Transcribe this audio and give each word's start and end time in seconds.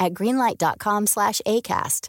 at 0.00 0.14
greenlight.com 0.14 1.06
slash 1.06 1.40
ACAST. 1.46 2.08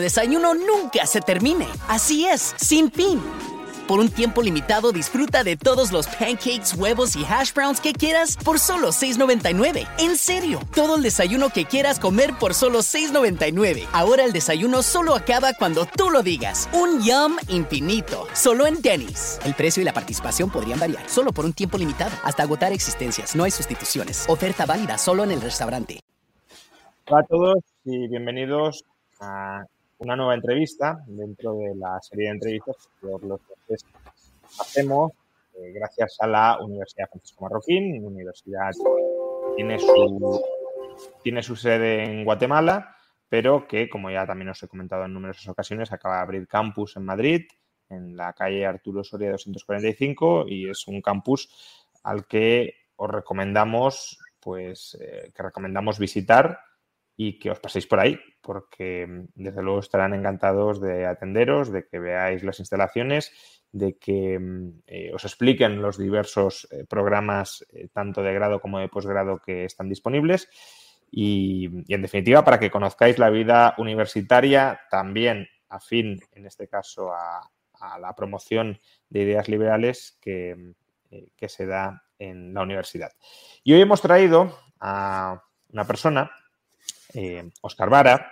desayuno 0.01 0.53
nunca 0.53 1.05
se 1.05 1.21
termine. 1.21 1.67
Así 1.87 2.27
es, 2.27 2.53
sin 2.57 2.91
fin. 2.91 3.21
Por 3.87 3.99
un 3.99 4.09
tiempo 4.09 4.41
limitado 4.41 4.93
disfruta 4.93 5.43
de 5.43 5.57
todos 5.57 5.91
los 5.91 6.07
pancakes, 6.07 6.75
huevos 6.77 7.15
y 7.17 7.25
hash 7.25 7.51
browns 7.53 7.81
que 7.81 7.91
quieras 7.91 8.37
por 8.37 8.57
solo 8.57 8.89
$6.99. 8.89 9.85
En 9.99 10.15
serio, 10.15 10.61
todo 10.73 10.95
el 10.95 11.03
desayuno 11.03 11.49
que 11.49 11.65
quieras 11.65 11.99
comer 11.99 12.33
por 12.39 12.53
solo 12.53 12.79
$6.99. 12.79 13.85
Ahora 13.91 14.23
el 14.23 14.31
desayuno 14.31 14.81
solo 14.81 15.13
acaba 15.13 15.53
cuando 15.53 15.85
tú 15.85 16.09
lo 16.09 16.23
digas. 16.23 16.69
Un 16.71 17.03
yum 17.03 17.35
infinito. 17.49 18.27
Solo 18.33 18.65
en 18.65 18.81
Denny's. 18.81 19.39
El 19.43 19.55
precio 19.55 19.81
y 19.81 19.85
la 19.85 19.91
participación 19.91 20.49
podrían 20.49 20.79
variar. 20.79 21.09
Solo 21.09 21.33
por 21.33 21.43
un 21.43 21.51
tiempo 21.51 21.77
limitado. 21.77 22.15
Hasta 22.23 22.43
agotar 22.43 22.71
existencias. 22.71 23.35
No 23.35 23.43
hay 23.43 23.51
sustituciones. 23.51 24.23
Oferta 24.29 24.65
válida 24.65 24.97
solo 24.97 25.25
en 25.25 25.31
el 25.31 25.41
restaurante. 25.41 25.99
Hola 27.07 27.21
a 27.21 27.25
todos 27.25 27.57
y 27.83 28.07
bienvenidos 28.07 28.85
a 29.19 29.63
una 30.01 30.15
nueva 30.15 30.33
entrevista 30.33 31.03
dentro 31.05 31.53
de 31.57 31.75
la 31.75 31.99
serie 32.01 32.25
de 32.25 32.31
entrevistas 32.31 32.75
que 32.99 33.07
por 33.07 33.23
los 33.23 33.39
que 33.67 33.75
hacemos 34.59 35.11
eh, 35.53 35.71
gracias 35.73 36.17
a 36.19 36.27
la 36.27 36.57
Universidad 36.59 37.07
Francisco 37.09 37.43
Marroquín. 37.43 38.03
Universidad 38.03 38.71
tiene 39.55 39.77
su, 39.77 40.41
tiene 41.23 41.43
su 41.43 41.55
sede 41.55 42.03
en 42.03 42.25
Guatemala, 42.25 42.95
pero 43.29 43.67
que, 43.67 43.89
como 43.89 44.09
ya 44.09 44.25
también 44.25 44.49
os 44.49 44.63
he 44.63 44.67
comentado 44.67 45.05
en 45.05 45.13
numerosas 45.13 45.47
ocasiones, 45.47 45.91
acaba 45.91 46.15
de 46.15 46.21
abrir 46.21 46.47
campus 46.47 46.97
en 46.97 47.05
Madrid, 47.05 47.41
en 47.89 48.17
la 48.17 48.33
calle 48.33 48.65
Arturo 48.65 49.03
Soria 49.03 49.31
245, 49.31 50.45
y 50.47 50.67
es 50.67 50.87
un 50.87 51.01
campus 51.01 51.47
al 52.03 52.25
que 52.25 52.73
os 52.95 53.09
recomendamos, 53.09 54.17
pues, 54.39 54.97
eh, 54.99 55.31
que 55.35 55.43
recomendamos 55.43 55.99
visitar 55.99 56.59
y 57.23 57.37
que 57.37 57.51
os 57.51 57.59
paséis 57.59 57.85
por 57.85 57.99
ahí, 57.99 58.19
porque 58.41 59.05
mm, 59.05 59.25
desde 59.35 59.61
luego 59.61 59.79
estarán 59.79 60.15
encantados 60.15 60.81
de 60.81 61.05
atenderos, 61.05 61.71
de 61.71 61.85
que 61.87 61.99
veáis 61.99 62.41
las 62.41 62.57
instalaciones, 62.59 63.31
de 63.71 63.95
que 63.99 64.39
mm, 64.39 64.81
eh, 64.87 65.11
os 65.13 65.23
expliquen 65.23 65.83
los 65.83 65.99
diversos 65.99 66.67
eh, 66.71 66.83
programas, 66.89 67.63
eh, 67.73 67.89
tanto 67.93 68.23
de 68.23 68.33
grado 68.33 68.59
como 68.59 68.79
de 68.79 68.89
posgrado, 68.89 69.37
que 69.37 69.65
están 69.65 69.87
disponibles. 69.87 70.49
Y, 71.11 71.69
en 71.93 72.01
definitiva, 72.01 72.43
para 72.43 72.59
que 72.59 72.71
conozcáis 72.71 73.19
la 73.19 73.29
vida 73.29 73.75
universitaria, 73.77 74.79
también 74.89 75.47
afín, 75.69 76.21
en 76.31 76.47
este 76.47 76.67
caso, 76.67 77.13
a, 77.13 77.51
a 77.81 77.99
la 77.99 78.15
promoción 78.15 78.79
de 79.09 79.21
ideas 79.21 79.47
liberales 79.47 80.17
que, 80.19 80.55
mm, 80.55 81.17
que 81.37 81.49
se 81.49 81.67
da 81.67 82.01
en 82.17 82.51
la 82.55 82.63
universidad. 82.63 83.11
Y 83.63 83.73
hoy 83.73 83.81
hemos 83.81 84.01
traído 84.01 84.57
a 84.79 85.43
una 85.69 85.85
persona 85.85 86.31
Oscar 87.61 87.87
eh, 87.87 87.91
Vara, 87.91 88.31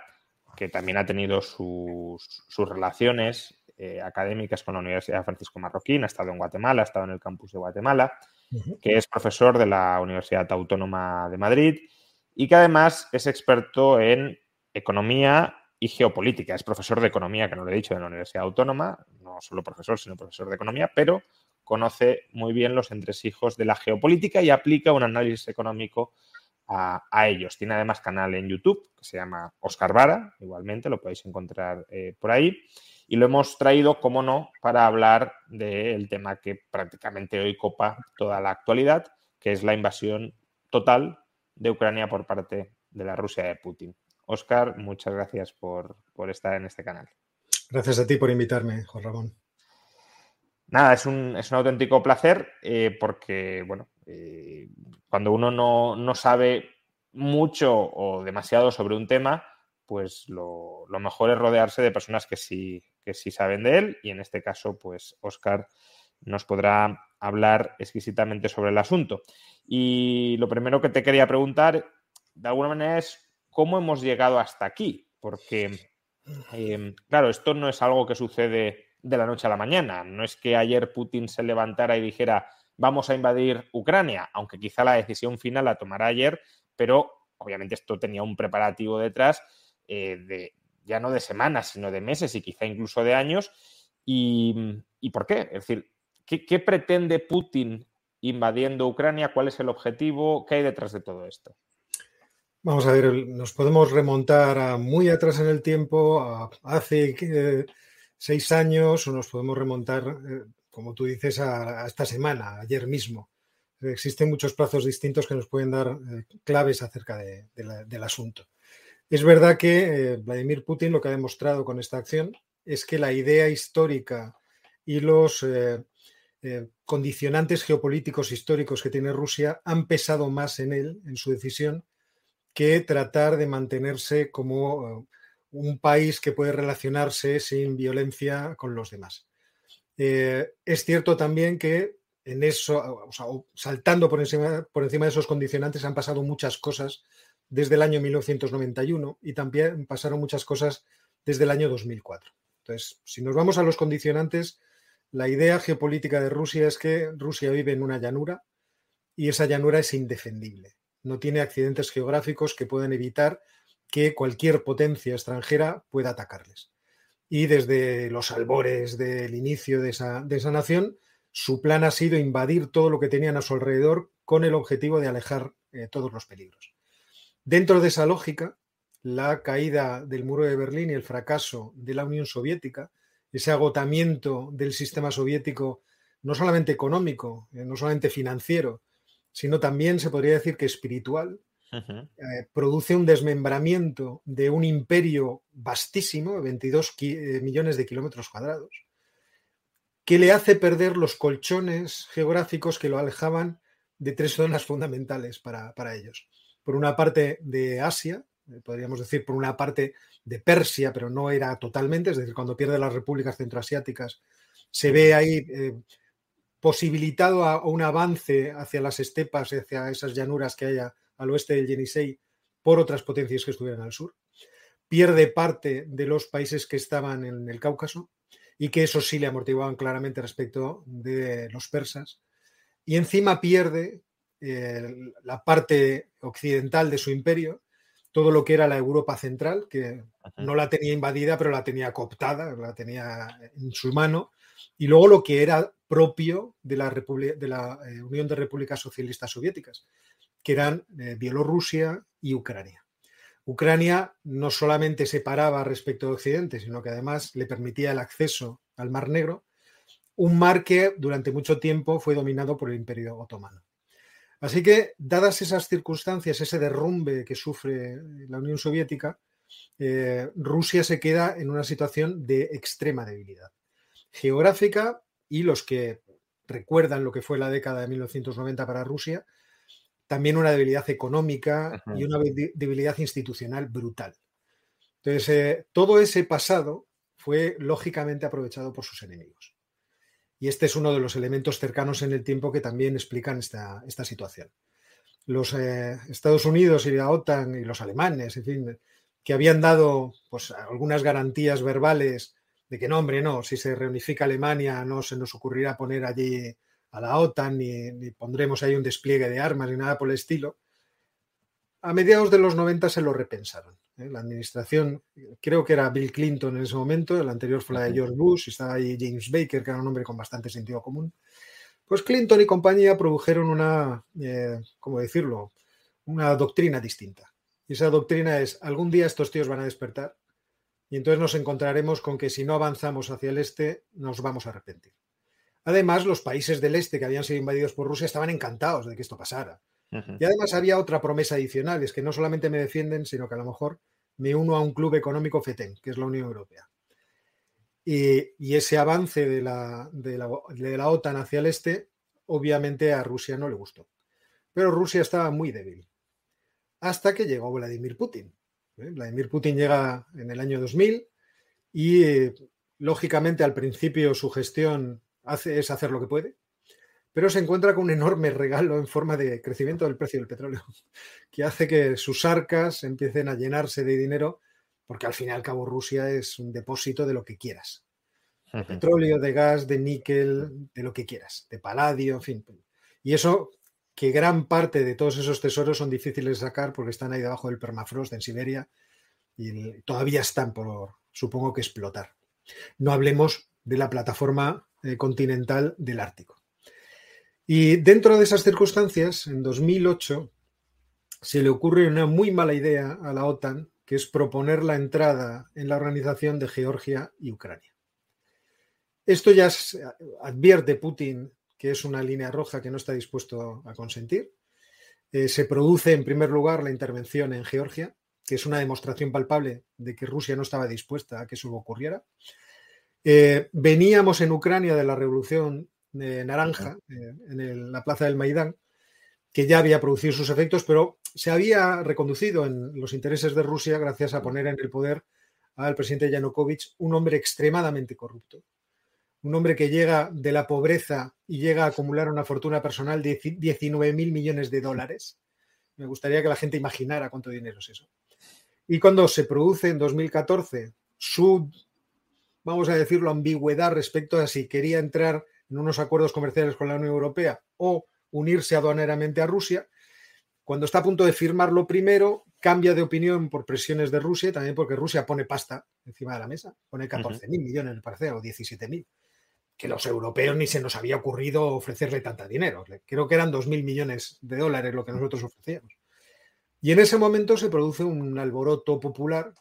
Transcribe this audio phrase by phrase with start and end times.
[0.56, 6.30] que también ha tenido sus, relaciones eh, académicas con la Universidad Francisco Marroquín, ha estado
[6.30, 8.12] en Guatemala, ha estado en el campus de Guatemala,
[8.82, 11.78] que es profesor de la Universidad Autónoma de Madrid
[12.34, 14.38] y que además es experto en
[14.74, 16.54] economía y geopolítica.
[16.54, 19.62] Es profesor de economía, que no lo he dicho, de la Universidad Autónoma, no solo
[19.62, 21.22] profesor, sino profesor de economía, pero
[21.64, 26.12] conoce muy bien los entresijos de la geopolítica y aplica un análisis económico
[26.70, 27.58] a, ellos.
[27.58, 32.14] Tiene además canal en YouTube que se llama Oscar Vara, igualmente lo podéis encontrar eh,
[32.18, 32.56] por ahí.
[33.08, 38.40] Y lo hemos traído, como no, para hablar del tema que prácticamente hoy copa toda
[38.40, 39.06] la actualidad,
[39.40, 40.32] que es la invasión
[40.70, 41.18] total
[41.56, 43.96] de Ucrania por parte de la Rusia de Putin.
[44.26, 45.96] Oscar, muchas gracias por,
[46.28, 47.08] estar en este canal.
[47.68, 49.34] Gracias a ti por invitarme, Juan Ramón.
[50.68, 54.68] Nada, es un, auténtico placer eh, porque, bueno, eh,
[55.08, 56.70] cuando uno no, sabe
[57.12, 59.44] mucho o demasiado sobre un tema,
[59.86, 63.98] pues lo, mejor es rodearse de personas que sí, que sí saben de él.
[64.02, 65.66] Y en este caso, pues Oscar
[66.20, 69.22] nos podrá hablar exquisitamente sobre el asunto.
[69.66, 71.86] Y lo primero que te quería preguntar,
[72.34, 75.90] de alguna manera, es cómo hemos llegado hasta aquí, porque,
[76.52, 80.24] eh, claro, esto no es algo que sucede de la noche a la mañana, no
[80.24, 82.48] es que ayer Putin se levantara y dijera,
[82.80, 86.40] vamos a invadir Ucrania, aunque quizá la decisión final la tomará ayer,
[86.74, 89.42] pero obviamente esto tenía un preparativo detrás
[89.86, 90.54] eh, de
[90.86, 93.52] ya no de semanas, sino de meses y quizá incluso de años.
[94.06, 94.82] ¿Y,
[95.12, 95.40] por qué?
[95.52, 95.90] Es decir,
[96.24, 97.86] ¿qué, pretende Putin
[98.22, 99.32] invadiendo Ucrania?
[99.32, 100.46] ¿Cuál es el objetivo?
[100.46, 101.54] ¿Qué hay detrás de todo esto?
[102.62, 107.66] Vamos a ver, nos podemos remontar muy atrás en el tiempo, hace eh,
[108.16, 110.44] seis años, o nos podemos remontar eh,
[110.80, 113.30] como tú dices, a, esta semana, ayer mismo.
[113.80, 118.46] existen muchos plazos distintos que nos pueden dar eh, claves acerca del asunto.
[119.08, 122.32] Es verdad que Vladimir Putin lo que ha demostrado con esta acción
[122.64, 124.38] es que la idea histórica
[124.84, 125.44] y los
[126.84, 131.84] condicionantes geopolíticos históricos que tiene Rusia han pesado más en él, en su decisión,
[132.54, 135.06] que tratar de mantenerse como
[135.52, 139.29] un país que puede relacionarse sin violencia con los demás.
[140.02, 143.06] Eh, es cierto también que en eso,
[143.52, 147.02] saltando por encima, por encima de esos condicionantes, han pasado muchas cosas
[147.50, 150.86] desde el año 1991 y también pasaron muchas cosas
[151.26, 152.32] desde el año 2004.
[152.62, 154.58] Entonces, si nos vamos a los condicionantes,
[155.10, 158.42] la idea geopolítica de Rusia es que Rusia vive en una llanura
[159.14, 160.76] y esa llanura es indefendible.
[161.02, 163.42] No tiene accidentes geográficos que puedan evitar
[163.86, 166.69] que cualquier potencia extranjera pueda atacarles.
[167.32, 170.98] Y desde los albores del inicio de esa, nación,
[171.30, 174.98] su plan ha sido invadir todo lo que tenían a su alrededor con el objetivo
[174.98, 176.74] de alejar eh, todos los peligros.
[177.44, 178.58] Dentro de esa lógica,
[179.02, 182.90] la caída del muro de Berlín y el fracaso de la Unión Soviética,
[183.30, 185.82] ese agotamiento del sistema soviético,
[186.22, 188.82] no solamente económico, eh, no solamente financiero,
[189.30, 191.40] sino también se podría decir que espiritual,
[191.72, 198.86] eh, produce un desmembramiento de un imperio vastísimo, 22 eh, millones de kilómetros cuadrados,
[200.04, 203.60] que le hace perder los colchones geográficos que lo alejaban
[203.98, 206.28] de tres zonas fundamentales para, ellos.
[206.64, 209.94] Por una parte de Asia, eh, podríamos decir por una parte
[210.24, 214.22] de Persia, pero no era totalmente, es decir, cuando pierde las repúblicas centroasiáticas,
[214.72, 215.46] se ve ahí
[216.60, 221.66] posibilitado a, un avance hacia las estepas, hacia esas llanuras que haya al oeste del
[221.66, 222.18] Yenisei
[222.62, 224.14] por otras potencias que estuvieran al sur.
[224.88, 228.10] Pierde parte de los países que estaban en el Cáucaso
[228.58, 232.20] y que eso sí le amortiguaban claramente respecto de los persas.
[232.84, 234.02] Y encima pierde
[234.40, 234.82] eh,
[235.22, 237.62] la parte occidental de su imperio,
[238.12, 240.02] todo lo que era la Europa central, que
[240.38, 244.32] no la tenía invadida, pero la tenía cooptada, la tenía en su mano,
[244.76, 249.30] y luego lo que era propio de la, de la eh, Unión de Repúblicas Socialistas
[249.30, 249.86] Soviéticas,
[250.42, 252.84] que eran eh, Bielorrusia y Ucrania.
[253.44, 258.60] Ucrania no solamente se paraba respecto a Occidente, sino que además le permitía el acceso
[258.76, 259.44] al Mar Negro,
[260.16, 263.62] un mar que durante mucho tiempo fue dominado por el Imperio Otomano.
[264.40, 267.96] Así que, dadas esas circunstancias, ese derrumbe que sufre
[268.28, 269.18] la Unión Soviética,
[269.78, 273.50] eh, Rusia se queda en una situación de extrema debilidad
[274.12, 276.02] geográfica y los que
[276.46, 279.24] recuerdan lo que fue la década de 1990 para Rusia,
[280.10, 284.12] también una debilidad económica y una debilidad institucional brutal.
[284.96, 289.54] Entonces, eh, todo ese pasado fue lógicamente aprovechado por sus enemigos.
[290.40, 293.84] Y este es uno de los elementos cercanos en el tiempo que también explican esta,
[293.86, 294.50] esta situación.
[295.26, 298.78] Los eh, Estados Unidos y la OTAN y los alemanes, en fin,
[299.22, 302.34] que habían dado pues, algunas garantías verbales
[302.68, 306.52] de que no, hombre, no, si se reunifica Alemania no se nos ocurrirá poner allí
[306.92, 310.58] a la OTAN, ni, pondremos ahí un despliegue de armas, ni nada por el estilo.
[311.82, 313.76] A mediados de los 90 se lo repensaron.
[313.96, 314.08] ¿eh?
[314.10, 315.02] La administración,
[315.40, 318.48] creo que era Bill Clinton en ese momento, el anterior fue la de George Bush,
[318.48, 321.12] y estaba ahí James Baker, que era un hombre con bastante sentido común.
[321.86, 325.52] Pues Clinton y compañía produjeron una, eh, ¿cómo decirlo?
[326.04, 327.32] Una doctrina distinta.
[327.66, 330.16] Y esa doctrina es, algún día estos tíos van a despertar
[330.90, 334.50] y entonces nos encontraremos con que si no avanzamos hacia el este, nos vamos a
[334.50, 334.92] arrepentir.
[335.64, 339.02] Además, los países del este que habían sido invadidos por Rusia estaban encantados de que
[339.02, 339.60] esto pasara.
[339.92, 343.38] Y además había otra promesa adicional, es que no solamente me defienden, sino que a
[343.38, 343.80] lo mejor
[344.18, 346.68] me uno a un club económico FETEN, que es la Unión Europea.
[347.84, 351.88] Y, ese avance de la, de, la, OTAN hacia el este,
[352.26, 353.88] obviamente a Rusia no le gustó.
[354.52, 355.88] Pero Rusia estaba muy débil.
[356.80, 358.32] Hasta que llegó Vladimir Putin.
[358.76, 358.90] ¿eh?
[358.90, 361.08] Vladimir Putin llega en el año 2000
[361.72, 362.34] y, eh,
[362.78, 366.36] lógicamente, al principio su gestión hace, es hacer lo que puede,
[367.12, 370.62] pero se encuentra con un enorme regalo en forma de crecimiento del precio del petróleo,
[371.30, 374.40] que hace que sus arcas empiecen a llenarse de dinero,
[374.86, 377.84] porque al fin y al cabo Rusia es un depósito de lo que quieras.
[378.52, 382.44] De petróleo, de gas, de níquel, de lo que quieras, de paladio, en fin.
[383.04, 383.50] Y eso
[383.94, 387.48] que gran parte de todos esos tesoros son difíciles de sacar porque están ahí debajo
[387.48, 388.68] del permafrost en Siberia
[389.36, 392.14] y todavía están por, supongo que explotar.
[392.78, 396.36] No hablemos de la plataforma continental del Ártico.
[397.46, 400.30] Y dentro de esas circunstancias, en 2008,
[401.20, 405.50] se le ocurre una muy mala idea a la OTAN, que es proponer la entrada
[405.54, 407.74] en la organización de Georgia y Ucrania.
[409.04, 409.50] Esto ya
[410.22, 414.32] advierte Putin que es una línea roja que no está dispuesto a consentir.
[415.12, 417.94] Eh, se produce, en primer lugar, la intervención en Georgia,
[418.24, 422.02] que es una demostración palpable de que Rusia no estaba dispuesta a que eso ocurriera.
[423.04, 428.56] Eh, veníamos en Ucrania de la revolución naranja, eh, en la plaza del Maidán,
[429.32, 433.78] que ya había producido sus efectos, pero se había reconducido en los intereses de Rusia
[433.78, 435.04] gracias a poner en el poder
[435.56, 438.42] al presidente Yanukovych, un hombre extremadamente corrupto,
[439.22, 443.20] un hombre que llega de la pobreza y llega a acumular una fortuna personal de
[443.38, 445.18] 19 mil millones de dólares.
[445.76, 447.88] Me gustaría que la gente imaginara cuánto dinero es eso.
[448.66, 451.50] Y cuando se produce en 2014 su,
[452.50, 456.76] vamos a decirlo, ambigüedad respecto a si quería entrar en unos acuerdos comerciales con la
[456.76, 459.66] Unión Europea o unirse aduaneramente a Rusia,
[460.44, 464.54] cuando está a punto de firmarlo primero, cambia de opinión por presiones de Rusia, también
[464.54, 468.20] porque Rusia pone pasta encima de la mesa, pone 14.000 mil millones, me parece, o
[468.20, 468.84] 17.000,
[469.56, 472.64] que los europeos ni se nos había ocurrido ofrecerle tanta dinero.
[472.84, 475.72] Creo que eran 2.000 millones de dólares lo que nosotros ofrecíamos.
[476.60, 479.32] Y en ese momento se produce un alboroto popular,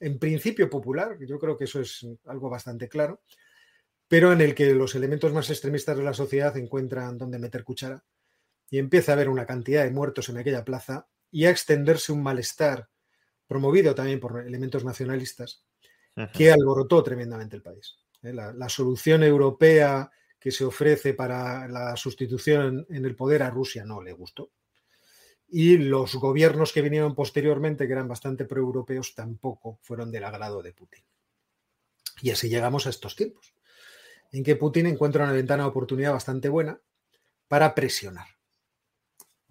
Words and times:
en 0.00 0.18
principio 0.18 0.68
popular, 0.70 1.16
yo 1.20 1.38
creo 1.38 1.56
que 1.56 1.64
eso 1.64 1.80
es 1.80 2.06
algo 2.26 2.48
bastante 2.48 2.88
claro, 2.88 3.22
pero 4.06 4.32
en 4.32 4.40
el 4.40 4.54
que 4.54 4.72
los 4.74 4.94
elementos 4.94 5.32
más 5.32 5.50
extremistas 5.50 5.96
de 5.96 6.02
la 6.02 6.14
sociedad 6.14 6.56
encuentran 6.56 7.18
donde 7.18 7.38
meter 7.38 7.64
cuchara 7.64 8.04
y 8.70 8.78
empieza 8.78 9.12
a 9.12 9.14
haber 9.14 9.28
una 9.28 9.46
cantidad 9.46 9.84
de 9.84 9.90
muertos 9.90 10.28
en 10.28 10.38
aquella 10.38 10.64
plaza 10.64 11.06
y 11.30 11.44
a 11.44 11.50
extenderse 11.50 12.12
un 12.12 12.22
malestar 12.22 12.88
promovido 13.46 13.94
también 13.94 14.20
por 14.20 14.46
elementos 14.46 14.84
nacionalistas 14.84 15.64
que 16.32 16.50
alborotó 16.50 17.02
tremendamente 17.02 17.56
el 17.56 17.62
país. 17.62 17.96
¿eh? 18.22 18.32
La, 18.32 18.68
solución 18.68 19.22
europea 19.22 20.10
que 20.38 20.50
se 20.50 20.64
ofrece 20.64 21.14
para 21.14 21.68
la 21.68 21.96
sustitución 21.96 22.86
en 22.90 23.04
el 23.04 23.14
poder 23.14 23.42
a 23.42 23.50
Rusia 23.50 23.84
no 23.84 24.02
le 24.02 24.12
gustó. 24.12 24.50
Y 25.48 25.78
los 25.78 26.14
gobiernos 26.16 26.72
que 26.72 26.82
vinieron 26.82 27.14
posteriormente, 27.14 27.86
que 27.86 27.92
eran 27.92 28.08
bastante 28.08 28.44
proeuropeos, 28.44 29.14
tampoco 29.14 29.78
fueron 29.82 30.10
del 30.10 30.24
agrado 30.24 30.62
de 30.62 30.72
Putin. 30.74 31.04
Y 32.20 32.30
así 32.30 32.48
llegamos 32.48 32.86
a 32.86 32.90
estos 32.90 33.16
tiempos, 33.16 33.54
en 34.32 34.44
que 34.44 34.56
Putin 34.56 34.86
encuentra 34.86 35.24
una 35.24 35.32
ventana 35.32 35.62
de 35.62 35.70
oportunidad 35.70 36.12
bastante 36.12 36.48
buena 36.48 36.80
para 37.48 37.74
presionar. 37.74 38.26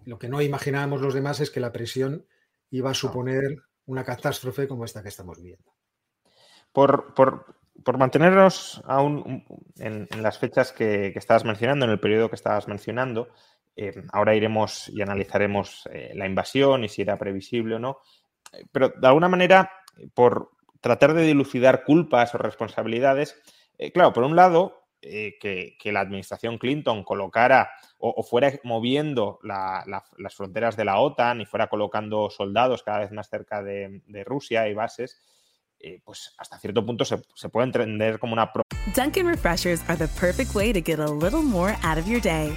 Lo 0.04 0.18
que 0.18 0.28
no 0.28 0.40
imaginábamos 0.40 1.00
los 1.00 1.14
demás 1.14 1.40
es 1.40 1.50
que 1.50 1.60
la 1.60 1.72
presión 1.72 2.26
iba 2.70 2.90
a 2.90 2.94
suponer 2.94 3.62
una 3.86 4.04
catástrofe 4.04 4.68
como 4.68 4.84
esta 4.84 5.02
que 5.02 5.08
estamos 5.08 5.42
viendo. 5.42 5.74
Por, 6.72 7.98
mantenernos 7.98 8.82
aún 8.86 9.44
en, 9.78 10.08
las 10.22 10.38
fechas 10.38 10.72
que, 10.72 11.08
estabas 11.08 11.44
mencionando, 11.44 11.86
en 11.86 11.90
el 11.90 12.00
periodo 12.00 12.28
que 12.28 12.36
estabas 12.36 12.68
mencionando, 12.68 13.28
eh, 13.80 13.92
ahora 14.12 14.34
iremos 14.34 14.88
y 14.88 15.02
analizaremos 15.02 15.88
eh, 15.92 16.10
la 16.16 16.26
invasión 16.26 16.82
y 16.82 16.88
si 16.88 17.02
era 17.02 17.16
previsible 17.16 17.76
o 17.76 17.78
no, 17.78 17.98
eh, 18.52 18.64
pero 18.72 18.88
de 18.88 19.06
alguna 19.06 19.28
manera, 19.28 19.70
por 20.14 20.50
tratar 20.80 21.14
de 21.14 21.22
dilucidar 21.22 21.84
culpas 21.84 22.34
o 22.34 22.38
responsabilidades, 22.38 23.40
claro, 23.94 24.12
por 24.12 24.24
un 24.24 24.34
lado, 24.34 24.82
que, 25.00 25.76
la 25.84 26.00
administración 26.00 26.58
Clinton 26.58 27.04
colocara 27.04 27.70
o, 27.98 28.20
fuera 28.24 28.52
moviendo 28.64 29.38
las 29.44 30.34
fronteras 30.34 30.76
de 30.76 30.84
la 30.84 30.98
OTAN 30.98 31.40
y 31.40 31.46
fuera 31.46 31.68
colocando 31.68 32.30
soldados 32.30 32.82
cada 32.82 32.98
vez 32.98 33.12
más 33.12 33.28
cerca 33.28 33.62
de, 33.62 34.00
Rusia 34.24 34.68
y 34.68 34.74
bases, 34.74 35.20
pues 36.04 36.34
hasta 36.38 36.58
cierto 36.58 36.84
punto 36.84 37.04
se, 37.04 37.22
se 37.34 37.48
puede 37.48 37.66
entender 37.66 38.18
como 38.18 38.32
una... 38.32 38.50
Dunkin' 38.96 39.26
Refreshers 39.26 39.88
are 39.88 39.96
the 39.96 40.08
perfect 40.20 40.54
way 40.54 40.72
to 40.72 40.80
get 40.80 40.98
a 40.98 41.06
little 41.06 41.42
more 41.42 41.76
out 41.84 41.98
of 41.98 42.08
your 42.08 42.20
day. 42.20 42.56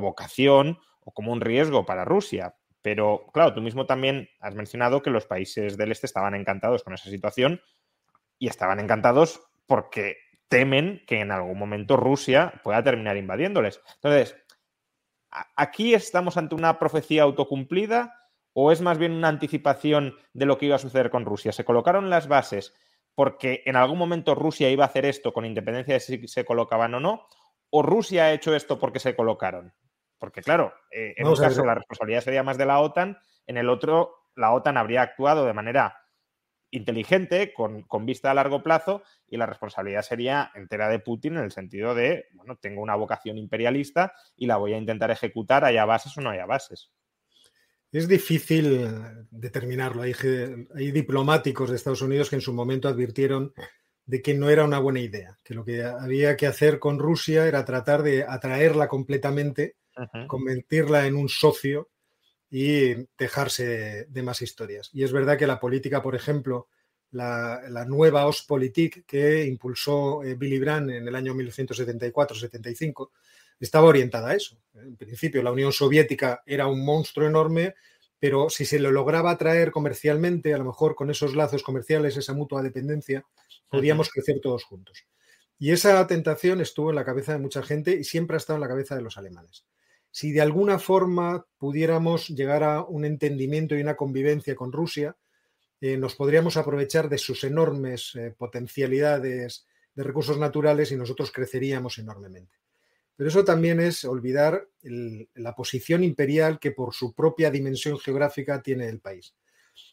Vocación 0.00 0.78
o 1.00 1.12
como 1.12 1.32
un 1.32 1.40
riesgo 1.40 1.84
para 1.84 2.04
Rusia. 2.04 2.54
Pero 2.80 3.26
claro, 3.32 3.54
tú 3.54 3.60
mismo 3.60 3.86
también 3.86 4.28
has 4.40 4.54
mencionado 4.54 5.02
que 5.02 5.10
los 5.10 5.26
países 5.26 5.76
del 5.76 5.92
este 5.92 6.06
estaban 6.06 6.34
encantados 6.34 6.82
con 6.82 6.94
esa 6.94 7.10
situación 7.10 7.60
y 8.38 8.48
estaban 8.48 8.80
encantados 8.80 9.40
porque 9.66 10.16
temen 10.48 11.02
que 11.06 11.20
en 11.20 11.30
algún 11.30 11.58
momento 11.58 11.96
Rusia 11.96 12.60
pueda 12.64 12.82
terminar 12.82 13.16
invadiéndoles. 13.16 13.80
Entonces, 13.94 14.36
¿aquí 15.30 15.94
estamos 15.94 16.36
ante 16.36 16.54
una 16.54 16.78
profecía 16.78 17.22
autocumplida 17.22 18.18
o 18.52 18.72
es 18.72 18.82
más 18.82 18.98
bien 18.98 19.12
una 19.12 19.28
anticipación 19.28 20.14
de 20.32 20.46
lo 20.46 20.58
que 20.58 20.66
iba 20.66 20.76
a 20.76 20.80
suceder 20.80 21.08
con 21.08 21.24
Rusia? 21.24 21.52
¿Se 21.52 21.64
colocaron 21.64 22.10
las 22.10 22.28
bases 22.28 22.74
porque 23.14 23.62
en 23.64 23.76
algún 23.76 23.98
momento 23.98 24.34
Rusia 24.34 24.70
iba 24.70 24.84
a 24.84 24.88
hacer 24.88 25.06
esto 25.06 25.32
con 25.32 25.46
independencia 25.46 25.94
de 25.94 26.00
si 26.00 26.28
se 26.28 26.44
colocaban 26.44 26.94
o 26.94 27.00
no? 27.00 27.26
¿O 27.70 27.82
Rusia 27.82 28.24
ha 28.24 28.32
hecho 28.32 28.54
esto 28.54 28.78
porque 28.78 28.98
se 28.98 29.14
colocaron? 29.14 29.72
Porque 30.22 30.40
claro, 30.40 30.72
eh, 30.92 31.14
en 31.16 31.26
un 31.26 31.34
caso 31.34 31.64
la 31.64 31.74
responsabilidad 31.74 32.20
sería 32.20 32.44
más 32.44 32.56
de 32.56 32.64
la 32.64 32.78
OTAN, 32.78 33.18
en 33.44 33.56
el 33.56 33.68
otro 33.68 34.28
la 34.36 34.52
OTAN 34.52 34.76
habría 34.76 35.02
actuado 35.02 35.44
de 35.44 35.52
manera 35.52 35.96
inteligente, 36.70 37.52
con, 37.52 37.84
vista 38.06 38.30
a 38.30 38.34
largo 38.34 38.62
plazo, 38.62 39.02
y 39.26 39.36
la 39.36 39.46
responsabilidad 39.46 40.02
sería 40.02 40.52
entera 40.54 40.88
de 40.88 41.00
Putin 41.00 41.38
en 41.38 41.42
el 41.42 41.50
sentido 41.50 41.96
de, 41.96 42.26
bueno, 42.34 42.56
tengo 42.56 42.82
una 42.82 42.94
vocación 42.94 43.36
imperialista 43.36 44.14
y 44.36 44.46
la 44.46 44.58
voy 44.58 44.74
a 44.74 44.78
intentar 44.78 45.10
ejecutar, 45.10 45.64
haya 45.64 45.84
bases 45.86 46.16
o 46.16 46.20
no 46.20 46.30
haya 46.30 46.46
bases. 46.46 46.92
Es 47.90 48.06
difícil 48.06 48.94
determinarlo. 49.28 50.02
Hay, 50.02 50.14
hay 50.76 50.92
diplomáticos 50.92 51.68
de 51.68 51.74
Estados 51.74 52.02
Unidos 52.02 52.30
que 52.30 52.36
en 52.36 52.42
su 52.42 52.52
momento 52.52 52.86
advirtieron 52.86 53.52
de 54.06 54.22
que 54.22 54.34
no 54.34 54.50
era 54.50 54.64
una 54.64 54.78
buena 54.78 55.00
idea, 55.00 55.36
que 55.42 55.54
lo 55.54 55.64
que 55.64 55.82
había 55.82 56.36
que 56.36 56.46
hacer 56.46 56.78
con 56.78 57.00
Rusia 57.00 57.48
era 57.48 57.64
tratar 57.64 58.04
de 58.04 58.22
atraerla 58.22 58.86
completamente, 58.86 59.78
convertirla 60.26 61.06
en 61.06 61.16
un 61.16 61.28
socio 61.28 61.90
y 62.50 62.94
dejarse 63.16 64.06
de, 64.08 64.22
más 64.22 64.42
historias. 64.42 64.90
Y 64.92 65.04
es 65.04 65.12
verdad 65.12 65.38
que 65.38 65.46
la 65.46 65.58
política, 65.58 66.02
por 66.02 66.14
ejemplo, 66.14 66.68
la, 67.10 67.84
nueva 67.88 68.26
Ostpolitik 68.26 69.06
que 69.06 69.44
impulsó 69.46 70.22
eh, 70.22 70.34
Billy 70.34 70.58
Brandt 70.58 70.90
en 70.90 71.08
el 71.08 71.14
año 71.14 71.34
1974-75, 71.34 73.10
estaba 73.58 73.88
orientada 73.88 74.30
a 74.30 74.34
eso. 74.34 74.58
En 74.74 74.96
principio, 74.96 75.42
la 75.42 75.52
Unión 75.52 75.72
Soviética 75.72 76.42
era 76.44 76.66
un 76.66 76.84
monstruo 76.84 77.26
enorme, 77.26 77.74
pero 78.18 78.50
si 78.50 78.64
se 78.64 78.78
lo 78.78 78.90
lograba 78.90 79.36
traer 79.38 79.70
comercialmente, 79.70 80.52
a 80.52 80.58
lo 80.58 80.64
mejor 80.64 80.94
con 80.94 81.10
esos 81.10 81.34
lazos 81.34 81.62
comerciales, 81.62 82.16
esa 82.16 82.34
mutua 82.34 82.62
dependencia, 82.62 83.24
podíamos 83.68 84.10
crecer 84.10 84.40
todos 84.40 84.64
juntos. 84.64 85.06
Y 85.58 85.70
esa 85.70 86.06
tentación 86.06 86.60
estuvo 86.60 86.90
en 86.90 86.96
la 86.96 87.04
cabeza 87.04 87.32
de 87.32 87.38
mucha 87.38 87.62
gente 87.62 87.92
y 87.92 88.04
siempre 88.04 88.34
ha 88.34 88.38
estado 88.38 88.58
en 88.58 88.62
la 88.62 88.68
cabeza 88.68 88.96
de 88.96 89.02
los 89.02 89.16
alemanes. 89.16 89.64
Si 90.12 90.30
de 90.30 90.42
alguna 90.42 90.78
forma 90.78 91.46
pudiéramos 91.58 92.28
llegar 92.28 92.62
a 92.62 92.82
un 92.82 93.06
entendimiento 93.06 93.74
y 93.74 93.80
una 93.80 93.96
convivencia 93.96 94.54
con 94.54 94.70
Rusia, 94.70 95.16
eh, 95.80 95.96
nos 95.96 96.14
podríamos 96.14 96.58
aprovechar 96.58 97.08
de 97.08 97.16
sus 97.16 97.42
enormes 97.44 98.14
eh, 98.14 98.32
potencialidades 98.36 99.66
de 99.94 100.02
recursos 100.04 100.38
naturales 100.38 100.92
y 100.92 100.96
nosotros 100.96 101.32
creceríamos 101.32 101.96
enormemente. 101.98 102.58
Pero 103.16 103.30
eso 103.30 103.42
también 103.44 103.80
es 103.80 104.04
olvidar 104.04 104.68
la 104.82 105.54
posición 105.54 106.04
imperial 106.04 106.58
que 106.58 106.72
por 106.72 106.94
su 106.94 107.14
propia 107.14 107.50
dimensión 107.50 107.98
geográfica 107.98 108.62
tiene 108.62 108.88
el 108.88 109.00
país. 109.00 109.34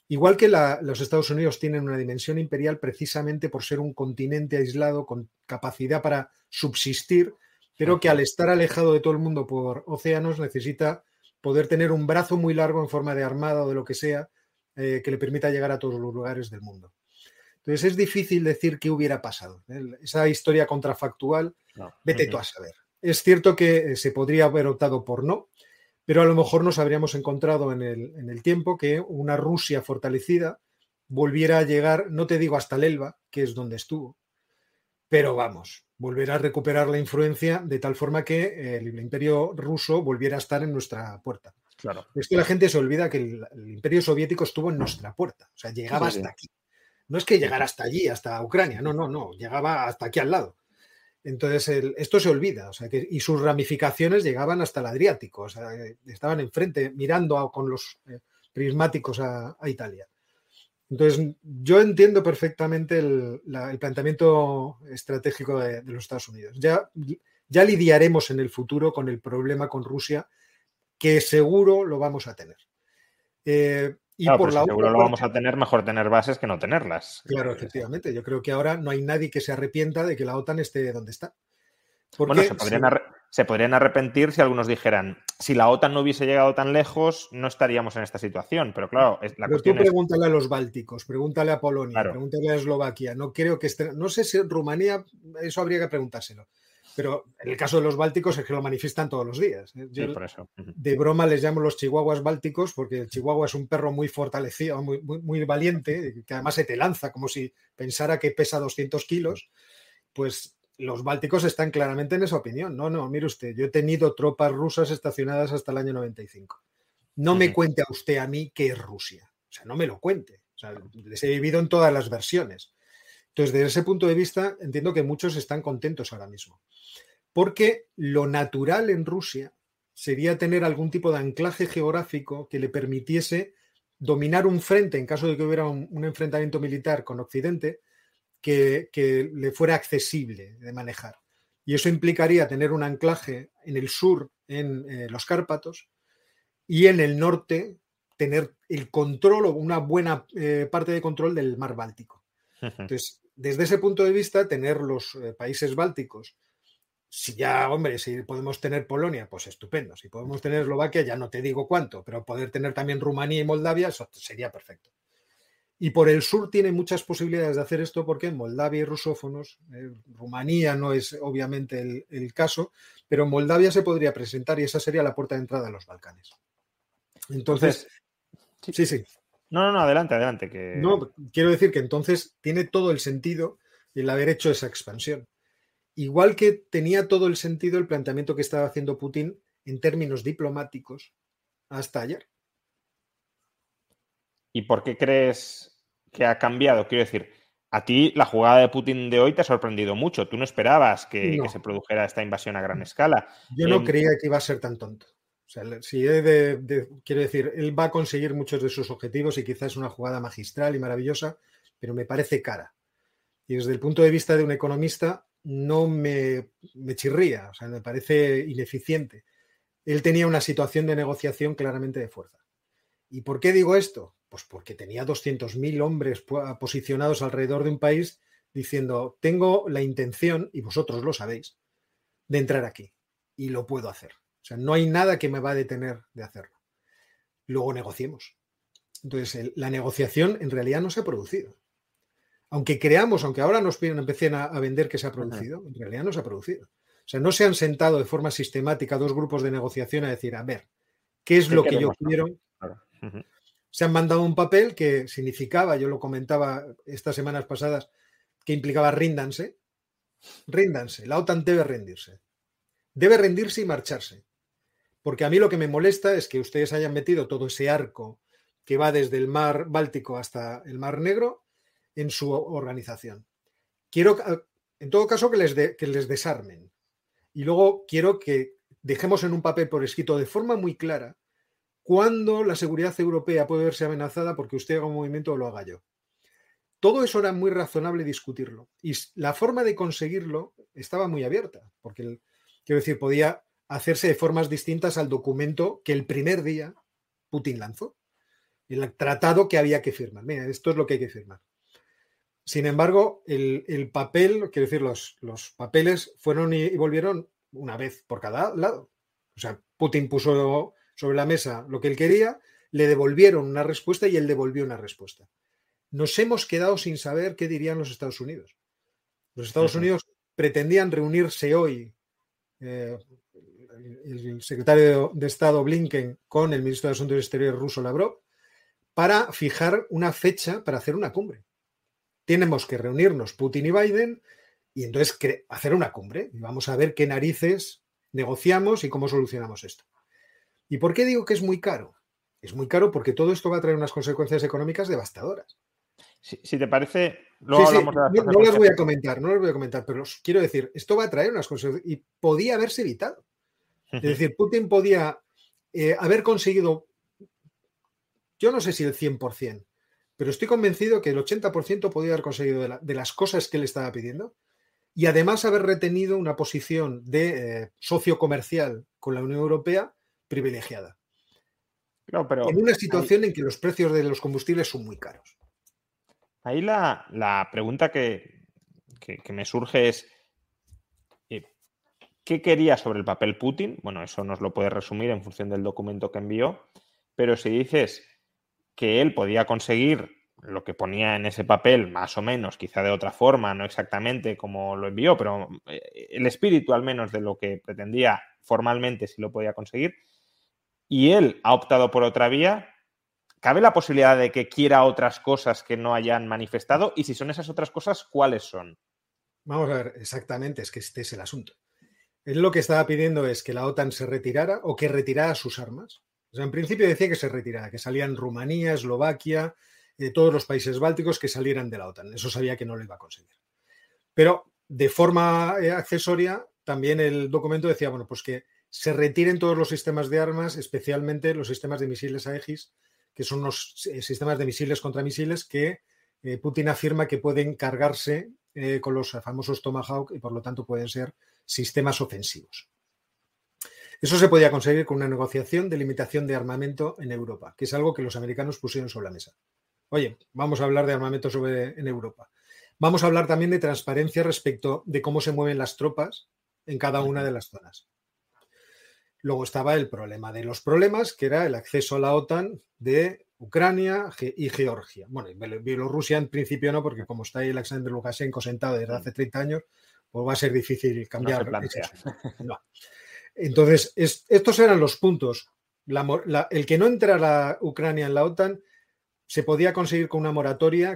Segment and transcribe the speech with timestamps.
[0.10, 5.06] Igual que los Estados Unidos tienen una dimensión imperial precisamente por ser un continente aislado
[5.06, 7.34] con capacidad para subsistir,
[7.80, 11.06] pero que al estar alejado de todo el mundo por océanos necesita
[11.40, 14.30] poder tener un brazo muy largo en forma de armada o de lo que sea
[14.76, 16.92] eh, que le permita llegar a todos los lugares del mundo.
[17.60, 19.64] Entonces es difícil decir qué hubiera pasado.
[20.02, 21.56] Esa historia contrafactual,
[22.04, 22.74] vete tú a saber.
[23.02, 25.48] Es cierto que eh, se podría haber optado por no,
[26.04, 30.60] pero a lo mejor nos habríamos encontrado en el, tiempo que una Rusia fortalecida
[31.08, 34.18] volviera a llegar, no te digo hasta el Elba, que es donde estuvo,
[35.10, 40.38] pero vamos, volver a recuperar la influencia de tal forma que el imperio ruso volviera
[40.38, 41.54] a estar en nuestra puerta.
[41.76, 42.06] Claro.
[42.14, 45.58] Es que la gente se olvida que el, imperio soviético estuvo en nuestra puerta, o
[45.58, 46.48] sea, llegaba hasta aquí.
[47.08, 50.30] No es que llegara hasta allí, hasta Ucrania, no, no, no, llegaba hasta aquí al
[50.30, 50.56] lado.
[51.24, 55.50] Entonces, esto se olvida, o sea, que, y sus ramificaciones llegaban hasta el Adriático, o
[55.50, 55.70] sea,
[56.06, 58.20] estaban enfrente, mirando con los eh,
[58.54, 60.08] prismáticos a, Italia.
[60.90, 63.42] Entonces, yo entiendo perfectamente el,
[63.80, 66.58] planteamiento estratégico de, los Estados Unidos.
[66.60, 66.90] Ya,
[67.48, 70.28] ya lidiaremos en el futuro con el problema con Rusia,
[70.98, 72.58] que seguro lo vamos a tener.
[73.46, 77.22] Eh, y por la seguro lo vamos a tener, mejor tener bases que no tenerlas.
[77.26, 78.14] Claro, efectivamente.
[78.14, 80.92] Yo creo que ahora no hay nadie que se arrepienta de que la OTAN esté
[80.92, 81.36] donde está.
[82.18, 82.42] Bueno,
[83.32, 87.48] se podrían, arrepentir si algunos dijeran, si la OTAN no hubiese llegado tan lejos, no
[87.48, 88.72] estaríamos en esta situación.
[88.74, 93.16] Pero claro, la Pero tú pregúntale a los bálticos, pregúntale a Polonia, pregúntale a Eslovaquia.
[93.16, 95.06] No creo que esté, no sé si Rumanía,
[95.42, 96.48] eso habría que preguntárselo.
[96.96, 99.74] Pero en el caso de los bálticos es que lo manifiestan todos los días.
[99.76, 99.88] ¿eh?
[100.76, 104.82] De broma les llamo los chihuahuas bálticos porque el chihuahua es un perro muy fortalecido,
[104.82, 109.50] muy, muy, valiente, que además se te lanza como si pensara que pesa 200 kilos.
[110.12, 112.76] Pues los bálticos están claramente en esa opinión.
[112.76, 116.64] No, no, mire usted, yo he tenido tropas rusas estacionadas hasta el año 95.
[117.18, 119.30] No me cuente a usted a mí qué es Rusia.
[119.50, 120.42] O sea, no me lo cuente.
[120.56, 122.74] O sea, les he vivido en todas las versiones.
[123.30, 126.62] Entonces, desde ese punto de vista, entiendo que muchos están contentos ahora mismo.
[127.34, 129.54] Porque lo natural en Rusia
[129.94, 133.54] sería tener algún tipo de anclaje geográfico que le permitiese
[133.98, 137.82] dominar un frente en caso de que hubiera un, enfrentamiento militar con Occidente
[138.42, 141.18] que, le fuera accesible de manejar.
[141.66, 145.90] Y eso implicaría tener un anclaje en el sur, en eh, los Cárpatos,
[146.68, 147.78] y en el norte
[148.18, 152.24] tener el control o una buena eh, parte de control del mar Báltico.
[152.62, 156.36] Entonces, desde ese punto de vista, tener los eh, países bálticos,
[157.08, 159.96] si ya, hombre, si podemos tener Polonia, pues estupendo.
[159.96, 163.46] Si podemos tener Eslovaquia, ya no te digo cuánto, pero poder tener también Rumanía y
[163.46, 164.92] Moldavia, eso sería perfecto.
[165.82, 169.92] Y por el sur tiene muchas posibilidades de hacer esto porque Moldavia y rusófonos, eh,
[170.14, 172.74] Rumanía no es obviamente el, caso,
[173.08, 176.32] pero Moldavia se podría presentar y esa sería la puerta de entrada a los Balcanes.
[177.30, 177.88] Entonces,
[178.62, 179.04] sí, sí.
[179.50, 180.50] No, no, no, adelante, adelante.
[180.50, 180.76] Que...
[180.76, 183.58] No, quiero decir que entonces tiene todo el sentido
[183.96, 185.28] el haber hecho esa expansión.
[185.96, 191.14] Igual que tenía todo el sentido el planteamiento que estaba haciendo Putin en términos diplomáticos
[191.70, 192.28] hasta ayer.
[194.54, 195.78] ¿Y por qué crees
[196.12, 196.88] que ha cambiado?
[196.88, 197.30] Quiero decir,
[197.72, 200.28] a ti la jugada de Putin de hoy te ha sorprendido mucho.
[200.28, 203.28] Tú no esperabas que, se produjera esta invasión a gran escala.
[203.56, 205.06] Yo no creía que iba a ser tan tonto.
[205.46, 209.44] O sea, si de, quiero decir, él va a conseguir muchos de sus objetivos y
[209.44, 211.38] quizás es una jugada magistral y maravillosa,
[211.80, 212.76] pero me parece cara.
[213.48, 217.68] Y desde el punto de vista de un economista, no me, me chirría, o sea,
[217.68, 219.24] me parece ineficiente.
[219.86, 222.38] Él tenía una situación de negociación claramente de fuerza.
[223.10, 224.16] ¿Y por qué digo esto?
[224.30, 226.24] Pues porque tenía 200.000 hombres
[226.60, 228.22] posicionados alrededor de un país
[228.54, 231.58] diciendo, tengo la intención, y vosotros lo sabéis,
[232.28, 232.94] de entrar aquí.
[233.36, 234.12] Y lo puedo hacer.
[234.42, 236.58] O sea, no hay nada que me va a detener de hacerlo.
[237.48, 238.38] Luego negociemos.
[239.04, 241.58] Entonces, la negociación en realidad no se ha producido.
[242.52, 246.14] Aunque creamos, aunque ahora nos empiecen a, vender que se ha producido, en realidad no
[246.14, 246.66] se ha producido.
[246.66, 250.36] O sea, no se han sentado de forma sistemática dos grupos de negociación a decir,
[250.36, 250.68] a ver,
[251.24, 252.28] ¿qué es lo que yo quiero?
[253.72, 257.90] Se han mandado un papel que significaba, yo lo comentaba estas semanas pasadas,
[258.46, 259.58] que implicaba ríndanse.
[260.48, 261.06] Ríndanse.
[261.06, 262.20] La OTAN debe rendirse.
[262.94, 264.26] Debe rendirse y marcharse.
[265.02, 268.20] Porque a mí lo que me molesta es que ustedes hayan metido todo ese arco
[268.66, 271.46] que va desde el mar Báltico hasta el mar Negro
[271.96, 273.26] en su organización.
[273.90, 274.18] Quiero,
[274.80, 276.72] en todo caso, que les, que les desarmen.
[277.34, 281.18] Y luego quiero que dejemos en un papel por escrito de forma muy clara
[281.90, 285.66] cuándo la seguridad europea puede verse amenazada porque usted haga un movimiento o lo haga
[285.66, 285.82] yo.
[286.80, 288.70] Todo eso era muy razonable discutirlo.
[288.80, 292.22] Y la forma de conseguirlo estaba muy abierta, porque,
[292.64, 296.76] quiero decir, podía hacerse de formas distintas al documento que el primer día
[297.28, 297.98] Putin lanzó.
[298.68, 300.24] El tratado que había que firmar.
[300.24, 301.42] Mira, esto es lo que hay que firmar.
[302.46, 308.56] Sin embargo, el, papel, quiero decir, los, papeles fueron y, volvieron una vez por cada
[308.56, 308.92] lado.
[309.36, 314.06] O sea, Putin puso sobre la mesa lo que él quería, le devolvieron una respuesta
[314.10, 315.30] y él devolvió una respuesta.
[315.92, 318.58] Nos hemos quedado sin saber qué dirían los Estados Unidos.
[319.34, 321.94] Los Estados Unidos pretendían reunirse hoy
[322.60, 322.98] eh,
[324.04, 328.20] el secretario de Estado Blinken con el ministro de Asuntos Exteriores ruso Lavrov
[328.94, 331.46] para fijar una fecha para hacer una cumbre.
[332.26, 334.22] Tenemos que reunirnos Putin y Biden
[334.74, 339.64] y entonces hacer una cumbre y vamos a ver qué narices negociamos y cómo solucionamos
[339.64, 339.86] esto.
[340.70, 341.96] ¿Y por qué digo que es muy caro?
[342.42, 345.58] Es muy caro porque todo esto va a traer unas consecuencias económicas devastadoras.
[346.22, 350.42] Si, te parece, no, las voy a comentar, no las voy a comentar, pero quiero
[350.42, 353.26] decir, esto va a traer unas consecuencias y podía haberse evitado.
[353.92, 355.20] Es decir, Putin podía
[355.74, 356.88] eh, haber conseguido,
[358.38, 359.66] yo no sé si el 100%,
[360.16, 363.92] pero estoy convencido que el 80% podía haber conseguido de, las cosas que él estaba
[363.92, 364.36] pidiendo
[364.94, 369.96] y además haber retenido una posición de eh, socio comercial con la Unión Europea
[370.30, 370.98] privilegiada.
[372.06, 375.38] pero en una situación en que los precios de los combustibles son muy caros.
[376.44, 378.46] Ahí la, pregunta que,
[379.30, 380.10] me surge es,
[381.30, 381.44] eh,
[382.24, 383.78] ¿qué quería sobre el papel Putin?
[383.84, 386.70] Bueno, eso nos lo puede resumir en función del documento que envió,
[387.16, 388.08] pero si dices
[388.76, 392.92] que él podía conseguir lo que ponía en ese papel, más o menos, quizá de
[392.92, 397.38] otra forma, no exactamente como lo envió, pero eh, el espíritu al menos de lo
[397.38, 399.96] que pretendía formalmente si lo podía conseguir,
[400.90, 402.76] y él ha optado por otra vía,
[403.40, 406.92] ¿cabe la posibilidad de que quiera otras cosas que no hayan manifestado?
[406.96, 408.78] Y si son esas otras cosas, ¿cuáles son?
[409.46, 411.54] Vamos a ver, exactamente, es que este es el asunto.
[412.26, 415.60] Él lo que estaba pidiendo es que la OTAN se retirara o que retirara sus
[415.60, 416.02] armas.
[416.32, 419.56] O sea, en principio decía que se retirara, que salían Rumanía, Eslovaquia,
[419.98, 422.14] eh, todos los países bálticos que salieran de la OTAN.
[422.14, 423.38] Eso sabía que no lo iba a conseguir.
[424.14, 429.58] Pero de forma eh, accesoria, también el documento decía, bueno, pues que se retiren todos
[429.58, 432.74] los sistemas de armas, especialmente los sistemas de misiles Aegis,
[433.14, 435.82] que son los eh, sistemas de misiles contra misiles que
[436.42, 438.30] Putin afirma que pueden cargarse
[438.82, 441.14] con los famosos Tomahawk y por lo tanto pueden ser
[441.46, 442.70] sistemas ofensivos.
[444.02, 447.74] Eso se podía conseguir con una negociación de limitación de armamento en Europa, que es
[447.74, 449.34] algo que los americanos pusieron sobre la mesa.
[449.90, 452.30] Oye, vamos a hablar de armamento sobre, en Europa.
[452.78, 456.30] Vamos a hablar también de transparencia respecto de cómo se mueven las tropas
[456.66, 457.90] en cada una de las zonas.
[459.22, 463.26] Luego estaba el problema de los problemas, que era el acceso a la OTAN de
[463.38, 465.08] Ucrania y Georgia.
[465.10, 465.30] Bueno,
[465.62, 469.64] Bielorrusia en principio no, porque como está ahí Alexander Lukashenko sentado desde hace 30 años,
[470.12, 471.50] pues va a ser difícil cambiar.
[472.40, 472.60] No
[473.36, 475.50] entonces, estos eran los puntos.
[476.50, 478.62] el que no entrara Ucrania en la OTAN
[479.26, 480.96] se podía conseguir con una moratoria.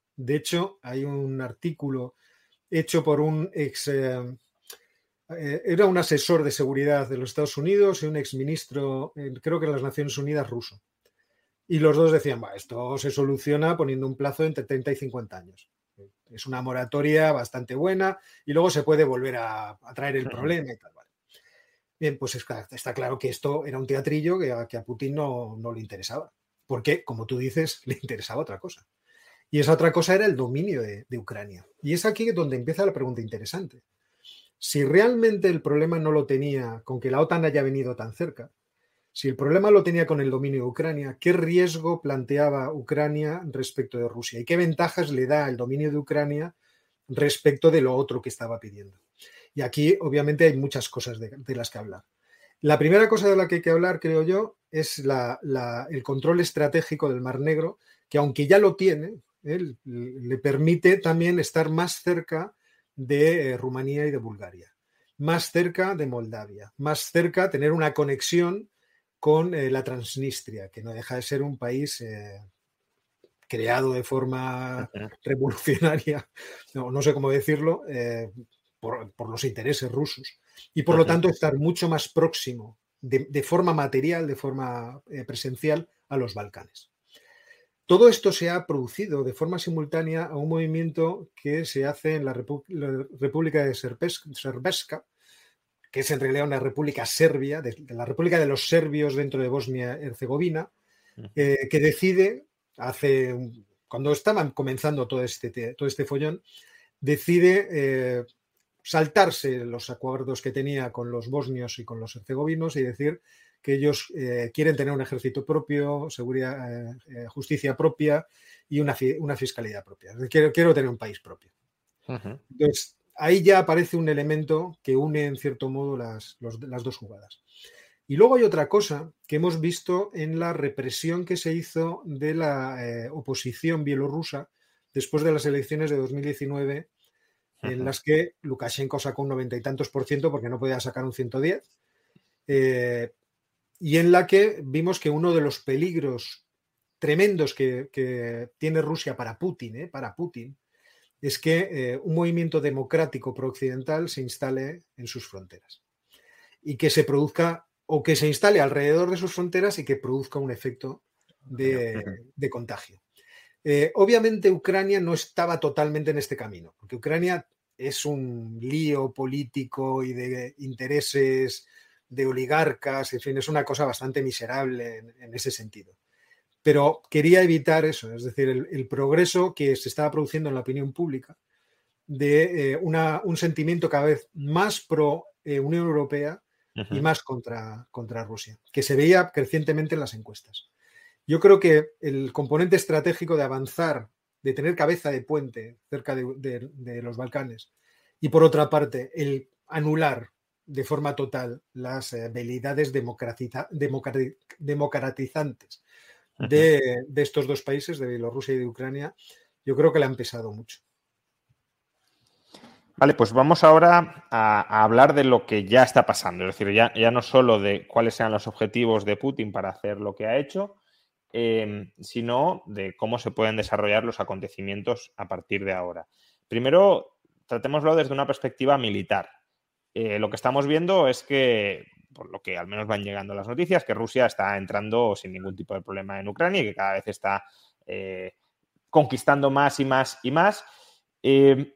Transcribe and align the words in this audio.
De 0.15 0.35
hecho, 0.35 0.79
hay 0.81 1.05
un 1.05 1.41
artículo 1.41 2.15
hecho 2.69 3.03
por 3.03 3.21
un 3.21 3.49
ex. 3.53 3.87
Eh, 3.87 4.37
eh, 5.37 5.61
era 5.65 5.85
un 5.85 5.97
asesor 5.97 6.43
de 6.43 6.51
seguridad 6.51 7.07
de 7.07 7.17
los 7.17 7.29
Estados 7.29 7.57
Unidos 7.57 8.03
y 8.03 8.07
un 8.07 8.17
ex 8.17 8.33
ministro, 8.33 9.13
eh, 9.15 9.33
creo 9.41 9.59
que 9.59 9.65
en 9.65 9.71
las 9.71 9.83
Naciones 9.83 10.17
Unidas 10.17 10.49
ruso. 10.49 10.81
Y 11.67 11.79
los 11.79 11.95
dos 11.95 12.11
decían, 12.11 12.41
esto 12.55 12.97
se 12.97 13.11
soluciona 13.11 13.77
poniendo 13.77 14.05
un 14.05 14.17
plazo 14.17 14.43
entre 14.43 14.65
30 14.65 14.91
y 14.91 14.95
50 14.97 15.37
años. 15.37 15.69
Es 16.29 16.45
una 16.45 16.61
moratoria 16.61 17.31
bastante 17.31 17.75
buena 17.75 18.19
y 18.45 18.53
luego 18.53 18.69
se 18.69 18.83
puede 18.83 19.03
volver 19.03 19.37
a, 19.37 19.77
traer 19.95 20.17
el 20.17 20.29
problema 20.29 20.71
y 20.71 20.77
tal. 20.77 20.91
Bien, 21.99 22.17
pues 22.17 22.33
está, 22.33 22.93
claro 22.95 23.19
que 23.19 23.29
esto 23.29 23.65
era 23.67 23.77
un 23.77 23.85
teatrillo 23.85 24.39
que 24.39 24.51
a, 24.51 24.83
Putin 24.83 25.13
no, 25.13 25.71
le 25.71 25.79
interesaba, 25.79 26.33
porque, 26.65 27.03
como 27.03 27.27
tú 27.27 27.37
dices, 27.37 27.81
le 27.85 27.99
interesaba 28.01 28.41
otra 28.41 28.59
cosa. 28.59 28.87
Y 29.51 29.59
esa 29.59 29.73
otra 29.73 29.91
cosa 29.91 30.15
era 30.15 30.25
el 30.25 30.37
dominio 30.37 30.81
de, 30.81 31.05
Ucrania. 31.17 31.67
Y 31.83 31.93
es 31.93 32.05
aquí 32.05 32.31
donde 32.31 32.55
empieza 32.55 32.85
la 32.85 32.93
pregunta 32.93 33.19
interesante. 33.19 33.83
Si 34.57 34.85
realmente 34.85 35.49
el 35.49 35.61
problema 35.61 35.99
no 35.99 36.13
lo 36.13 36.25
tenía 36.25 36.81
con 36.85 37.01
que 37.01 37.11
la 37.11 37.19
OTAN 37.19 37.43
haya 37.43 37.61
venido 37.61 37.95
tan 37.95 38.13
cerca, 38.13 38.49
Si 39.13 39.27
el 39.27 39.35
problema 39.35 39.71
lo 39.71 39.83
tenía 39.83 40.05
con 40.07 40.21
el 40.21 40.29
dominio 40.31 40.61
de 40.61 40.67
Ucrania, 40.67 41.17
¿qué 41.19 41.33
riesgo 41.33 42.01
planteaba 42.01 42.71
Ucrania 42.71 43.41
respecto 43.51 43.97
de 43.97 44.07
Rusia? 44.07 44.39
¿Y 44.39 44.45
qué 44.45 44.55
ventajas 44.55 45.11
le 45.11 45.25
da 45.25 45.49
el 45.49 45.57
dominio 45.57 45.91
de 45.91 45.97
Ucrania 45.97 46.55
respecto 47.09 47.71
de 47.71 47.81
lo 47.81 47.93
otro 47.93 48.21
que 48.21 48.29
estaba 48.29 48.57
pidiendo? 48.57 48.97
Y 49.53 49.63
aquí, 49.63 49.97
obviamente, 49.99 50.45
hay 50.45 50.55
muchas 50.55 50.87
cosas 50.87 51.19
de, 51.19 51.55
las 51.55 51.69
que 51.69 51.79
hablar. 51.79 52.05
La 52.61 52.79
primera 52.79 53.09
cosa 53.09 53.27
de 53.27 53.35
la 53.35 53.49
que 53.49 53.55
hay 53.55 53.61
que 53.61 53.69
hablar, 53.69 53.99
creo 53.99 54.23
yo, 54.23 54.55
es 54.71 54.99
el 54.99 56.03
control 56.03 56.39
estratégico 56.39 57.09
del 57.09 57.19
Mar 57.19 57.41
Negro, 57.41 57.79
que 58.07 58.17
aunque 58.17 58.47
ya 58.47 58.59
lo 58.59 58.77
tiene, 58.77 59.15
¿eh? 59.43 59.75
le 59.85 60.37
permite 60.37 60.97
también 60.97 61.39
estar 61.39 61.69
más 61.69 62.01
cerca 62.01 62.53
de 62.95 63.51
eh, 63.51 63.57
Rumanía 63.57 64.05
y 64.05 64.11
de 64.11 64.17
Bulgaria, 64.17 64.73
más 65.17 65.51
cerca 65.51 65.95
de 65.95 66.07
Moldavia, 66.07 66.73
más 66.77 67.11
cerca 67.11 67.49
tener 67.49 67.71
una 67.71 67.93
conexión 67.93 68.69
con 69.19 69.53
eh, 69.53 69.69
la 69.69 69.83
Transnistria, 69.83 70.69
que 70.69 70.83
no 70.83 70.93
deja 70.93 71.15
de 71.15 71.21
ser 71.21 71.41
un 71.41 71.57
país 71.57 72.03
creado 73.47 73.93
de 73.93 74.03
forma 74.03 74.89
revolucionaria, 75.23 76.27
no, 76.73 77.01
sé 77.01 77.13
cómo 77.13 77.29
decirlo, 77.29 77.81
por, 78.79 79.29
los 79.29 79.43
intereses 79.43 79.91
rusos. 79.91 80.39
Y 80.73 80.83
por 80.83 80.95
lo 80.95 81.05
tanto 81.05 81.27
estar 81.27 81.57
mucho 81.57 81.89
más 81.89 82.07
próximo 82.09 82.79
de 83.01 83.43
forma 83.43 83.73
material, 83.73 84.25
de 84.25 84.35
forma 84.35 85.01
presencial, 85.27 85.89
a 86.07 86.17
los 86.17 86.33
Balcanes. 86.33 86.90
Todo 87.85 88.07
esto 88.07 88.31
se 88.31 88.49
ha 88.49 88.65
producido 88.65 89.23
de 89.23 89.33
forma 89.33 89.59
simultánea 89.59 90.25
a 90.25 90.37
un 90.37 90.49
movimiento 90.49 91.29
que 91.35 91.65
se 91.65 91.85
hace 91.85 92.15
en 92.15 92.25
la, 92.25 92.33
República 92.33 93.65
de 93.65 93.73
Serbesca, 93.73 95.05
que 95.91 95.99
es 95.99 96.11
en 96.11 96.19
realidad 96.19 96.45
una 96.45 96.59
república 96.59 97.05
serbia, 97.05 97.61
de, 97.61 97.75
la 97.89 98.05
República 98.05 98.39
de 98.39 98.45
los 98.45 98.67
Serbios 98.67 99.15
dentro 99.15 99.41
de 99.41 99.49
Bosnia-Herzegovina, 99.49 100.71
eh, 101.35 101.67
que 101.69 101.79
decide, 101.79 102.45
hace, 102.77 103.35
cuando 103.87 104.13
estaban 104.13 104.51
comenzando 104.51 105.07
todo 105.07 105.23
este, 105.23 105.73
todo 105.73 105.87
este 105.87 106.05
follón, 106.05 106.41
decide 107.01 107.67
eh, 107.71 108.25
saltarse 108.81 109.65
los 109.65 109.89
acuerdos 109.89 110.41
que 110.41 110.51
tenía 110.51 110.91
con 110.91 111.11
los 111.11 111.29
bosnios 111.29 111.77
y 111.79 111.85
con 111.85 111.99
los 111.99 112.15
herzegovinos 112.15 112.75
y 112.77 112.83
decir 112.83 113.21
que 113.61 113.75
ellos 113.75 114.11
eh, 114.15 114.51
quieren 114.53 114.75
tener 114.75 114.93
un 114.93 115.01
ejército 115.01 115.45
propio, 115.45 116.09
seguridad, 116.09 116.91
eh, 116.91 116.97
eh, 117.07 117.25
justicia 117.27 117.77
propia 117.77 118.25
y 118.67 118.79
una, 118.79 118.95
una 119.19 119.35
fiscalidad 119.35 119.83
propia. 119.83 120.13
Quiero, 120.29 120.51
quiero, 120.51 120.73
tener 120.73 120.89
un 120.89 120.97
país 120.97 121.19
propio. 121.19 121.51
Entonces, 122.07 122.97
ahí 123.15 123.43
ya 123.43 123.59
aparece 123.59 123.95
un 123.95 124.09
elemento 124.09 124.77
que 124.81 124.95
une 124.95 125.25
en 125.25 125.37
cierto 125.37 125.69
modo 125.69 125.95
las, 125.95 126.37
las 126.39 126.83
dos 126.83 126.97
jugadas. 126.97 127.41
Y 128.07 128.17
luego 128.17 128.35
hay 128.35 128.43
otra 128.43 128.67
cosa 128.67 129.13
que 129.27 129.37
hemos 129.37 129.61
visto 129.61 130.11
en 130.13 130.39
la 130.39 130.51
represión 130.51 131.23
que 131.23 131.37
se 131.37 131.53
hizo 131.53 132.01
de 132.03 132.33
la 132.33 133.09
oposición 133.13 133.85
bielorrusa 133.85 134.49
después 134.93 135.23
de 135.23 135.31
las 135.31 135.45
elecciones 135.45 135.89
de 135.89 135.97
2019, 135.97 136.89
en 137.61 137.85
las 137.85 138.01
que 138.01 138.33
Lukashenko 138.41 138.99
sacó 138.99 139.21
un 139.21 139.29
noventa 139.29 139.55
y 139.55 139.61
tantos 139.61 139.89
por 139.89 140.03
ciento 140.03 140.31
porque 140.31 140.49
no 140.49 140.59
podía 140.59 140.81
sacar 140.81 141.05
un 141.05 141.13
110 141.13 141.63
y 143.83 143.97
en 143.97 144.11
la 144.11 144.27
que 144.27 144.61
vimos 144.63 144.99
que 144.99 145.09
uno 145.09 145.33
de 145.33 145.41
los 145.41 145.59
peligros 145.59 146.45
tremendos 146.99 147.55
que, 147.55 148.49
tiene 148.59 148.79
Rusia 148.79 149.17
para 149.17 149.39
Putin, 149.39 149.75
¿eh? 149.75 149.87
para 149.87 150.15
Putin, 150.15 150.55
es 151.19 151.39
que 151.39 151.69
eh, 151.71 151.97
un 151.97 152.13
movimiento 152.13 152.61
democrático 152.61 153.33
prooccidental 153.33 154.07
se 154.07 154.21
instale 154.21 154.83
en 154.97 155.07
sus 155.07 155.27
fronteras 155.27 155.81
y 156.61 156.77
que 156.77 156.91
se 156.91 157.03
produzca 157.03 157.67
o 157.87 158.03
que 158.03 158.15
se 158.15 158.27
instale 158.27 158.61
alrededor 158.61 159.09
de 159.09 159.17
sus 159.17 159.33
fronteras 159.33 159.79
y 159.79 159.83
que 159.83 159.95
produzca 159.95 160.37
un 160.37 160.51
efecto 160.51 161.01
de, 161.39 162.49
contagio. 162.51 163.01
Eh, 163.63 163.91
obviamente 163.95 164.51
Ucrania 164.51 164.99
no 164.99 165.15
estaba 165.15 165.59
totalmente 165.59 166.11
en 166.11 166.19
este 166.19 166.37
camino, 166.37 166.75
porque 166.79 166.97
Ucrania 166.97 167.47
es 167.75 168.05
un 168.05 168.59
lío 168.61 169.11
político 169.11 170.03
y 170.03 170.13
de 170.13 170.53
intereses 170.59 171.65
de 172.11 172.25
oligarcas, 172.25 173.13
en 173.13 173.21
fin, 173.21 173.37
es 173.37 173.47
una 173.47 173.63
cosa 173.63 173.85
bastante 173.85 174.21
miserable 174.21 174.97
en, 175.17 175.33
ese 175.33 175.49
sentido. 175.49 175.95
Pero 176.61 177.01
quería 177.09 177.41
evitar 177.41 177.85
eso, 177.85 178.13
es 178.13 178.25
decir, 178.25 178.49
el, 178.49 178.87
progreso 178.89 179.55
que 179.55 179.77
se 179.77 179.87
estaba 179.87 180.11
produciendo 180.11 180.49
en 180.49 180.55
la 180.55 180.61
opinión 180.61 180.91
pública 180.91 181.37
de 182.05 182.73
eh, 182.73 182.77
un 182.77 183.37
sentimiento 183.37 183.89
cada 183.89 184.07
vez 184.07 184.29
más 184.33 184.81
pro 184.81 185.23
eh, 185.45 185.61
Unión 185.61 185.85
Europea 185.85 186.43
y 186.73 187.01
más 187.01 187.23
contra, 187.23 187.87
contra 187.91 188.25
Rusia, 188.25 188.57
que 188.71 188.83
se 188.83 188.95
veía 188.95 189.31
crecientemente 189.33 189.95
en 189.95 190.01
las 190.01 190.13
encuestas. 190.13 190.69
Yo 191.25 191.39
creo 191.39 191.59
que 191.59 191.91
el 192.01 192.33
componente 192.33 192.75
estratégico 192.75 193.37
de 193.37 193.43
avanzar, 193.43 194.09
de 194.41 194.53
tener 194.53 194.75
cabeza 194.75 195.11
de 195.11 195.21
puente 195.21 195.77
cerca 195.89 196.13
de 196.13 197.01
los 197.01 197.15
Balcanes, 197.15 197.71
y 198.19 198.29
por 198.29 198.43
otra 198.43 198.69
parte, 198.69 199.11
el 199.15 199.49
anular 199.67 200.29
de 200.65 200.83
forma 200.83 201.15
total 201.15 201.61
las 201.73 202.13
eh, 202.13 202.25
habilidades 202.25 202.93
democratizantes 202.93 205.83
de, 206.37 207.05
estos 207.15 207.47
dos 207.47 207.61
países, 207.61 207.99
de 207.99 208.07
Bielorrusia 208.07 208.55
y 208.55 208.59
de 208.59 208.67
Ucrania, 208.67 209.15
yo 209.65 209.75
creo 209.75 209.93
que 209.93 209.99
le 209.99 210.05
han 210.05 210.15
pesado 210.15 210.51
mucho. 210.51 210.79
Vale, 212.97 213.13
pues 213.15 213.33
vamos 213.33 213.63
ahora 213.63 214.27
a, 214.29 214.83
hablar 214.83 215.15
de 215.15 215.23
lo 215.23 215.45
que 215.45 215.65
ya 215.65 215.83
está 215.83 216.05
pasando, 216.05 216.47
es 216.47 216.55
decir, 216.55 216.73
ya, 216.73 216.93
ya, 216.93 217.09
no 217.09 217.21
solo 217.21 217.59
de 217.59 217.87
cuáles 217.87 218.15
sean 218.15 218.31
los 218.31 218.47
objetivos 218.47 219.05
de 219.05 219.17
Putin 219.17 219.51
para 219.51 219.69
hacer 219.69 219.99
lo 219.99 220.15
que 220.15 220.27
ha 220.27 220.37
hecho, 220.37 220.75
em, 221.31 221.91
sino 221.99 222.63
de 222.67 222.95
cómo 222.95 223.17
se 223.17 223.31
pueden 223.31 223.55
desarrollar 223.55 224.03
los 224.03 224.19
acontecimientos 224.19 225.13
a 225.17 225.27
partir 225.27 225.65
de 225.65 225.73
ahora. 225.73 226.07
Primero, 226.47 227.17
tratémoslo 227.47 227.95
desde 227.95 228.13
una 228.13 228.27
perspectiva 228.27 228.77
militar. 228.77 229.29
Eh, 229.93 230.19
lo 230.19 230.29
que 230.29 230.35
estamos 230.35 230.67
viendo 230.67 231.07
es 231.07 231.23
que, 231.23 231.85
por 232.13 232.29
lo 232.29 232.41
que 232.41 232.57
al 232.57 232.67
menos 232.67 232.87
van 232.87 233.03
llegando 233.03 233.33
las 233.33 233.47
noticias, 233.47 233.83
que 233.83 233.93
Rusia 233.93 234.25
está 234.25 234.57
entrando 234.57 235.15
sin 235.15 235.33
ningún 235.33 235.55
tipo 235.55 235.73
de 235.73 235.81
problema 235.81 236.19
en 236.19 236.27
Ucrania 236.27 236.61
y 236.61 236.65
que 236.65 236.75
cada 236.75 236.93
vez 236.93 237.07
está 237.07 237.43
eh, 237.85 238.35
conquistando 238.89 239.49
más 239.49 239.79
y 239.79 239.85
más 239.85 240.19
y 240.23 240.31
más. 240.31 240.63
Eh, 241.23 241.75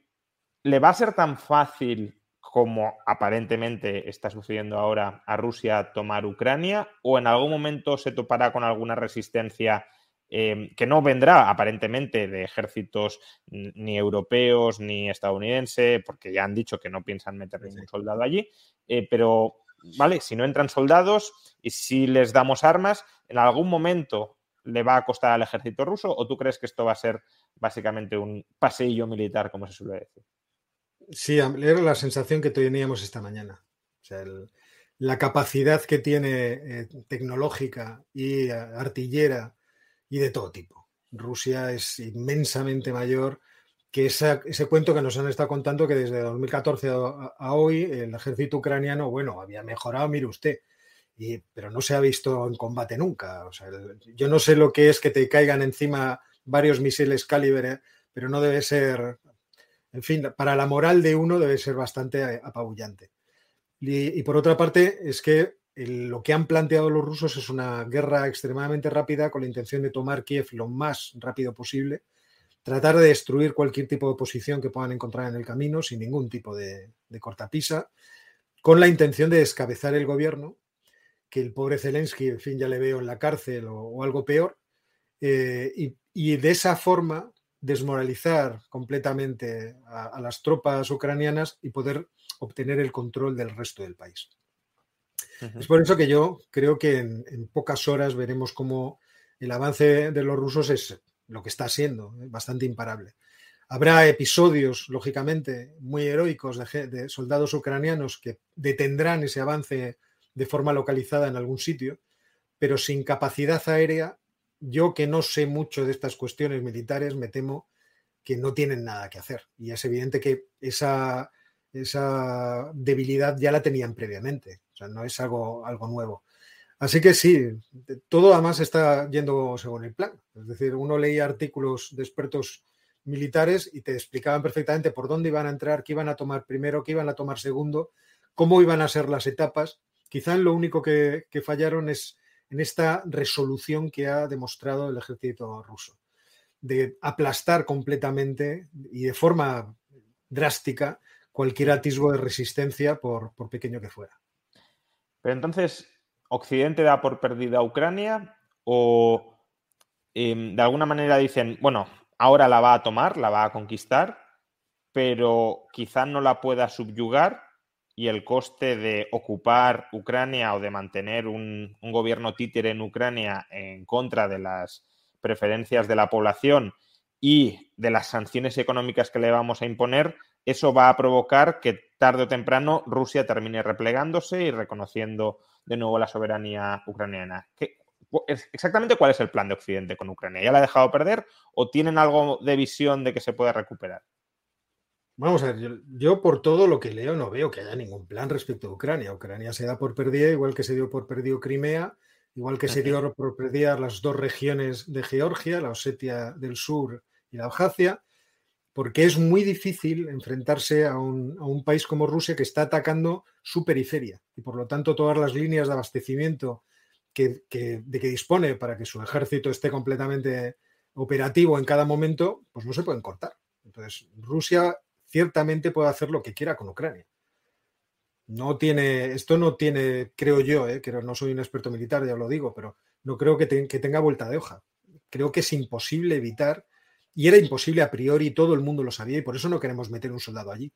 ¿Le 0.63 0.80
va 0.80 0.89
a 0.89 0.93
ser 0.93 1.13
tan 1.13 1.38
fácil 1.38 2.21
como 2.39 2.93
aparentemente 3.06 4.10
está 4.10 4.30
sucediendo 4.30 4.80
ahora 4.80 5.23
a 5.25 5.38
Rusia 5.38 5.91
tomar 5.93 6.25
Ucrania? 6.25 6.88
¿O 7.04 7.17
en 7.17 7.28
algún 7.28 7.51
momento 7.51 7.97
se 7.97 8.12
topará 8.12 8.51
con 8.51 8.63
alguna 8.63 8.95
resistencia 8.95 9.86
Em, 10.27 10.73
que 10.75 10.88
no 10.88 11.03
vendrá 11.03 11.51
aparentemente 11.51 12.27
de 12.27 12.43
ejércitos 12.43 13.19
ni 13.47 13.95
europeos 13.95 14.79
ni 14.79 15.09
estadounidenses, 15.09 16.01
porque 16.03 16.33
ya 16.33 16.43
han 16.43 16.55
dicho 16.55 16.79
que 16.79 16.89
no 16.89 17.03
piensan 17.03 17.38
meter 17.38 17.61
ningún 17.61 17.88
soldado 17.88 18.23
allí, 18.23 18.49
eh, 18.88 19.07
pero, 19.07 19.57
¿vale? 19.97 20.19
Si 20.21 20.35
no 20.35 20.43
entran 20.43 20.67
soldados 20.67 21.31
y 21.61 21.69
si 21.69 22.07
les 22.07 22.33
damos 22.33 22.63
armas, 22.63 23.05
en 23.27 23.38
algún 23.38 23.69
momento 23.69 24.38
le 24.63 24.81
va 24.81 24.97
a 24.97 25.05
costar 25.05 25.31
al 25.31 25.43
ejército 25.43 25.85
ruso 25.85 26.15
o 26.15 26.27
tú 26.27 26.38
crees 26.38 26.57
que 26.57 26.65
esto 26.65 26.85
va 26.85 26.93
a 26.93 26.95
ser 26.95 27.21
básicamente 27.53 28.17
un 28.17 28.43
paseillo 28.57 29.05
militar, 29.05 29.51
como 29.51 29.67
se 29.67 29.73
suele 29.73 29.99
decir? 29.99 30.23
Sí, 31.11 31.38
era 31.38 31.81
la 31.81 31.93
sensación 31.93 32.41
que 32.41 32.49
teníamos 32.49 33.03
esta 33.03 33.21
mañana. 33.21 33.63
la 34.97 35.19
capacidad 35.19 35.83
que 35.83 35.99
tiene 35.99 36.53
eh, 36.53 36.88
tecnológica 37.07 38.03
y 38.11 38.47
eh, 38.47 38.53
artillera 38.53 39.54
y 40.09 40.19
de 40.19 40.29
todo 40.29 40.51
tipo. 40.51 40.87
Rusia 41.11 41.71
es 41.71 41.99
inmensamente 41.99 42.91
mayor 42.91 43.39
que 43.91 44.07
ese 44.07 44.65
cuento 44.67 44.93
que 44.93 45.01
nos 45.01 45.17
han 45.17 45.29
estado 45.29 45.47
contando 45.47 45.87
que 45.87 45.95
desde 45.95 46.19
2014 46.19 46.89
a, 46.89 47.53
hoy 47.53 47.83
el 47.83 48.13
ejército 48.13 48.57
ucraniano, 48.57 49.09
bueno, 49.09 49.39
había 49.39 49.63
mejorado, 49.63 50.09
mire 50.09 50.25
usted, 50.25 50.59
y, 51.17 51.37
pero 51.37 51.71
no 51.71 51.79
se 51.79 51.95
ha 51.95 52.01
visto 52.01 52.45
en 52.45 52.55
combate 52.55 52.97
nunca. 52.97 53.45
O 53.45 53.53
sea, 53.53 53.69
yo 54.15 54.27
no 54.27 54.37
sé 54.37 54.57
lo 54.57 54.73
que 54.73 54.89
es 54.89 54.99
que 54.99 55.11
te 55.11 55.29
caigan 55.29 55.61
encima 55.61 56.19
varios 56.43 56.81
misiles 56.81 57.23
calibre, 57.25 57.79
pero 58.11 58.27
no 58.27 58.41
debe 58.41 58.61
ser, 58.61 59.19
en 59.93 60.03
fin, 60.03 60.27
para 60.35 60.57
la 60.57 60.65
moral 60.65 61.01
de 61.01 61.15
uno 61.15 61.39
debe 61.39 61.57
ser 61.57 61.75
bastante 61.75 62.41
apabullante. 62.43 63.11
y 63.79 64.23
por 64.23 64.35
otra 64.35 64.57
parte, 64.57 64.99
es 65.03 65.21
que 65.21 65.55
lo 65.75 66.23
que 66.23 66.31
han 66.31 66.47
planteado 66.47 66.89
los 66.89 67.03
rusos 67.03 67.35
es 67.35 67.49
una 67.49 67.83
guerra 67.83 68.27
extremadamente 68.27 68.89
rápida 68.89 69.29
con 69.29 69.41
la 69.41 69.47
intención 69.47 69.81
de 69.81 69.89
tomar 69.89 70.23
Kiev 70.23 70.47
lo 70.51 70.67
más 70.67 71.11
rápido 71.15 71.53
posible, 71.53 72.03
tratar 72.63 72.97
de 72.97 73.07
destruir 73.07 73.53
cualquier 73.53 73.88
tipo 73.88 74.09
de 74.09 74.15
posición 74.15 74.61
que 74.61 74.69
puedan 74.69 74.93
encontrar 74.93 75.29
en 75.29 75.35
el 75.35 75.45
camino 75.45 75.81
sin 75.81 75.99
ningún 75.99 76.29
tipo 76.29 76.55
de, 76.55 76.93
cortapisa, 77.19 77.89
con 78.61 78.79
la 78.79 78.88
intención 78.88 79.29
de 79.29 79.38
descabezar 79.38 79.93
el 79.95 80.05
gobierno, 80.05 80.57
que 81.29 81.41
el 81.41 81.53
pobre 81.53 81.77
Zelensky, 81.77 82.29
en 82.29 82.39
fin, 82.39 82.57
ya 82.57 82.69
le 82.69 82.79
veo 82.79 82.99
en 82.99 83.05
la 83.05 83.19
cárcel 83.19 83.67
o, 83.67 84.01
algo 84.03 84.23
peor, 84.23 84.57
eh, 85.19 85.93
y, 86.13 86.38
de 86.38 86.51
esa 86.51 86.75
forma 86.75 87.31
desmoralizar 87.59 88.61
completamente 88.69 89.75
a 89.88 90.21
las 90.21 90.41
tropas 90.41 90.89
ucranianas 90.91 91.57
y 91.61 91.71
poder 91.71 92.07
obtener 92.39 92.79
el 92.79 92.91
control 92.91 93.35
del 93.35 93.49
resto 93.49 93.83
del 93.83 93.95
país. 93.95 94.29
Es 95.60 95.67
por 95.67 95.82
eso 95.82 95.97
que 95.97 96.08
yo 96.08 96.39
creo 96.49 96.78
que 96.80 96.99
en, 96.99 97.49
pocas 97.51 97.88
horas 97.88 98.15
veremos 98.15 98.54
cómo 98.54 98.99
el 99.39 99.51
avance 99.51 100.12
de 100.12 100.23
los 100.23 100.38
rusos 100.38 100.69
es 100.69 100.99
lo 101.28 101.43
que 101.43 101.49
está 101.49 101.67
siendo, 101.69 102.15
¿eh? 102.21 102.28
bastante 102.30 102.65
imparable. 102.65 103.15
Habrá 103.67 104.08
episodios, 104.08 104.89
lógicamente, 104.89 105.75
muy 105.80 106.06
heroicos 106.06 106.58
de, 106.58 107.10
soldados 107.10 107.54
ucranianos 107.54 108.19
que 108.19 108.39
detendrán 108.56 109.23
ese 109.23 109.41
avance 109.41 109.97
de 110.36 110.45
forma 110.45 110.71
localizada 110.71 111.28
en 111.28 111.36
algún 111.36 111.58
sitio, 111.58 111.99
pero 112.60 112.78
sin 112.78 113.04
capacidad 113.04 113.62
aérea, 113.67 114.19
yo 114.60 114.93
que 114.93 115.08
no 115.08 115.21
sé 115.21 115.47
mucho 115.47 115.86
de 115.86 115.91
estas 115.91 116.15
cuestiones 116.15 116.62
militares, 116.62 117.15
me 117.15 117.28
temo 117.28 117.67
que 118.23 118.38
no 118.38 118.54
tienen 118.54 118.84
nada 118.84 119.10
que 119.10 119.19
hacer. 119.19 119.43
Y 119.58 119.71
es 119.71 119.84
evidente 119.84 120.19
que 120.19 120.45
esa, 120.62 121.32
esa 121.73 122.71
debilidad 122.73 123.36
ya 123.38 123.51
la 123.51 123.62
tenían 123.62 123.95
previamente. 123.95 124.62
O 124.75 124.77
sea, 124.77 124.88
no 124.89 125.05
es 125.05 125.17
algo, 125.21 125.65
algo 125.65 125.88
nuevo. 125.88 126.23
Así 126.79 126.99
que 126.99 127.13
sí, 127.13 127.47
todo 128.09 128.33
además 128.33 128.59
está 128.59 129.09
yendo 129.09 129.57
según 129.57 129.85
el 129.85 129.95
plan. 129.95 130.11
Es 130.35 130.47
decir, 130.47 130.75
uno 130.75 130.97
leía 130.97 131.23
artículos 131.23 131.95
de 131.95 132.03
expertos 132.03 132.65
militares 133.05 133.69
y 133.71 133.81
te 133.81 133.93
explicaban 133.93 134.41
perfectamente 134.41 134.91
por 134.91 135.07
dónde 135.07 135.29
iban 135.29 135.47
a 135.47 135.51
entrar, 135.51 135.83
qué 135.83 135.93
iban 135.93 136.09
a 136.09 136.15
tomar 136.15 136.45
primero, 136.45 136.83
qué 136.83 136.91
iban 136.91 137.07
a 137.07 137.13
tomar 137.13 137.39
segundo, 137.39 137.91
cómo 138.33 138.61
iban 138.61 138.81
a 138.81 138.89
ser 138.89 139.07
las 139.07 139.25
etapas. 139.27 139.79
Quizá 140.09 140.35
lo 140.35 140.53
único 140.53 140.81
que, 140.81 141.27
que 141.29 141.41
fallaron 141.41 141.88
es 141.88 142.17
en 142.49 142.59
esta 142.59 143.03
resolución 143.05 143.89
que 143.89 144.07
ha 144.07 144.27
demostrado 144.27 144.89
el 144.89 144.97
ejército 144.97 145.63
ruso, 145.63 145.97
de 146.59 146.97
aplastar 147.01 147.63
completamente 147.63 148.67
y 148.91 149.03
de 149.03 149.13
forma 149.13 149.73
drástica 150.29 150.99
cualquier 151.31 151.71
atisbo 151.71 152.11
de 152.11 152.17
resistencia, 152.17 152.95
por, 152.95 153.33
por 153.33 153.49
pequeño 153.49 153.81
que 153.81 153.89
fuera. 153.89 154.19
Pero 155.25 155.33
entonces, 155.33 155.91
¿Occidente 156.29 156.83
da 156.83 157.01
por 157.01 157.19
perdida 157.19 157.57
a 157.57 157.63
Ucrania 157.63 158.38
o 158.63 159.39
em, 160.13 160.55
de 160.55 160.61
alguna 160.61 160.85
manera 160.85 161.17
dicen, 161.17 161.57
bueno, 161.61 161.88
ahora 162.19 162.47
la 162.47 162.61
va 162.61 162.75
a 162.75 162.83
tomar, 162.83 163.17
la 163.17 163.31
va 163.31 163.43
a 163.43 163.51
conquistar, 163.51 164.19
pero 164.91 165.63
quizá 165.73 166.05
no 166.05 166.21
la 166.21 166.41
pueda 166.41 166.69
subyugar 166.69 167.41
y 167.95 168.07
el 168.07 168.23
coste 168.23 168.77
de 168.77 169.07
ocupar 169.11 169.88
Ucrania 169.93 170.53
o 170.53 170.59
de 170.59 170.69
mantener 170.69 171.25
un, 171.25 171.75
un, 171.81 171.91
gobierno 171.91 172.35
títere 172.35 172.69
en 172.69 172.81
Ucrania 172.81 173.47
en 173.49 173.83
contra 173.85 174.27
de 174.27 174.38
las 174.38 174.85
preferencias 175.21 175.88
de 175.88 175.95
la 175.95 176.07
población 176.07 176.71
y 177.19 177.71
de 177.77 177.89
las 177.89 178.05
sanciones 178.05 178.59
económicas 178.59 179.09
que 179.09 179.17
le 179.17 179.31
vamos 179.31 179.63
a 179.63 179.65
imponer 179.65 180.17
eso 180.45 180.73
va 180.73 180.89
a 180.89 180.97
provocar 180.97 181.60
que 181.60 181.91
tarde 181.97 182.23
o 182.23 182.27
temprano 182.27 182.84
Rusia 182.86 183.25
termine 183.25 183.63
replegándose 183.63 184.43
y 184.43 184.51
reconociendo 184.51 185.39
de 185.65 185.77
nuevo 185.77 185.97
la 185.97 186.08
soberanía 186.08 186.84
ucraniana. 186.86 187.49
exactamente 188.53 188.95
cuál 188.95 189.12
es 189.12 189.19
el 189.19 189.31
plan 189.31 189.47
de 189.47 189.55
Occidente 189.55 189.97
con 189.97 190.10
Ucrania? 190.10 190.43
¿Ya 190.43 190.51
la 190.51 190.60
ha 190.60 190.62
dejado 190.62 190.91
perder 190.91 191.25
o 191.53 191.69
tienen 191.69 191.97
algo 191.97 192.39
de 192.43 192.55
visión 192.55 193.03
de 193.03 193.13
que 193.13 193.19
se 193.19 193.34
puede 193.34 193.53
recuperar? 193.53 194.03
Vamos 195.17 195.43
a 195.43 195.53
ver, 195.53 195.81
yo, 195.88 196.21
por 196.21 196.41
todo 196.41 196.67
lo 196.67 196.79
que 196.79 196.91
leo 196.91 197.15
no 197.15 197.29
veo 197.29 197.49
que 197.49 197.62
haya 197.62 197.75
ningún 197.75 198.05
plan 198.05 198.29
respecto 198.29 198.67
a 198.67 198.73
Ucrania. 198.73 199.13
Ucrania 199.13 199.53
se 199.53 199.65
da 199.65 199.77
por 199.77 199.95
perdida, 199.95 200.29
igual 200.29 200.53
que 200.53 200.63
se 200.63 200.75
dio 200.75 200.89
por 200.89 201.08
perdido 201.08 201.39
Crimea, 201.39 201.97
igual 202.36 202.60
que 202.60 202.67
se 202.67 202.84
dio 202.84 203.13
por 203.13 203.36
perdida 203.38 203.79
las 203.79 204.01
dos 204.01 204.15
regiones 204.15 204.91
de 204.91 205.03
Georgia, 205.03 205.62
la 205.62 205.69
Osetia 205.69 206.34
del 206.34 206.58
Sur 206.58 207.01
y 207.31 207.38
la 207.38 207.45
Abjasia 207.45 208.03
porque 208.75 209.05
es 209.05 209.17
muy 209.17 209.45
difícil 209.45 210.09
enfrentarse 210.09 210.85
a 210.85 210.99
un, 210.99 211.63
país 211.63 211.88
como 211.88 212.07
Rusia 212.07 212.35
que 212.35 212.43
está 212.43 212.63
atacando 212.63 213.23
su 213.41 213.63
periferia 213.63 214.21
y 214.35 214.41
por 214.41 214.57
lo 214.57 214.67
tanto 214.67 214.95
todas 214.95 215.17
las 215.17 215.33
líneas 215.33 215.67
de 215.67 215.73
abastecimiento 215.73 216.65
que, 217.13 217.43
de 217.49 217.99
que 218.01 218.09
dispone 218.09 218.55
para 218.55 218.75
que 218.77 218.83
su 218.83 219.01
ejército 219.01 219.49
esté 219.49 219.71
completamente 219.71 220.57
operativo 220.95 221.57
en 221.57 221.63
cada 221.63 221.85
momento, 221.85 222.43
pues 222.51 222.65
no 222.65 222.73
se 222.73 222.83
pueden 222.83 223.01
cortar. 223.01 223.38
Entonces, 223.63 224.09
Rusia 224.17 224.77
ciertamente 225.05 225.71
puede 225.71 225.88
hacer 225.88 226.11
lo 226.11 226.21
que 226.21 226.33
quiera 226.33 226.57
con 226.57 226.67
Ucrania. 226.67 227.07
No 228.27 228.57
tiene, 228.57 229.05
esto 229.13 229.38
no 229.38 229.55
tiene, 229.55 230.11
creo 230.17 230.41
yo, 230.41 230.67
eh, 230.67 230.81
que 230.81 230.91
no 230.91 231.15
soy 231.15 231.31
un 231.31 231.39
experto 231.39 231.71
militar, 231.71 232.05
ya 232.05 232.17
lo 232.17 232.27
digo, 232.27 232.53
pero 232.53 232.75
no 233.03 233.17
creo 233.17 233.38
que 233.38 233.45
tenga 233.47 234.01
vuelta 234.01 234.29
de 234.29 234.35
hoja. 234.35 234.61
Creo 235.09 235.31
que 235.31 235.39
es 235.39 235.53
imposible 235.53 236.17
evitar 236.17 236.65
y 237.15 237.30
era 237.30 237.38
imposible 237.38 237.82
a 237.82 237.89
priori, 237.89 238.32
todo 238.32 238.54
el 238.54 238.60
mundo 238.60 238.84
lo 238.84 238.91
sabía 238.91 239.17
y 239.17 239.21
por 239.21 239.38
eso 239.38 239.47
no 239.47 239.60
queremos 239.60 239.89
meter 239.89 240.12
un 240.12 240.19
soldado 240.19 240.51
allí 240.51 240.71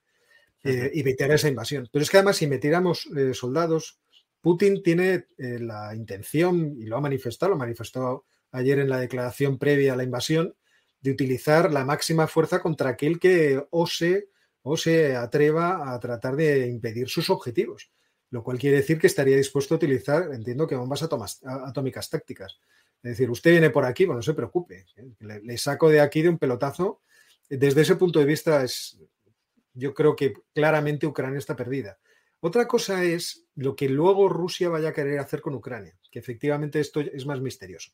eh, 0.63 0.89
y 0.93 1.03
meter 1.03 1.29
esa 1.31 1.49
invasión. 1.49 1.89
Pero 1.91 2.01
es 2.01 2.09
que 2.09 2.17
además 2.17 2.37
si 2.37 2.47
metiéramos 2.47 3.07
eh, 3.15 3.33
soldados, 3.33 3.99
Putin 4.41 4.81
tiene 4.81 5.25
eh, 5.37 5.59
la 5.59 5.93
intención, 5.93 6.75
y 6.79 6.85
lo 6.85 6.95
ha 6.95 7.01
manifestado, 7.01 7.51
lo 7.51 7.57
manifestó 7.57 8.25
ayer 8.51 8.79
en 8.79 8.89
la 8.89 8.99
declaración 8.99 9.57
previa 9.57 9.93
a 9.93 9.95
la 9.97 10.03
invasión, 10.03 10.55
de 11.01 11.11
utilizar 11.11 11.71
la 11.71 11.85
máxima 11.85 12.27
fuerza 12.27 12.61
contra 12.61 12.89
aquel 12.89 13.19
que 13.19 13.61
ose 13.69 14.29
o 14.61 14.77
se 14.77 15.15
atreva 15.15 15.93
a 15.93 15.99
tratar 15.99 16.35
de 16.35 16.67
impedir 16.67 17.09
sus 17.09 17.29
objetivos, 17.29 17.91
lo 18.31 18.43
cual 18.43 18.59
quiere 18.59 18.77
decir 18.77 18.99
que 18.99 19.07
estaría 19.07 19.37
dispuesto 19.37 19.73
a 19.73 19.77
utilizar, 19.77 20.33
entiendo 20.33 20.67
que 20.67 20.75
bombas 20.75 21.03
atómicas 21.03 22.09
tácticas. 22.09 22.59
Es 23.01 23.11
decir, 23.11 23.29
usted 23.29 23.51
viene 23.51 23.69
por 23.69 23.85
aquí, 23.85 24.05
bueno, 24.05 24.19
no 24.19 24.23
se 24.23 24.33
preocupe, 24.33 24.85
¿eh? 24.97 25.07
le, 25.19 25.57
saco 25.57 25.89
de 25.89 26.01
aquí 26.01 26.21
de 26.21 26.29
un 26.29 26.37
pelotazo. 26.37 27.01
Desde 27.49 27.81
ese 27.81 27.95
punto 27.95 28.19
de 28.19 28.25
vista, 28.25 28.63
es, 28.63 28.99
yo 29.73 29.93
creo 29.93 30.15
que 30.15 30.33
claramente 30.53 31.07
Ucrania 31.07 31.39
está 31.39 31.55
perdida. 31.55 31.97
Otra 32.41 32.67
cosa 32.67 33.03
es 33.03 33.45
lo 33.55 33.75
que 33.75 33.89
luego 33.89 34.29
Rusia 34.29 34.69
vaya 34.69 34.89
a 34.89 34.93
querer 34.93 35.19
hacer 35.19 35.41
con 35.41 35.55
Ucrania, 35.55 35.97
que 36.11 36.19
efectivamente 36.19 36.79
esto 36.79 36.99
es 36.99 37.25
más 37.25 37.41
misterioso. 37.41 37.91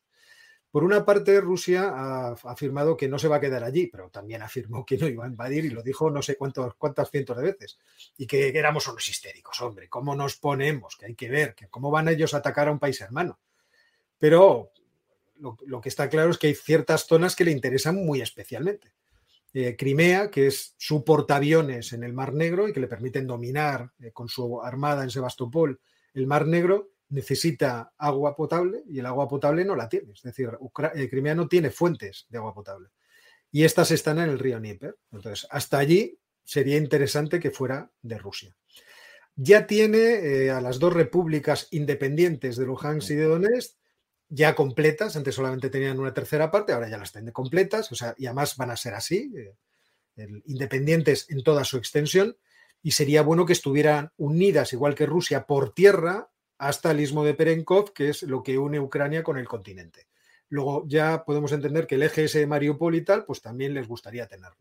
Por 0.70 0.84
una 0.84 1.04
parte, 1.04 1.40
Rusia 1.40 1.88
ha 1.88 2.32
afirmado 2.32 2.96
que 2.96 3.08
no 3.08 3.18
se 3.18 3.28
va 3.28 3.36
a 3.36 3.40
quedar 3.40 3.64
allí, 3.64 3.86
pero 3.86 4.10
también 4.10 4.42
afirmó 4.42 4.84
que 4.84 4.98
no 4.98 5.08
iba 5.08 5.24
a 5.24 5.28
invadir 5.28 5.64
y 5.64 5.70
lo 5.70 5.82
dijo 5.82 6.10
no 6.10 6.20
sé 6.20 6.36
cuántos, 6.36 6.74
cuántas 6.74 7.10
cientos 7.10 7.36
de 7.36 7.44
veces. 7.44 7.78
Y 8.18 8.26
que 8.26 8.48
éramos 8.48 8.86
unos 8.86 9.08
histéricos, 9.08 9.60
hombre, 9.62 9.88
¿cómo 9.88 10.14
nos 10.14 10.36
ponemos? 10.36 10.96
Que 10.96 11.06
hay 11.06 11.14
que 11.14 11.30
ver, 11.30 11.54
que 11.54 11.68
cómo 11.68 11.90
van 11.90 12.08
ellos 12.08 12.34
a 12.34 12.38
atacar 12.38 12.68
a 12.68 12.72
un 12.72 12.78
país 12.78 13.00
hermano. 13.00 13.38
Pero 14.18 14.72
lo, 15.38 15.80
que 15.80 15.88
está 15.88 16.08
claro 16.08 16.30
es 16.30 16.38
que 16.38 16.48
hay 16.48 16.54
ciertas 16.54 17.06
zonas 17.06 17.36
que 17.36 17.44
le 17.44 17.50
interesan 17.50 17.96
muy 17.96 18.20
especialmente. 18.20 18.92
Eh, 19.52 19.74
Crimea, 19.76 20.30
que 20.30 20.48
es 20.48 20.74
su 20.76 21.02
portaaviones 21.04 21.92
en 21.92 22.04
el 22.04 22.12
Mar 22.12 22.34
Negro 22.34 22.68
y 22.68 22.72
que 22.72 22.80
le 22.80 22.88
permiten 22.88 23.26
dominar 23.26 23.90
eh, 24.00 24.12
con 24.12 24.28
su 24.28 24.60
armada 24.60 25.02
en 25.02 25.10
Sebastopol 25.10 25.80
el 26.14 26.26
Mar 26.26 26.46
Negro, 26.46 26.90
necesita 27.08 27.92
agua 27.96 28.36
potable 28.36 28.82
y 28.86 28.98
el 28.98 29.06
agua 29.06 29.28
potable 29.28 29.64
no 29.64 29.76
la 29.76 29.88
tiene. 29.88 30.12
Es 30.12 30.22
decir, 30.22 30.50
eh, 30.94 31.08
Crimea 31.08 31.34
no 31.34 31.48
tiene 31.48 31.70
fuentes 31.70 32.26
de 32.28 32.38
agua 32.38 32.52
potable. 32.52 32.88
Y 33.50 33.64
estas 33.64 33.90
están 33.92 34.18
en 34.18 34.28
el 34.28 34.38
río 34.38 34.60
Níper. 34.60 34.96
Entonces, 35.12 35.46
hasta 35.50 35.78
allí 35.78 36.18
sería 36.44 36.76
interesante 36.76 37.40
que 37.40 37.50
fuera 37.50 37.90
de 38.02 38.18
Rusia. 38.18 38.54
Ya 39.36 39.66
tiene 39.66 40.50
a 40.50 40.60
las 40.60 40.78
dos 40.78 40.92
repúblicas 40.92 41.68
independientes 41.70 42.56
de 42.56 42.66
Luhansk 42.66 43.10
y 43.10 43.14
de 43.14 43.24
Donetsk 43.24 43.76
ya 44.28 44.54
completas, 44.54 45.16
antes 45.16 45.34
solamente 45.34 45.70
tenían 45.70 45.98
una 45.98 46.14
tercera 46.14 46.50
parte, 46.50 46.72
ahora 46.72 46.88
ya 46.88 46.98
las 46.98 47.12
tienen 47.12 47.32
completas, 47.32 47.90
o 47.92 47.94
sea, 47.94 48.14
y 48.18 48.26
además 48.26 48.56
van 48.56 48.70
a 48.70 48.76
ser 48.76 48.94
así, 48.94 49.32
eh, 50.16 50.28
independientes 50.46 51.26
en 51.30 51.42
toda 51.42 51.64
su 51.64 51.76
extensión, 51.76 52.36
y 52.82 52.92
sería 52.92 53.22
bueno 53.22 53.46
que 53.46 53.52
estuvieran 53.52 54.12
unidas, 54.16 54.72
igual 54.72 54.94
que 54.94 55.06
Rusia, 55.06 55.46
por 55.46 55.74
tierra 55.74 56.30
hasta 56.58 56.90
el 56.90 57.00
istmo 57.00 57.24
de 57.24 57.34
Perenkov, 57.34 57.92
que 57.92 58.08
es 58.08 58.22
lo 58.22 58.42
que 58.42 58.58
une 58.58 58.80
Ucrania 58.80 59.22
con 59.22 59.36
el 59.38 59.46
continente. 59.46 60.08
Luego 60.48 60.84
ya 60.86 61.24
podemos 61.24 61.52
entender 61.52 61.86
que 61.86 61.96
el 61.96 62.02
eje 62.02 62.24
ese 62.24 62.40
de 62.40 62.46
Mariupol 62.46 62.94
y 62.94 63.02
tal, 63.02 63.24
pues 63.24 63.42
también 63.42 63.74
les 63.74 63.88
gustaría 63.88 64.26
tenerlo. 64.26 64.60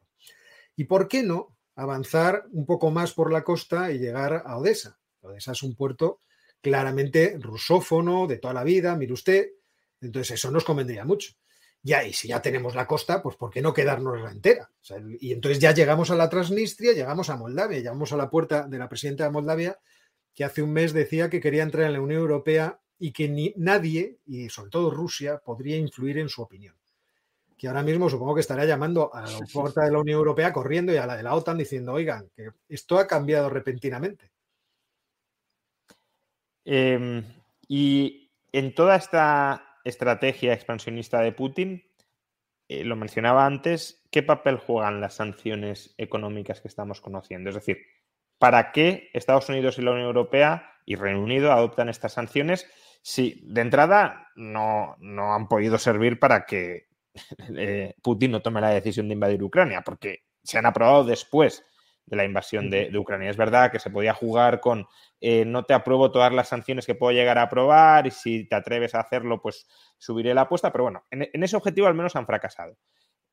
¿Y 0.76 0.86
por 0.86 1.08
qué 1.08 1.24
no 1.24 1.56
avanzar 1.76 2.46
un 2.52 2.66
poco 2.66 2.92
más 2.92 3.14
por 3.14 3.32
la 3.32 3.44
costa 3.44 3.92
y 3.92 4.00
llegar 4.00 4.44
a 4.46 4.58
Odessa? 4.58 5.00
Odessa 5.22 5.52
es 5.54 5.64
un 5.64 5.76
puerto 5.76 6.20
claramente 6.66 7.38
rusófono 7.40 8.26
de 8.26 8.40
toda 8.40 8.56
la 8.56 8.64
vida, 8.64 8.96
mire 8.96 9.14
usted. 9.14 9.52
Entonces 10.02 10.32
eso 10.32 10.50
nos 10.50 10.64
convendría 10.64 11.06
mucho. 11.06 11.34
Ya, 11.84 12.04
y 12.04 12.12
si 12.12 12.30
ya 12.30 12.42
tenemos 12.42 12.74
la 12.74 12.88
costa, 12.88 13.22
pues 13.22 13.36
¿por 13.36 13.52
qué 13.52 13.62
no 13.62 13.72
quedarnos 13.72 14.20
la 14.20 14.32
entera? 14.32 14.72
y 15.20 15.32
entonces 15.32 15.60
ya 15.60 15.74
llegamos 15.74 16.10
a 16.10 16.16
la 16.16 16.28
Transnistria, 16.28 16.94
llegamos 16.94 17.30
a 17.30 17.38
Moldavia, 17.38 17.78
llegamos 17.78 18.12
a 18.14 18.18
la 18.18 18.32
puerta 18.32 18.68
de 18.68 18.80
la 18.80 18.90
presidenta 18.90 19.26
de 19.26 19.30
Moldavia, 19.30 19.80
que 20.34 20.44
hace 20.44 20.64
un 20.64 20.74
mes 20.74 20.92
decía 20.92 21.30
que 21.30 21.40
quería 21.40 21.62
entrar 21.62 21.86
en 21.86 21.94
la 21.94 22.02
Unión 22.02 22.22
Europea 22.22 22.80
y 22.98 23.12
que 23.12 23.30
ni, 23.30 23.54
nadie, 23.58 24.18
y 24.26 24.50
sobre 24.50 24.72
todo 24.72 24.90
Rusia, 24.90 25.38
podría 25.46 25.78
influir 25.78 26.18
en 26.18 26.30
su 26.30 26.42
opinión. 26.42 26.76
Que 27.56 27.68
ahora 27.68 27.84
mismo 27.84 28.10
supongo 28.10 28.34
que 28.34 28.42
estará 28.42 28.66
llamando 28.66 29.14
a 29.14 29.22
la 29.22 29.40
puerta 29.54 29.84
de 29.84 29.92
la 29.92 30.00
Unión 30.00 30.18
Europea 30.18 30.52
corriendo 30.52 30.92
y 30.92 30.98
a 30.98 31.06
la 31.06 31.16
de 31.16 31.22
la 31.22 31.36
OTAN 31.36 31.60
diciendo, 31.60 31.94
oigan, 31.94 32.28
que 32.36 32.50
esto 32.68 32.98
ha 32.98 33.06
cambiado 33.06 33.52
repentinamente. 33.52 34.32
Em, 36.66 37.24
y 37.68 38.32
en 38.52 38.74
toda 38.74 38.96
esta 38.96 39.80
estrategia 39.84 40.54
expansionista 40.54 41.22
de 41.22 41.32
Putin, 41.32 41.84
eh, 42.68 42.84
lo 42.84 42.96
mencionaba 42.96 43.46
antes, 43.46 44.04
¿qué 44.12 44.24
papel 44.24 44.58
juegan 44.58 45.00
las 45.00 45.16
sanciones 45.16 45.94
económicas 45.98 46.62
que 46.62 46.68
estamos 46.68 47.00
conociendo? 47.00 47.50
Es 47.50 47.56
decir, 47.56 47.78
¿para 48.40 48.72
qué 48.72 49.10
Estados 49.14 49.48
Unidos 49.50 49.78
y 49.78 49.84
la 49.84 49.92
Unión 49.92 50.08
Europea 50.08 50.72
y 50.86 50.96
Reino 50.96 51.22
Unido 51.22 51.52
adoptan 51.52 51.90
estas 51.90 52.14
sanciones 52.14 52.68
si 53.04 53.42
de 53.46 53.62
entrada 53.62 54.30
no, 54.36 54.96
no 55.00 55.36
han 55.36 55.48
podido 55.48 55.78
servir 55.78 56.20
para 56.20 56.46
que 56.48 56.88
eh, 57.56 57.94
Putin 58.02 58.32
no 58.32 58.42
tome 58.42 58.62
la 58.62 58.70
decisión 58.70 59.08
de 59.08 59.14
invadir 59.14 59.44
Ucrania? 59.44 59.82
Porque 59.82 60.24
se 60.44 60.58
han 60.58 60.66
aprobado 60.66 61.04
después 61.04 61.64
de 62.06 62.16
la 62.16 62.26
invasión 62.26 62.70
de, 62.70 62.96
Ucrania. 62.98 63.30
Es 63.30 63.38
verdad 63.38 63.72
que 63.72 63.80
se 63.80 63.90
podía 63.90 64.14
jugar 64.14 64.60
con 64.60 64.88
eh, 65.20 65.46
no 65.46 65.64
te 65.64 65.74
apruebo 65.74 66.12
todas 66.12 66.32
las 66.34 66.50
sanciones 66.50 66.86
que 66.86 66.96
puedo 66.96 67.12
llegar 67.12 67.38
a 67.38 67.44
aprobar 67.44 68.06
y 68.08 68.12
si 68.12 68.48
te 68.48 68.56
atreves 68.56 68.96
a 68.96 69.00
hacerlo, 69.00 69.42
pues 69.42 69.68
subiré 69.98 70.34
la 70.34 70.42
apuesta, 70.42 70.72
pero 70.72 70.84
bueno, 70.84 71.06
en, 71.10 71.44
ese 71.44 71.56
objetivo 71.56 71.88
al 71.88 71.96
menos 71.96 72.16
han 72.16 72.26
fracasado. 72.26 72.78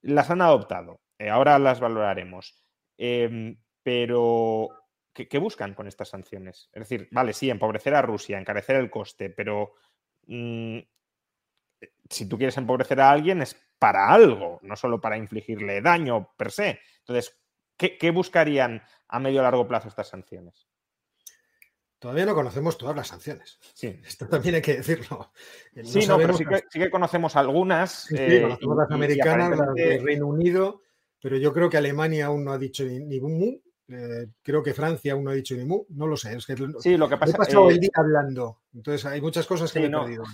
Las 0.01 0.31
han 0.31 0.43
adoptado, 0.43 1.01
eh, 1.19 1.29
ahora 1.29 1.59
las 1.59 1.81
valoraremos. 1.81 2.63
Em, 2.97 3.57
pero, 3.83 4.69
¿qué, 5.13 5.39
buscan 5.39 5.75
con 5.75 5.87
estas 5.87 6.09
sanciones? 6.09 6.71
Es 6.73 6.89
decir, 6.89 7.09
vale, 7.13 7.33
sí, 7.33 7.51
empobrecer 7.51 7.95
a 7.95 8.03
Rusia, 8.03 8.39
encarecer 8.39 8.77
el 8.77 8.91
coste, 8.91 9.31
pero 9.31 9.75
mm, 10.27 10.79
si 12.09 12.29
tú 12.29 12.37
quieres 12.37 12.57
empobrecer 12.57 13.01
a 13.01 13.11
alguien 13.11 13.43
es 13.43 13.57
para 13.79 14.13
algo, 14.13 14.61
no 14.63 14.77
solo 14.77 15.01
para 15.01 15.17
infligirle 15.17 15.81
daño 15.81 16.31
per 16.37 16.53
se. 16.53 16.81
Entonces, 17.01 17.42
¿Qué, 17.91 18.11
buscarían 18.11 18.83
a 19.09 19.19
medio 19.19 19.41
o 19.41 19.43
largo 19.43 19.67
plazo 19.67 19.89
estas 19.89 20.09
sanciones? 20.09 20.69
Todavía 21.99 22.27
no 22.27 22.35
conocemos 22.35 22.79
todas 22.79 22.97
las 22.97 23.09
sanciones. 23.09 23.59
Sí. 23.75 24.01
Esto 24.05 24.27
también 24.27 24.57
hay 24.57 24.63
que 24.63 24.77
decirlo. 24.77 25.33
sí, 25.85 26.07
no, 26.07 26.17
pero 26.17 26.35
sí 26.35 26.45
que, 26.73 26.91
conocemos 26.91 27.37
algunas. 27.37 28.05
Sí, 28.05 28.17
eh, 28.19 28.43
conocemos 28.43 28.77
las 28.77 28.91
americanas, 28.91 29.59
las 29.59 29.75
del 29.75 30.03
Reino 30.03 30.27
Unido, 30.27 30.83
pero 31.21 31.37
yo 31.37 31.53
creo 31.53 31.71
que 31.71 31.77
Alemania 31.77 32.27
aún 32.27 32.45
no 32.45 32.53
ha 32.53 32.59
dicho 32.59 32.85
ni, 32.85 33.01
ni 33.01 33.21
mu. 33.21 33.61
Eh, 33.89 34.29
creo 34.43 34.63
que 34.63 34.75
Francia 34.75 35.13
aún 35.13 35.25
no 35.25 35.31
ha 35.31 35.35
dicho 35.35 35.55
ni 35.55 35.65
mu. 35.65 35.85
No 35.91 36.07
lo 36.07 36.17
sé. 36.17 36.35
Es 36.37 36.47
que 36.47 36.57
sí, 36.81 36.97
lo 36.97 37.09
que 37.09 37.17
pasa, 37.17 37.35
he 37.35 37.39
pasado 37.39 37.71
el 37.71 37.79
día 37.79 37.91
hablando. 37.95 38.63
Entonces 38.75 39.05
hay 39.07 39.21
muchas 39.21 39.47
cosas 39.47 39.73
que 39.73 39.81
me 39.81 39.87
he 39.87 39.91
perdido. 39.91 40.25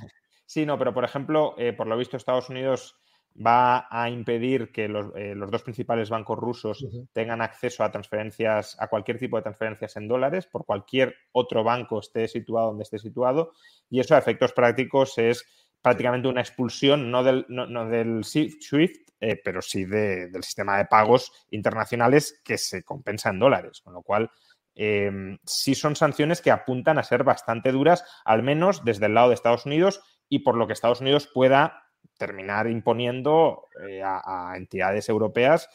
Sí, 0.47 0.65
no, 0.65 0.79
pero 0.79 0.95
por 0.95 1.05
ejemplo, 1.05 1.55
eh, 1.59 1.75
por 1.75 1.87
lo 1.87 1.99
visto, 1.99 2.17
Estados 2.17 2.49
Unidos 2.49 2.97
va 3.45 3.87
a 3.91 4.11
impedir 4.11 4.73
que 4.73 4.89
los, 4.89 5.15
eh, 5.17 5.35
dos 5.37 5.63
principales 5.63 6.11
bancos 6.11 6.39
rusos 6.39 6.87
tengan 7.13 7.41
acceso 7.41 7.85
a 7.85 7.91
transferencias, 7.91 8.77
a 8.81 8.89
cualquier 8.89 9.19
tipo 9.19 9.37
de 9.37 9.43
transferencias 9.43 9.97
en 9.97 10.09
dólares, 10.09 10.47
por 10.47 10.65
cualquier 10.65 11.15
otro 11.33 11.63
banco 11.63 12.01
esté 12.01 12.27
situado 12.27 12.69
donde 12.69 12.83
esté 12.83 12.99
situado, 12.99 13.53
y 13.91 14.01
eso 14.01 14.15
a 14.15 14.19
efectos 14.19 14.53
prácticos 14.53 15.19
es 15.19 15.45
prácticamente 15.81 16.29
una 16.29 16.41
expulsión, 16.41 17.11
no 17.11 17.23
del, 17.23 17.47
del 17.49 18.25
SWIFT, 18.25 19.09
eh, 19.21 19.41
pero 19.43 19.63
sí 19.63 19.85
del 19.85 20.43
sistema 20.43 20.79
de 20.79 20.85
pagos 20.87 21.33
internacionales 21.51 22.41
que 22.45 22.59
se 22.59 22.85
compensa 22.85 23.31
en 23.31 23.39
dólares, 23.39 23.81
con 23.81 23.95
lo 23.95 24.03
cual 24.03 24.31
em, 24.75 25.39
sí 25.45 25.75
son 25.75 25.97
sanciones 25.97 26.41
que 26.41 26.53
apuntan 26.53 26.99
a 26.99 27.03
ser 27.03 27.25
bastante 27.25 27.73
duras, 27.73 28.05
al 28.25 28.43
menos 28.43 28.85
desde 28.85 29.07
el 29.07 29.15
lado 29.15 29.29
de 29.29 29.35
Estados 29.35 29.67
Unidos 29.67 30.01
y 30.29 30.41
por 30.41 30.57
lo 30.57 30.67
que 30.67 30.73
Estados 30.73 31.01
Unidos 31.01 31.29
pueda 31.33 31.88
terminar 32.19 32.69
imponiendo 32.69 33.69
eh, 33.89 34.03
a, 34.05 34.53
entidades 34.57 35.09
europeas, 35.09 35.71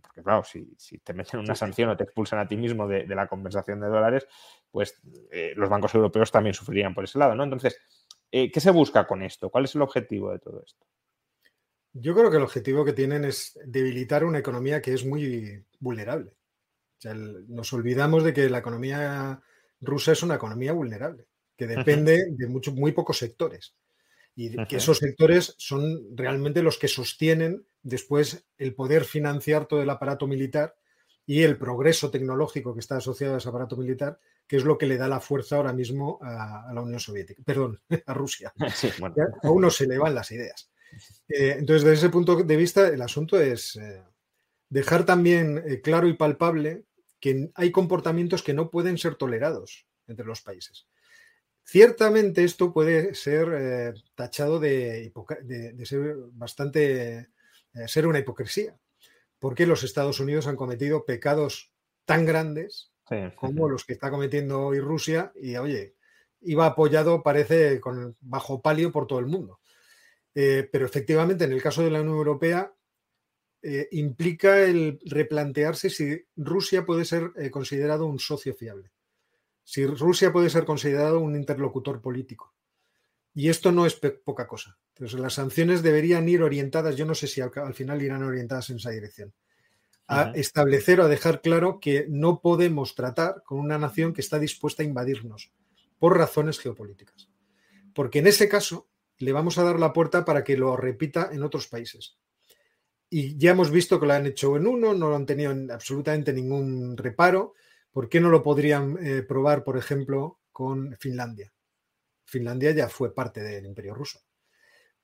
porque 0.00 0.22
claro, 0.22 0.42
si, 0.42 0.98
te 1.04 1.12
meten 1.12 1.38
una 1.38 1.54
sanción 1.54 1.90
o 1.90 1.96
te 1.96 2.04
expulsan 2.04 2.40
a 2.40 2.48
ti 2.48 2.56
mismo 2.56 2.88
de, 2.88 3.06
la 3.06 3.28
compensación 3.28 3.78
de 3.80 3.86
dólares, 3.86 4.26
pues 4.70 5.00
eh, 5.30 5.52
los 5.54 5.68
bancos 5.68 5.94
europeos 5.94 6.32
también 6.32 6.54
sufrirían 6.54 6.94
por 6.94 7.04
ese 7.04 7.18
lado, 7.18 7.36
¿no? 7.36 7.44
Entonces, 7.44 7.78
eh, 8.32 8.50
¿qué 8.50 8.60
se 8.60 8.70
busca 8.70 9.06
con 9.06 9.22
esto? 9.22 9.50
¿Cuál 9.50 9.64
es 9.66 9.74
el 9.74 9.82
objetivo 9.82 10.32
de 10.32 10.38
todo 10.38 10.62
esto? 10.64 10.86
Yo 11.92 12.14
creo 12.14 12.30
que 12.30 12.38
el 12.38 12.42
objetivo 12.42 12.84
que 12.84 12.94
tienen 12.94 13.26
es 13.26 13.58
debilitar 13.66 14.24
una 14.24 14.38
economía 14.38 14.80
que 14.80 14.94
es 14.94 15.04
muy 15.04 15.62
vulnerable. 15.78 16.32
nos 17.48 17.72
olvidamos 17.74 18.24
de 18.24 18.32
que 18.32 18.48
la 18.48 18.58
economía 18.58 19.42
rusa 19.80 20.12
es 20.12 20.22
una 20.22 20.36
economía 20.36 20.72
vulnerable, 20.72 21.26
que 21.54 21.66
depende 21.66 22.24
de 22.30 22.46
muchos, 22.48 22.74
muy 22.74 22.92
pocos 22.92 23.18
sectores 23.18 23.74
y 24.34 24.64
que 24.66 24.76
esos 24.76 24.98
sectores 24.98 25.54
son 25.58 26.16
realmente 26.16 26.62
los 26.62 26.78
que 26.78 26.88
sostienen 26.88 27.66
después 27.82 28.46
el 28.58 28.74
poder 28.74 29.04
financiar 29.04 29.66
todo 29.66 29.82
el 29.82 29.90
aparato 29.90 30.26
militar 30.26 30.74
y 31.26 31.42
el 31.42 31.56
progreso 31.56 32.10
tecnológico 32.10 32.74
que 32.74 32.80
está 32.80 32.96
asociado 32.96 33.34
a 33.34 33.38
ese 33.38 33.48
aparato 33.48 33.76
militar, 33.76 34.18
que 34.46 34.56
es 34.56 34.64
lo 34.64 34.76
que 34.78 34.86
le 34.86 34.96
da 34.96 35.08
la 35.08 35.20
fuerza 35.20 35.56
ahora 35.56 35.72
mismo 35.72 36.18
a, 36.22 36.72
la 36.72 36.80
Unión 36.80 37.00
Soviética, 37.00 37.42
perdón, 37.44 37.80
a 38.06 38.14
Rusia. 38.14 38.52
A 39.42 39.50
uno 39.50 39.70
se 39.70 39.86
le 39.86 39.98
van 39.98 40.14
las 40.14 40.30
ideas. 40.30 40.70
Eh, 41.28 41.56
entonces, 41.58 41.84
desde 41.84 42.06
ese 42.06 42.10
punto 42.10 42.36
de 42.36 42.56
vista, 42.56 42.88
el 42.88 43.00
asunto 43.00 43.40
es 43.40 43.76
eh, 43.76 44.02
dejar 44.68 45.04
también 45.04 45.62
eh, 45.66 45.80
claro 45.80 46.08
y 46.08 46.14
palpable 46.14 46.84
que 47.20 47.50
hay 47.54 47.70
comportamientos 47.70 48.42
que 48.42 48.52
no 48.52 48.68
pueden 48.68 48.98
ser 48.98 49.14
tolerados 49.14 49.86
entre 50.08 50.26
los 50.26 50.42
países. 50.42 50.86
Ciertamente 51.64 52.44
esto 52.44 52.72
puede 52.72 53.14
ser 53.14 53.48
eh, 53.54 53.94
tachado 54.14 54.58
de, 54.58 55.12
ser 55.84 56.16
bastante, 56.32 57.18
eh, 57.18 57.28
ser 57.86 58.06
una 58.06 58.18
hipocresía, 58.18 58.76
porque 59.38 59.66
los 59.66 59.84
Estados 59.84 60.20
Unidos 60.20 60.46
han 60.46 60.56
cometido 60.56 61.04
pecados 61.04 61.72
tan 62.04 62.26
grandes 62.26 62.90
como 63.36 63.68
los 63.68 63.84
que 63.84 63.92
está 63.92 64.10
cometiendo 64.10 64.62
hoy 64.62 64.80
Rusia 64.80 65.32
y, 65.34 65.56
oye, 65.56 65.96
iba 66.40 66.64
apoyado, 66.64 67.22
parece, 67.22 67.78
con 67.78 68.16
bajo 68.20 68.62
palio 68.62 68.90
por 68.90 69.06
todo 69.06 69.18
el 69.18 69.26
mundo. 69.26 69.60
Eh, 70.34 70.66
pero 70.72 70.86
efectivamente, 70.86 71.44
en 71.44 71.52
el 71.52 71.62
caso 71.62 71.82
de 71.82 71.90
la 71.90 72.00
Unión 72.00 72.16
Europea, 72.16 72.72
implica 73.92 74.58
el 74.60 74.98
replantearse 75.04 75.88
si 75.88 76.20
Rusia 76.34 76.84
puede 76.84 77.04
ser 77.04 77.30
considerado 77.52 78.06
un 78.06 78.18
socio 78.18 78.54
fiable 78.54 78.90
si 79.64 79.86
Rusia 79.86 80.32
puede 80.32 80.50
ser 80.50 80.64
considerado 80.64 81.20
un 81.20 81.36
interlocutor 81.36 82.00
político. 82.00 82.54
Y 83.34 83.48
esto 83.48 83.72
no 83.72 83.86
es 83.86 83.94
poca 83.94 84.46
cosa. 84.46 84.78
Entonces, 84.94 85.18
las 85.18 85.34
sanciones 85.34 85.82
deberían 85.82 86.28
ir 86.28 86.42
orientadas, 86.42 86.96
yo 86.96 87.06
no 87.06 87.14
sé 87.14 87.26
si 87.26 87.40
al, 87.40 87.74
final 87.74 88.02
irán 88.02 88.22
orientadas 88.22 88.68
en 88.70 88.76
esa 88.76 88.90
dirección, 88.90 89.32
a 90.06 90.32
establecer 90.34 91.00
o 91.00 91.04
a 91.04 91.08
dejar 91.08 91.40
claro 91.40 91.80
que 91.80 92.06
no 92.08 92.40
podemos 92.40 92.94
tratar 92.94 93.42
con 93.44 93.58
una 93.58 93.78
nación 93.78 94.12
que 94.12 94.20
está 94.20 94.38
dispuesta 94.38 94.82
a 94.82 94.86
invadirnos 94.86 95.52
por 95.98 96.18
razones 96.18 96.58
geopolíticas. 96.58 97.30
Porque 97.94 98.18
en 98.18 98.26
ese 98.26 98.48
caso 98.48 98.88
le 99.18 99.32
vamos 99.32 99.56
a 99.56 99.64
dar 99.64 99.78
la 99.78 99.92
puerta 99.92 100.24
para 100.24 100.44
que 100.44 100.56
lo 100.56 100.76
repita 100.76 101.30
en 101.32 101.42
otros 101.42 101.68
países. 101.68 102.18
Y 103.08 103.36
ya 103.38 103.52
hemos 103.52 103.70
visto 103.70 104.00
que 104.00 104.06
lo 104.06 104.12
han 104.12 104.26
hecho 104.26 104.56
en 104.56 104.66
uno, 104.66 104.92
no 104.92 105.08
lo 105.08 105.16
han 105.16 105.26
tenido 105.26 105.54
absolutamente 105.72 106.32
ningún 106.32 106.96
reparo 106.96 107.54
¿Por 107.92 108.08
qué 108.08 108.20
no 108.20 108.30
lo 108.30 108.42
podrían 108.42 108.98
eh, 109.00 109.22
probar, 109.22 109.64
por 109.64 109.76
ejemplo, 109.76 110.40
con 110.50 110.96
Finlandia? 110.98 111.52
Finlandia 112.24 112.72
ya 112.72 112.88
fue 112.88 113.14
parte 113.14 113.42
del 113.42 113.66
Imperio 113.66 113.94
Ruso. 113.94 114.20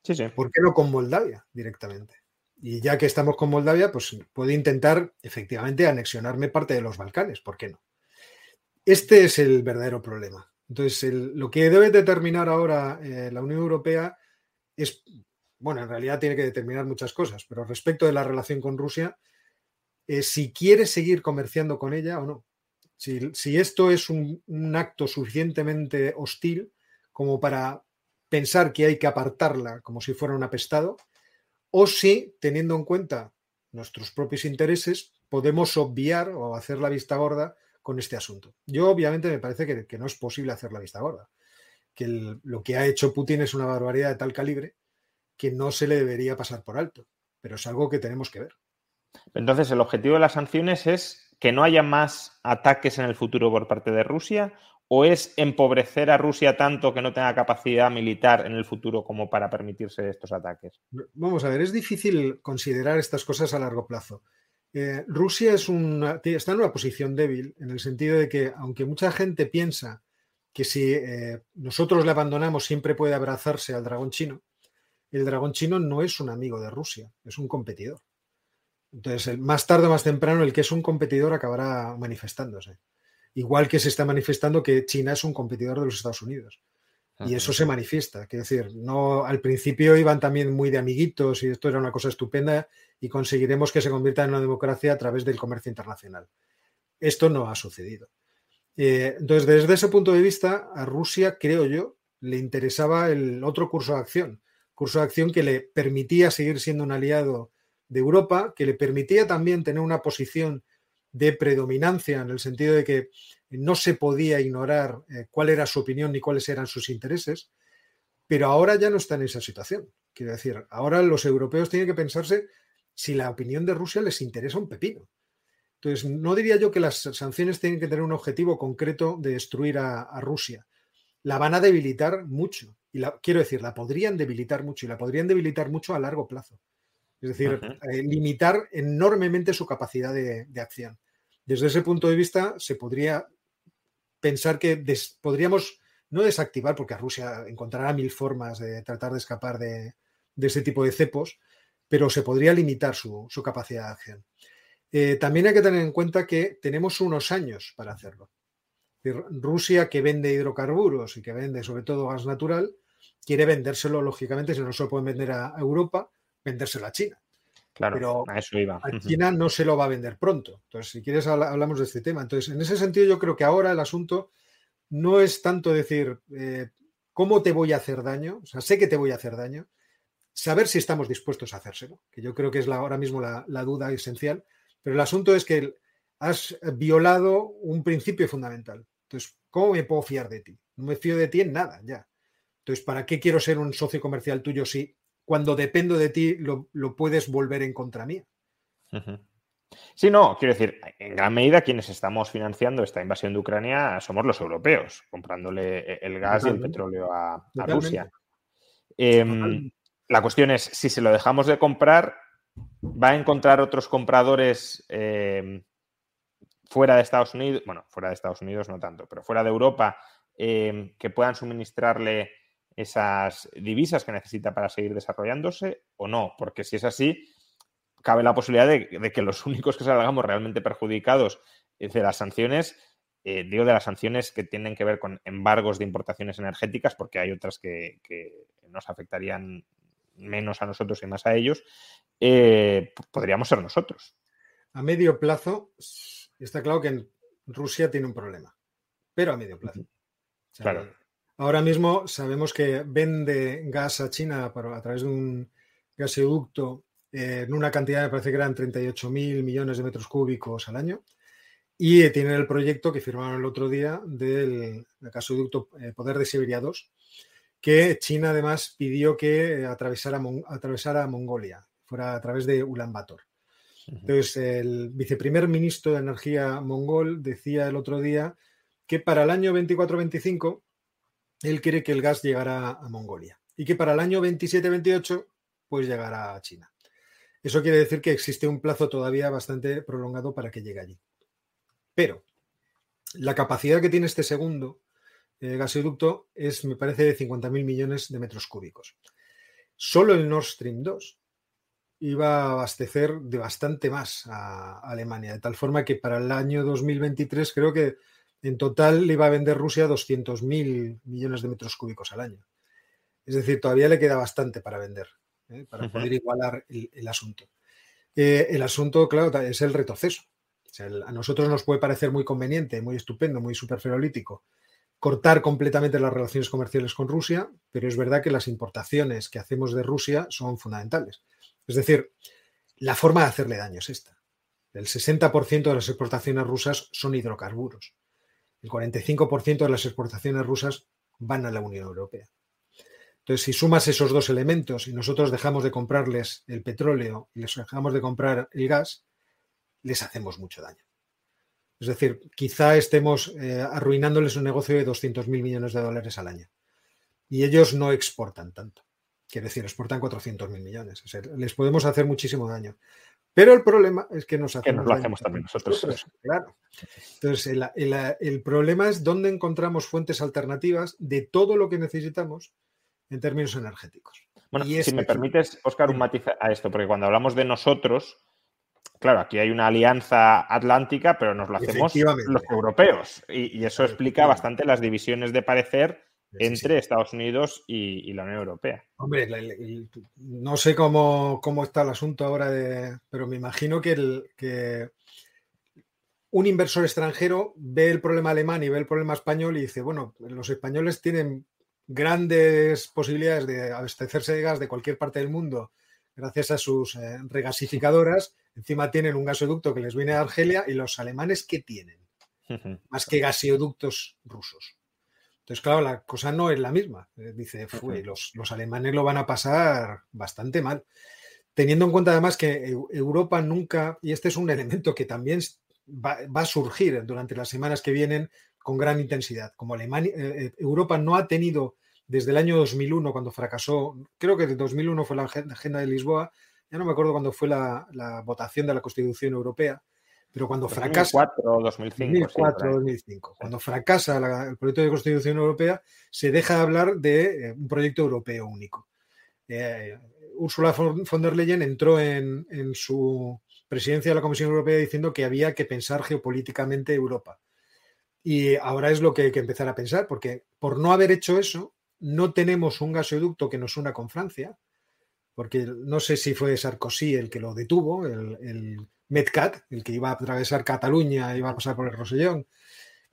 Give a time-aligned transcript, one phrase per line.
[0.03, 0.29] Sí, sí.
[0.35, 2.17] ¿Por qué no con Moldavia directamente?
[2.61, 7.41] Y ya que estamos con Moldavia, pues puede intentar efectivamente anexionarme parte de los Balcanes,
[7.41, 7.81] ¿por qué no?
[8.85, 10.51] Este es el verdadero problema.
[10.69, 14.17] Entonces, lo que debe determinar ahora eh, la Unión Europea
[14.77, 15.05] es,
[15.59, 19.19] bueno, en realidad tiene que determinar muchas cosas, pero respecto de la relación con Rusia,
[20.07, 22.45] es si quiere seguir comerciando con ella o no.
[22.99, 24.43] Si, esto es un,
[24.75, 26.73] acto suficientemente hostil
[27.13, 27.85] como para
[28.29, 30.97] pensar que hay que apartarla como si fuera un apestado,
[31.71, 33.33] o si, teniendo en cuenta
[33.71, 38.55] nuestros propios intereses, podemos obviar o hacer la vista gorda con este asunto.
[38.67, 41.31] Yo obviamente me parece que, no es posible hacer la vista gorda,
[41.95, 44.75] que lo que ha hecho Putin es una barbaridad de tal calibre
[45.37, 47.07] que no se le debería pasar por alto,
[47.41, 48.55] pero es algo que tenemos que ver.
[49.35, 53.51] Entonces, el objetivo de las sanciones es que no haya más ataques en el futuro
[53.51, 54.53] por parte de Rusia?
[54.91, 59.29] ¿O es empobrecer a Rusia tanto que no tenga capacidad militar en el futuro como
[59.29, 60.81] para permitirse estos ataques?
[61.13, 64.23] Vamos a ver, es difícil considerar estas cosas a largo plazo.
[64.73, 69.47] Eh, Rusia está en una posición débil en el sentido de que, aunque mucha gente
[69.47, 70.03] piensa
[70.53, 74.43] que si eh, nosotros le abandonamos siempre puede abrazarse al dragón chino,
[75.11, 78.01] el dragón chino no es un amigo de Rusia, es un competidor.
[78.93, 82.79] Entonces, más tarde o más temprano, el que es un competidor acabará manifestándose.
[83.35, 86.61] igual que se está manifestando que China es un competidor de los Estados Unidos.
[87.27, 88.27] Y eso se manifiesta.
[88.27, 92.09] Quiero decir, no, al principio iban también muy de amiguitos y esto era una cosa
[92.09, 92.69] estupenda
[93.01, 96.29] y conseguiremos que se convierta en una democracia a través del comercio internacional.
[97.01, 98.09] Esto no ha sucedido.
[98.77, 103.69] Eh, entonces, desde ese punto de vista, a Rusia, creo yo, le interesaba el otro
[103.69, 104.41] curso de acción.
[104.75, 107.51] Curso de acción que le permitía seguir siendo un aliado
[107.89, 110.63] de Europa, que le permitía también tener una posición
[111.13, 113.09] de predominancia en el sentido de que
[113.51, 117.51] no se podía ignorar eh, cuál era su opinión ni cuáles eran sus intereses,
[118.27, 119.91] pero ahora ya no está en esa situación.
[120.13, 122.49] Quiero decir, ahora los europeos tienen que pensarse
[122.95, 125.09] si la opinión de Rusia les interesa un pepino.
[125.81, 129.79] Entonces, no diría yo que las sanciones tienen que tener un objetivo concreto de destruir
[129.79, 130.67] a, Rusia.
[131.23, 132.75] La van a debilitar mucho.
[132.93, 136.27] Y la, quiero decir, la podrían debilitar mucho y la podrían debilitar mucho a largo
[136.27, 136.59] plazo.
[137.21, 137.61] Es decir,
[137.93, 140.99] eh, limitar enormemente su capacidad de, acción.
[141.45, 143.27] Desde ese punto de vista, se podría
[144.21, 144.83] pensar que
[145.21, 149.95] podríamos no desactivar, porque Rusia encontrará mil formas de tratar de escapar de,
[150.37, 151.39] ese tipo de cepos,
[151.89, 154.25] pero se podría limitar su, capacidad de acción.
[154.93, 158.31] Eh, también hay que tener en cuenta que tenemos unos años para hacerlo.
[159.03, 162.75] Rusia, que vende hidrocarburos y que vende sobre todo gas natural,
[163.25, 166.11] quiere vendérselo, lógicamente, si no se lo pueden vender a Europa,
[166.49, 167.21] vendérselo a China.
[167.73, 168.81] Claro, pero a eso iba.
[168.83, 170.63] A China no se lo va a vender pronto.
[170.65, 172.23] Entonces, si quieres, hablamos de este tema.
[172.23, 174.33] Entonces, en ese sentido, yo creo que ahora el asunto
[174.91, 176.71] no es tanto decir eh,
[177.13, 179.67] cómo te voy a hacer daño, o sea, sé que te voy a hacer daño,
[180.33, 183.91] saber si estamos dispuestos a hacérselo, que yo creo que es ahora mismo la, duda
[183.91, 184.45] esencial,
[184.83, 185.75] pero el asunto es que
[186.21, 188.87] has violado un principio fundamental.
[189.03, 190.59] Entonces, ¿cómo me puedo fiar de ti?
[190.77, 192.07] No me fío de ti en nada, ya.
[192.61, 194.95] Entonces, ¿para qué quiero ser un socio comercial tuyo si
[195.29, 198.25] cuando dependo de ti lo, puedes volver en contra mía.
[199.95, 204.25] Sí, no, quiero decir, en gran medida quienes estamos financiando esta invasión de Ucrania somos
[204.25, 208.11] los europeos, comprándole e, el gas y el petróleo a, Rusia.
[208.97, 209.71] Em,
[210.09, 212.17] la cuestión es, si se lo dejamos de comprar,
[212.83, 215.63] ¿va a encontrar otros compradores em,
[216.71, 217.63] fuera de Estados Unidos?
[217.67, 219.99] Bueno, fuera de Estados Unidos no tanto, pero fuera de Europa
[220.39, 222.31] em, que puedan suministrarle
[222.79, 227.29] esas divisas que necesita para seguir desarrollándose o no, porque si es así,
[228.03, 231.41] cabe la posibilidad de, que los únicos que salgamos realmente perjudicados
[231.81, 232.79] de las sanciones,
[233.25, 237.19] eh, digo de las sanciones que tienen que ver con embargos de importaciones energéticas, porque
[237.19, 238.01] hay otras que,
[238.69, 239.65] nos afectarían
[240.15, 241.65] menos a nosotros y más a ellos,
[242.21, 244.15] eh, podríamos ser nosotros.
[244.75, 245.73] A medio plazo,
[246.39, 247.09] está claro que
[247.47, 248.57] Rusia tiene un problema,
[249.15, 249.85] pero a medio plazo.
[250.59, 250.87] claro.
[251.39, 255.49] Ahora mismo sabemos que vende gas a China a través de un
[255.97, 260.69] gasoducto eh, en una cantidad, me parece que eran 38 mil millones de metros cúbicos
[260.69, 261.05] al año.
[261.79, 266.61] Y tienen el proyecto que firmaron el otro día del, gasoducto eh, Poder de Siberia
[266.61, 266.91] 2,
[267.61, 273.23] que China además pidió que atravesara, atravesara Mongolia, fuera a través de Ulan Bator.
[273.87, 278.37] Entonces, el viceprimer ministro de Energía mongol decía el otro día
[278.89, 280.63] que para el año 24-25
[281.43, 285.27] él quiere que el gas llegara a Mongolia y que para el año 27-28
[285.69, 286.73] pues llegará a China.
[287.43, 290.99] Eso quiere decir que existe un plazo todavía bastante prolongado para que llegue allí.
[291.95, 292.25] Pero
[293.15, 294.81] la capacidad que tiene este segundo
[295.41, 298.97] eh, gasoducto es, me parece, de 50.000 millones de metros cúbicos.
[299.77, 301.19] Solo el Nord Stream 2
[302.01, 306.65] iba a abastecer de bastante más a Alemania, de tal forma que para el año
[306.65, 307.97] 2023 creo que
[308.43, 312.47] en total le iba a vender Rusia 200.000 millones de metros cúbicos al año.
[313.27, 315.09] Es decir, todavía le queda bastante para vender,
[315.49, 315.67] ¿eh?
[315.69, 317.49] para poder igualar el, asunto.
[318.17, 320.23] Eh, el asunto, claro, es el retroceso.
[321.07, 324.45] a nosotros nos puede parecer muy conveniente, muy estupendo, muy superferolítico
[324.99, 329.73] cortar completamente las relaciones comerciales con Rusia, pero es verdad que las importaciones que hacemos
[329.73, 331.23] de Rusia son fundamentales.
[331.67, 332.13] Es decir,
[332.77, 334.19] la forma de hacerle daño es esta.
[334.73, 337.95] El 60% de las exportaciones rusas son hidrocarburos.
[338.63, 340.87] El 45% de las exportaciones rusas
[341.19, 342.29] van a la Unión Europea.
[343.21, 347.55] Entonces, si sumas esos dos elementos y nosotros dejamos de comprarles el petróleo y les
[347.55, 349.05] dejamos de comprar el gas,
[349.83, 350.83] les hacemos mucho daño.
[351.79, 356.49] Es decir, quizá estemos eh, arruinándoles un negocio de 200.000 millones de dólares al año.
[357.29, 358.83] Y ellos no exportan tanto.
[359.29, 361.05] Quiere decir, exportan 400.000 millones.
[361.37, 362.79] les podemos hacer muchísimo daño.
[363.39, 364.85] Pero el problema es que nos hacemos.
[364.85, 366.05] lo hacemos también nosotros.
[366.21, 366.57] Claro.
[367.23, 367.57] Entonces,
[368.19, 372.53] el, problema es dónde encontramos fuentes alternativas de todo lo que necesitamos
[373.11, 374.27] en términos energéticos.
[374.51, 378.19] Bueno, si me permites, Oscar, un matiz a esto, porque cuando hablamos de nosotros,
[378.99, 383.25] claro, aquí hay una alianza atlántica, pero nos lo hacemos los europeos.
[383.29, 388.85] Y, eso explica bastante las divisiones de parecer entre Estados Unidos y, la Unión Europea.
[388.97, 389.29] Hombre,
[390.17, 394.91] no sé cómo, está el asunto ahora, pero me imagino que
[396.31, 400.15] un inversor extranjero ve el problema alemán y ve el problema español y dice, bueno,
[400.19, 401.47] los españoles tienen
[401.87, 405.73] grandes posibilidades de abastecerse de gas de cualquier parte del mundo
[406.15, 408.35] gracias a sus eh, regasificadoras.
[408.55, 411.99] Encima tienen un gasoducto que les viene de Argelia y los alemanes, ¿qué tienen?
[412.91, 414.78] Más que gasoductos rusos.
[415.49, 417.09] Entonces, claro, la cosa no es la misma.
[417.17, 417.67] Eh, dice,
[418.05, 420.85] los, los, alemanes lo van a pasar bastante mal.
[421.55, 425.41] Teniendo en cuenta además que Europa nunca, y este es un elemento que también
[425.89, 428.29] va, a surgir durante las semanas que vienen
[428.59, 431.77] con gran intensidad, como Alemania, eh, Europa no ha tenido
[432.07, 436.31] desde el año 2001, cuando fracasó, creo que de 2001 fue la agenda de Lisboa,
[436.71, 439.83] ya no me acuerdo cuándo fue la, la votación de la Constitución Europea,
[440.33, 441.19] pero cuando fracasa.
[441.19, 442.75] 2004 2005.
[442.75, 443.37] 2005.
[443.39, 448.03] Cuando fracasa el proyecto de Constitución Europea, se deja de hablar de eh, un proyecto
[448.03, 448.89] europeo único.
[449.49, 449.99] Eh,
[450.37, 455.55] Ursula von der Leyen entró en, su presidencia de la Comisión Europea diciendo que había
[455.55, 457.41] que pensar geopolíticamente Europa.
[458.23, 461.39] Y ahora es lo que hay que empezar a pensar, porque por no haber hecho
[461.39, 464.57] eso, no tenemos un gasoducto que nos una con Francia,
[465.35, 470.11] porque no sé si fue Sarkozy el que lo detuvo, el Medcat, el que iba
[470.11, 472.47] a atravesar Cataluña, iba a pasar por el Rosellón.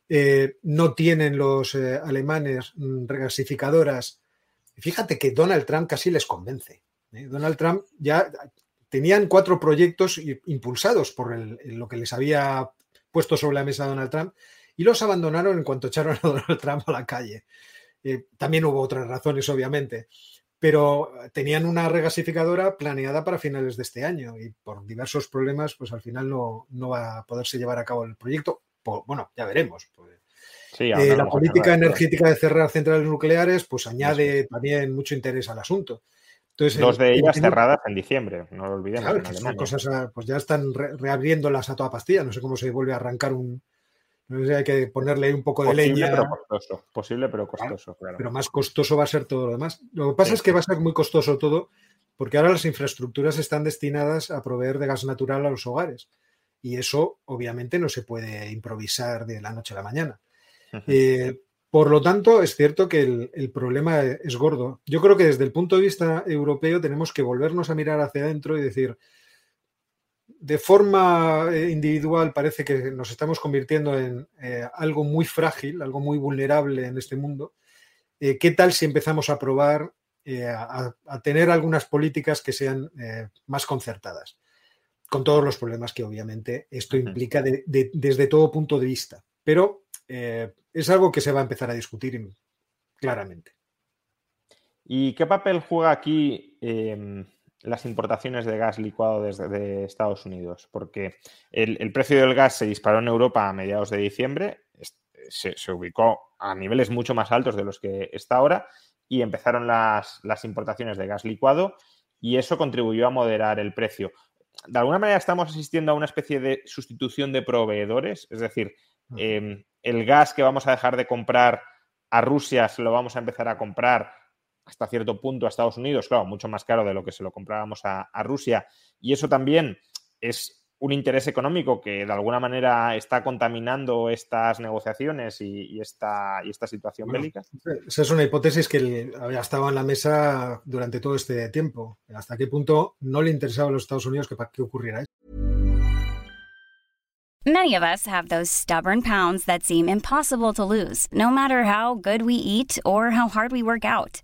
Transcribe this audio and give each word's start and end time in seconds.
Eh, 0.08 0.58
no 0.64 0.94
tienen 0.94 1.38
los 1.38 1.74
eh, 1.76 2.00
alemanes 2.04 2.74
mm, 2.76 3.08
regasificadoras. 3.08 4.22
Fíjate 4.78 5.18
que 5.18 5.32
Donald 5.32 5.66
Trump 5.66 5.90
casi 5.90 6.12
les 6.12 6.26
convence. 6.26 6.84
¿eh? 7.12 7.28
Donald 7.28 7.58
Trump 7.58 7.84
ya 7.98 8.30
tenían 8.90 9.28
cuatro 9.28 9.60
proyectos 9.60 10.20
impulsados 10.46 11.12
por 11.12 11.36
lo 11.38 11.88
que 11.88 11.98
les 11.98 12.14
había 12.14 12.70
puesto 13.12 13.36
sobre 13.36 13.56
la 13.56 13.64
mesa 13.64 13.88
Donald 13.88 14.10
Trump 14.10 14.34
y 14.78 14.84
los 14.84 15.02
abandonaron 15.02 15.58
en 15.58 15.64
cuanto 15.64 15.88
echaron 15.88 16.18
a 16.22 16.28
Donald 16.28 16.60
Trump 16.60 16.84
a 16.88 16.92
la 16.92 17.06
calle. 17.06 17.46
también 18.38 18.66
hubo 18.66 18.80
otras 18.82 19.08
razones, 19.08 19.50
obviamente 19.50 20.08
pero 20.66 21.12
tenían 21.32 21.64
una 21.64 21.88
regasificadora 21.90 22.76
planeada 22.76 23.24
para 23.24 23.38
finales 23.38 23.78
de 23.78 23.84
este 23.84 24.04
año 24.04 24.36
y 24.40 24.50
por 24.50 24.84
diversos 24.84 25.28
problemas, 25.28 25.76
pues 25.76 25.94
al 25.94 26.02
final 26.02 26.28
no, 26.28 26.66
va 26.90 27.20
a 27.20 27.24
poderse 27.24 27.60
llevar 27.60 27.78
a 27.78 27.86
cabo 27.86 28.04
el 28.04 28.16
proyecto. 28.16 28.64
bueno, 29.06 29.30
ya 29.38 29.46
veremos. 29.46 29.88
Pues. 29.96 30.18
Eh, 30.80 31.16
la 31.16 31.30
política 31.30 31.76
energética 31.76 32.30
de 32.30 32.36
cerrar 32.36 32.72
centrales 32.72 33.08
nucleares, 33.08 33.66
pues 33.66 33.86
añade 33.86 34.46
también 34.46 34.92
mucho 34.92 35.14
interés 35.14 35.48
al 35.50 35.60
asunto. 35.60 36.02
Entonces, 36.54 36.82
Dos 36.82 36.98
de 36.98 37.14
ellas 37.14 37.40
cerradas 37.40 37.82
en 37.86 37.94
diciembre, 37.94 38.48
no 38.50 38.66
lo 38.66 38.74
olvidemos. 38.74 39.22
cosas, 39.56 40.10
pues 40.16 40.26
ya 40.26 40.38
están 40.38 40.74
reabriéndolas 40.74 41.70
a 41.70 41.76
toda 41.76 41.92
pastilla. 41.92 42.24
No 42.24 42.34
sé 42.34 42.42
cómo 42.42 42.58
se 42.58 42.72
vuelve 42.72 42.94
a 42.94 42.96
arrancar 42.96 43.34
un, 43.34 43.62
hay 44.30 44.64
que 44.64 44.88
ponerle 44.88 45.34
un 45.34 45.44
poco 45.44 45.66
de 45.66 45.74
leña. 45.74 46.10
Pero 46.10 46.30
costoso. 46.30 46.86
Posible, 46.92 47.30
pero 47.30 47.48
costoso, 47.48 47.96
claro. 47.96 48.18
Pero 48.18 48.32
más 48.32 48.50
costoso 48.50 48.98
va 48.98 49.04
a 49.04 49.08
ser 49.08 49.26
todo 49.26 49.48
lo 49.48 49.52
demás. 49.54 49.82
Lo 49.94 50.10
que 50.10 50.16
pasa 50.16 50.34
es 50.34 50.42
que 50.42 50.52
va 50.52 50.60
a 50.60 50.64
ser 50.64 50.80
muy 50.80 50.94
costoso 50.94 51.38
todo, 51.38 51.70
porque 52.16 52.38
ahora 52.38 52.52
las 52.52 52.66
infraestructuras 52.66 53.38
están 53.38 53.64
destinadas 53.64 54.32
a 54.32 54.42
proveer 54.42 54.80
de 54.80 54.88
gas 54.88 55.06
natural 55.06 55.46
a 55.46 55.50
los 55.50 55.68
hogares. 55.68 56.10
Y 56.62 56.78
eso, 56.78 57.20
obviamente, 57.26 57.78
no 57.78 57.90
se 57.90 58.02
puede 58.02 58.52
improvisar 58.52 59.26
de 59.26 59.42
la 59.42 59.52
noche 59.52 59.74
a 59.74 59.78
la 59.78 59.84
mañana. 59.84 60.20
Eh, 60.88 61.40
por 61.70 61.90
lo 61.90 62.02
tanto, 62.02 62.42
es 62.42 62.56
cierto 62.56 62.90
que 62.90 63.02
el, 63.02 63.32
el, 63.34 63.52
problema 63.52 64.02
es 64.02 64.36
gordo. 64.36 64.82
Yo 64.86 65.00
creo 65.02 65.16
que 65.16 65.26
desde 65.26 65.44
el 65.44 65.52
punto 65.52 65.76
de 65.76 65.84
vista 65.84 66.24
europeo 66.26 66.82
tenemos 66.82 67.14
que 67.14 67.22
volvernos 67.22 67.70
a 67.70 67.76
mirar 67.76 68.02
hacia 68.02 68.24
adentro 68.24 68.58
y 68.58 68.62
decir, 68.62 68.98
de 70.40 70.58
forma 70.58 71.50
eh, 71.52 71.70
individual 71.70 72.34
parece 72.34 72.64
que 72.64 72.92
nos 72.92 73.12
estamos 73.12 73.40
convirtiendo 73.40 73.98
en 73.98 74.28
eh, 74.42 74.68
algo 74.74 75.04
muy 75.04 75.26
frágil, 75.26 75.82
algo 75.82 76.00
muy 76.00 76.18
vulnerable 76.18 76.86
en 76.86 76.98
este 76.98 77.16
mundo. 77.16 77.54
Eh, 78.20 78.38
¿Qué 78.38 78.52
tal 78.52 78.74
si 78.74 78.86
empezamos 78.86 79.30
a 79.30 79.40
probar 79.40 79.94
a, 80.28 81.22
tener 81.24 81.52
algunas 81.52 81.86
políticas 81.86 82.42
que 82.42 82.52
sean 82.52 82.90
más 83.46 83.68
concertadas? 83.68 84.40
Con 85.08 85.24
todos 85.24 85.44
los 85.44 85.58
problemas 85.58 85.94
que 85.94 86.04
obviamente 86.04 86.68
esto 86.72 86.98
implica 86.98 87.44
desde 87.44 88.26
todo 88.26 88.52
punto 88.52 88.80
de 88.80 88.88
vista. 88.88 89.24
Pero 89.44 89.84
es 90.08 90.90
algo 90.90 91.12
que 91.12 91.22
se 91.22 91.32
va 91.32 91.42
a 91.42 91.44
empezar 91.44 91.70
a 91.70 91.76
discutir 91.76 92.28
claramente. 92.96 93.52
¿Y 94.84 95.14
qué 95.14 95.28
papel 95.28 95.60
juega 95.60 95.92
aquí? 95.92 96.58
Las 97.66 97.86
importaciones 97.86 98.46
de 98.46 98.58
gas 98.58 98.78
licuado 98.78 99.24
desde 99.24 99.86
Estados 99.86 100.26
Unidos, 100.26 100.70
porque 100.72 101.16
el, 101.52 101.92
precio 101.92 102.20
del 102.20 102.36
gas 102.36 102.56
se 102.56 102.68
disparó 102.68 103.00
en 103.00 103.08
Europa 103.08 103.50
a 103.50 103.54
mediados 103.54 103.90
de 103.90 103.98
diciembre, 103.98 104.66
se, 105.30 105.72
ubicó 105.72 106.36
a 106.38 106.54
niveles 106.54 106.92
mucho 106.92 107.16
más 107.16 107.32
altos 107.32 107.56
de 107.56 107.64
los 107.64 107.80
que 107.80 108.10
está 108.14 108.36
ahora 108.36 108.68
y 109.08 109.22
empezaron 109.22 109.66
las, 109.66 110.22
importaciones 110.44 110.98
de 110.98 111.08
gas 111.08 111.26
licuado 111.26 111.76
y 112.22 112.38
eso 112.38 112.58
contribuyó 112.58 113.08
a 113.08 113.12
moderar 113.12 113.60
el 113.60 113.74
precio. 113.74 114.12
De 114.68 114.78
alguna 114.78 115.00
manera 115.00 115.18
estamos 115.18 115.50
asistiendo 115.50 115.92
a 115.92 115.96
una 115.96 116.06
especie 116.06 116.40
de 116.40 116.62
sustitución 116.66 117.34
de 117.34 117.42
proveedores, 117.42 118.28
es 118.30 118.40
decir, 118.40 118.76
em, 119.18 119.64
el 119.82 120.06
gas 120.06 120.34
que 120.34 120.44
vamos 120.44 120.68
a 120.68 120.72
dejar 120.72 120.98
de 120.98 121.08
comprar 121.08 121.62
a 122.10 122.22
Rusia 122.22 122.68
se 122.70 122.82
lo 122.82 122.92
vamos 122.92 123.16
a 123.16 123.20
empezar 123.20 123.48
a 123.48 123.58
comprar 123.58 124.14
hasta 124.66 124.88
cierto 124.88 125.22
punto 125.22 125.46
a 125.46 125.50
Estados 125.50 125.78
Unidos, 125.78 126.08
claro, 126.08 126.26
mucho 126.26 126.48
más 126.48 126.66
caro 126.66 126.84
de 126.84 126.94
lo 126.94 127.04
que 127.04 127.12
se 127.12 127.24
lo 127.24 127.32
comprábamos 127.32 127.82
a, 127.84 128.10
Rusia. 128.24 128.68
Y 129.00 129.14
eso 129.14 129.30
también 129.30 129.78
es 130.20 130.64
un 130.80 130.92
interés 130.92 131.28
económico 131.28 131.80
que 131.80 132.06
de 132.06 132.12
alguna 132.12 132.40
manera 132.40 132.96
está 132.96 133.24
contaminando 133.24 134.10
estas 134.10 134.60
negociaciones 134.60 135.40
y, 135.40 135.80
esta, 135.80 136.42
y 136.44 136.50
esta 136.50 136.68
situación 136.68 137.08
bélica? 137.10 137.42
Esa 137.88 138.02
es 138.02 138.12
una 138.12 138.24
hipótesis 138.24 138.68
que 138.68 139.12
había 139.20 139.40
estado 139.40 139.70
en 139.70 139.76
la 139.76 139.84
mesa 139.84 140.62
durante 140.66 141.00
todo 141.00 141.16
este 141.16 141.50
tiempo. 141.50 142.00
¿Hasta 142.14 142.36
qué 142.36 142.48
punto 142.48 142.98
no 143.02 143.22
le 143.22 143.32
interesaba 143.32 143.70
a 143.70 143.72
los 143.72 143.84
Estados 143.84 144.06
Unidos 144.06 144.28
que, 144.28 144.36
que 144.52 144.62
ocurriera 144.62 145.02
eso? 145.02 145.06
Many 147.48 147.76
of 147.76 147.84
us 147.84 148.08
have 148.08 148.30
those 148.30 148.50
stubborn 148.50 149.04
pounds 149.04 149.46
that 149.46 149.62
seem 149.62 149.88
impossible 149.88 150.52
to 150.54 150.66
lose, 150.66 151.08
no 151.12 151.30
matter 151.30 151.64
how 151.66 151.94
good 151.94 152.24
we 152.24 152.34
eat 152.34 152.80
or 152.84 153.12
how 153.12 153.28
hard 153.28 153.52
we 153.52 153.62
work 153.62 153.86
out. 153.86 154.24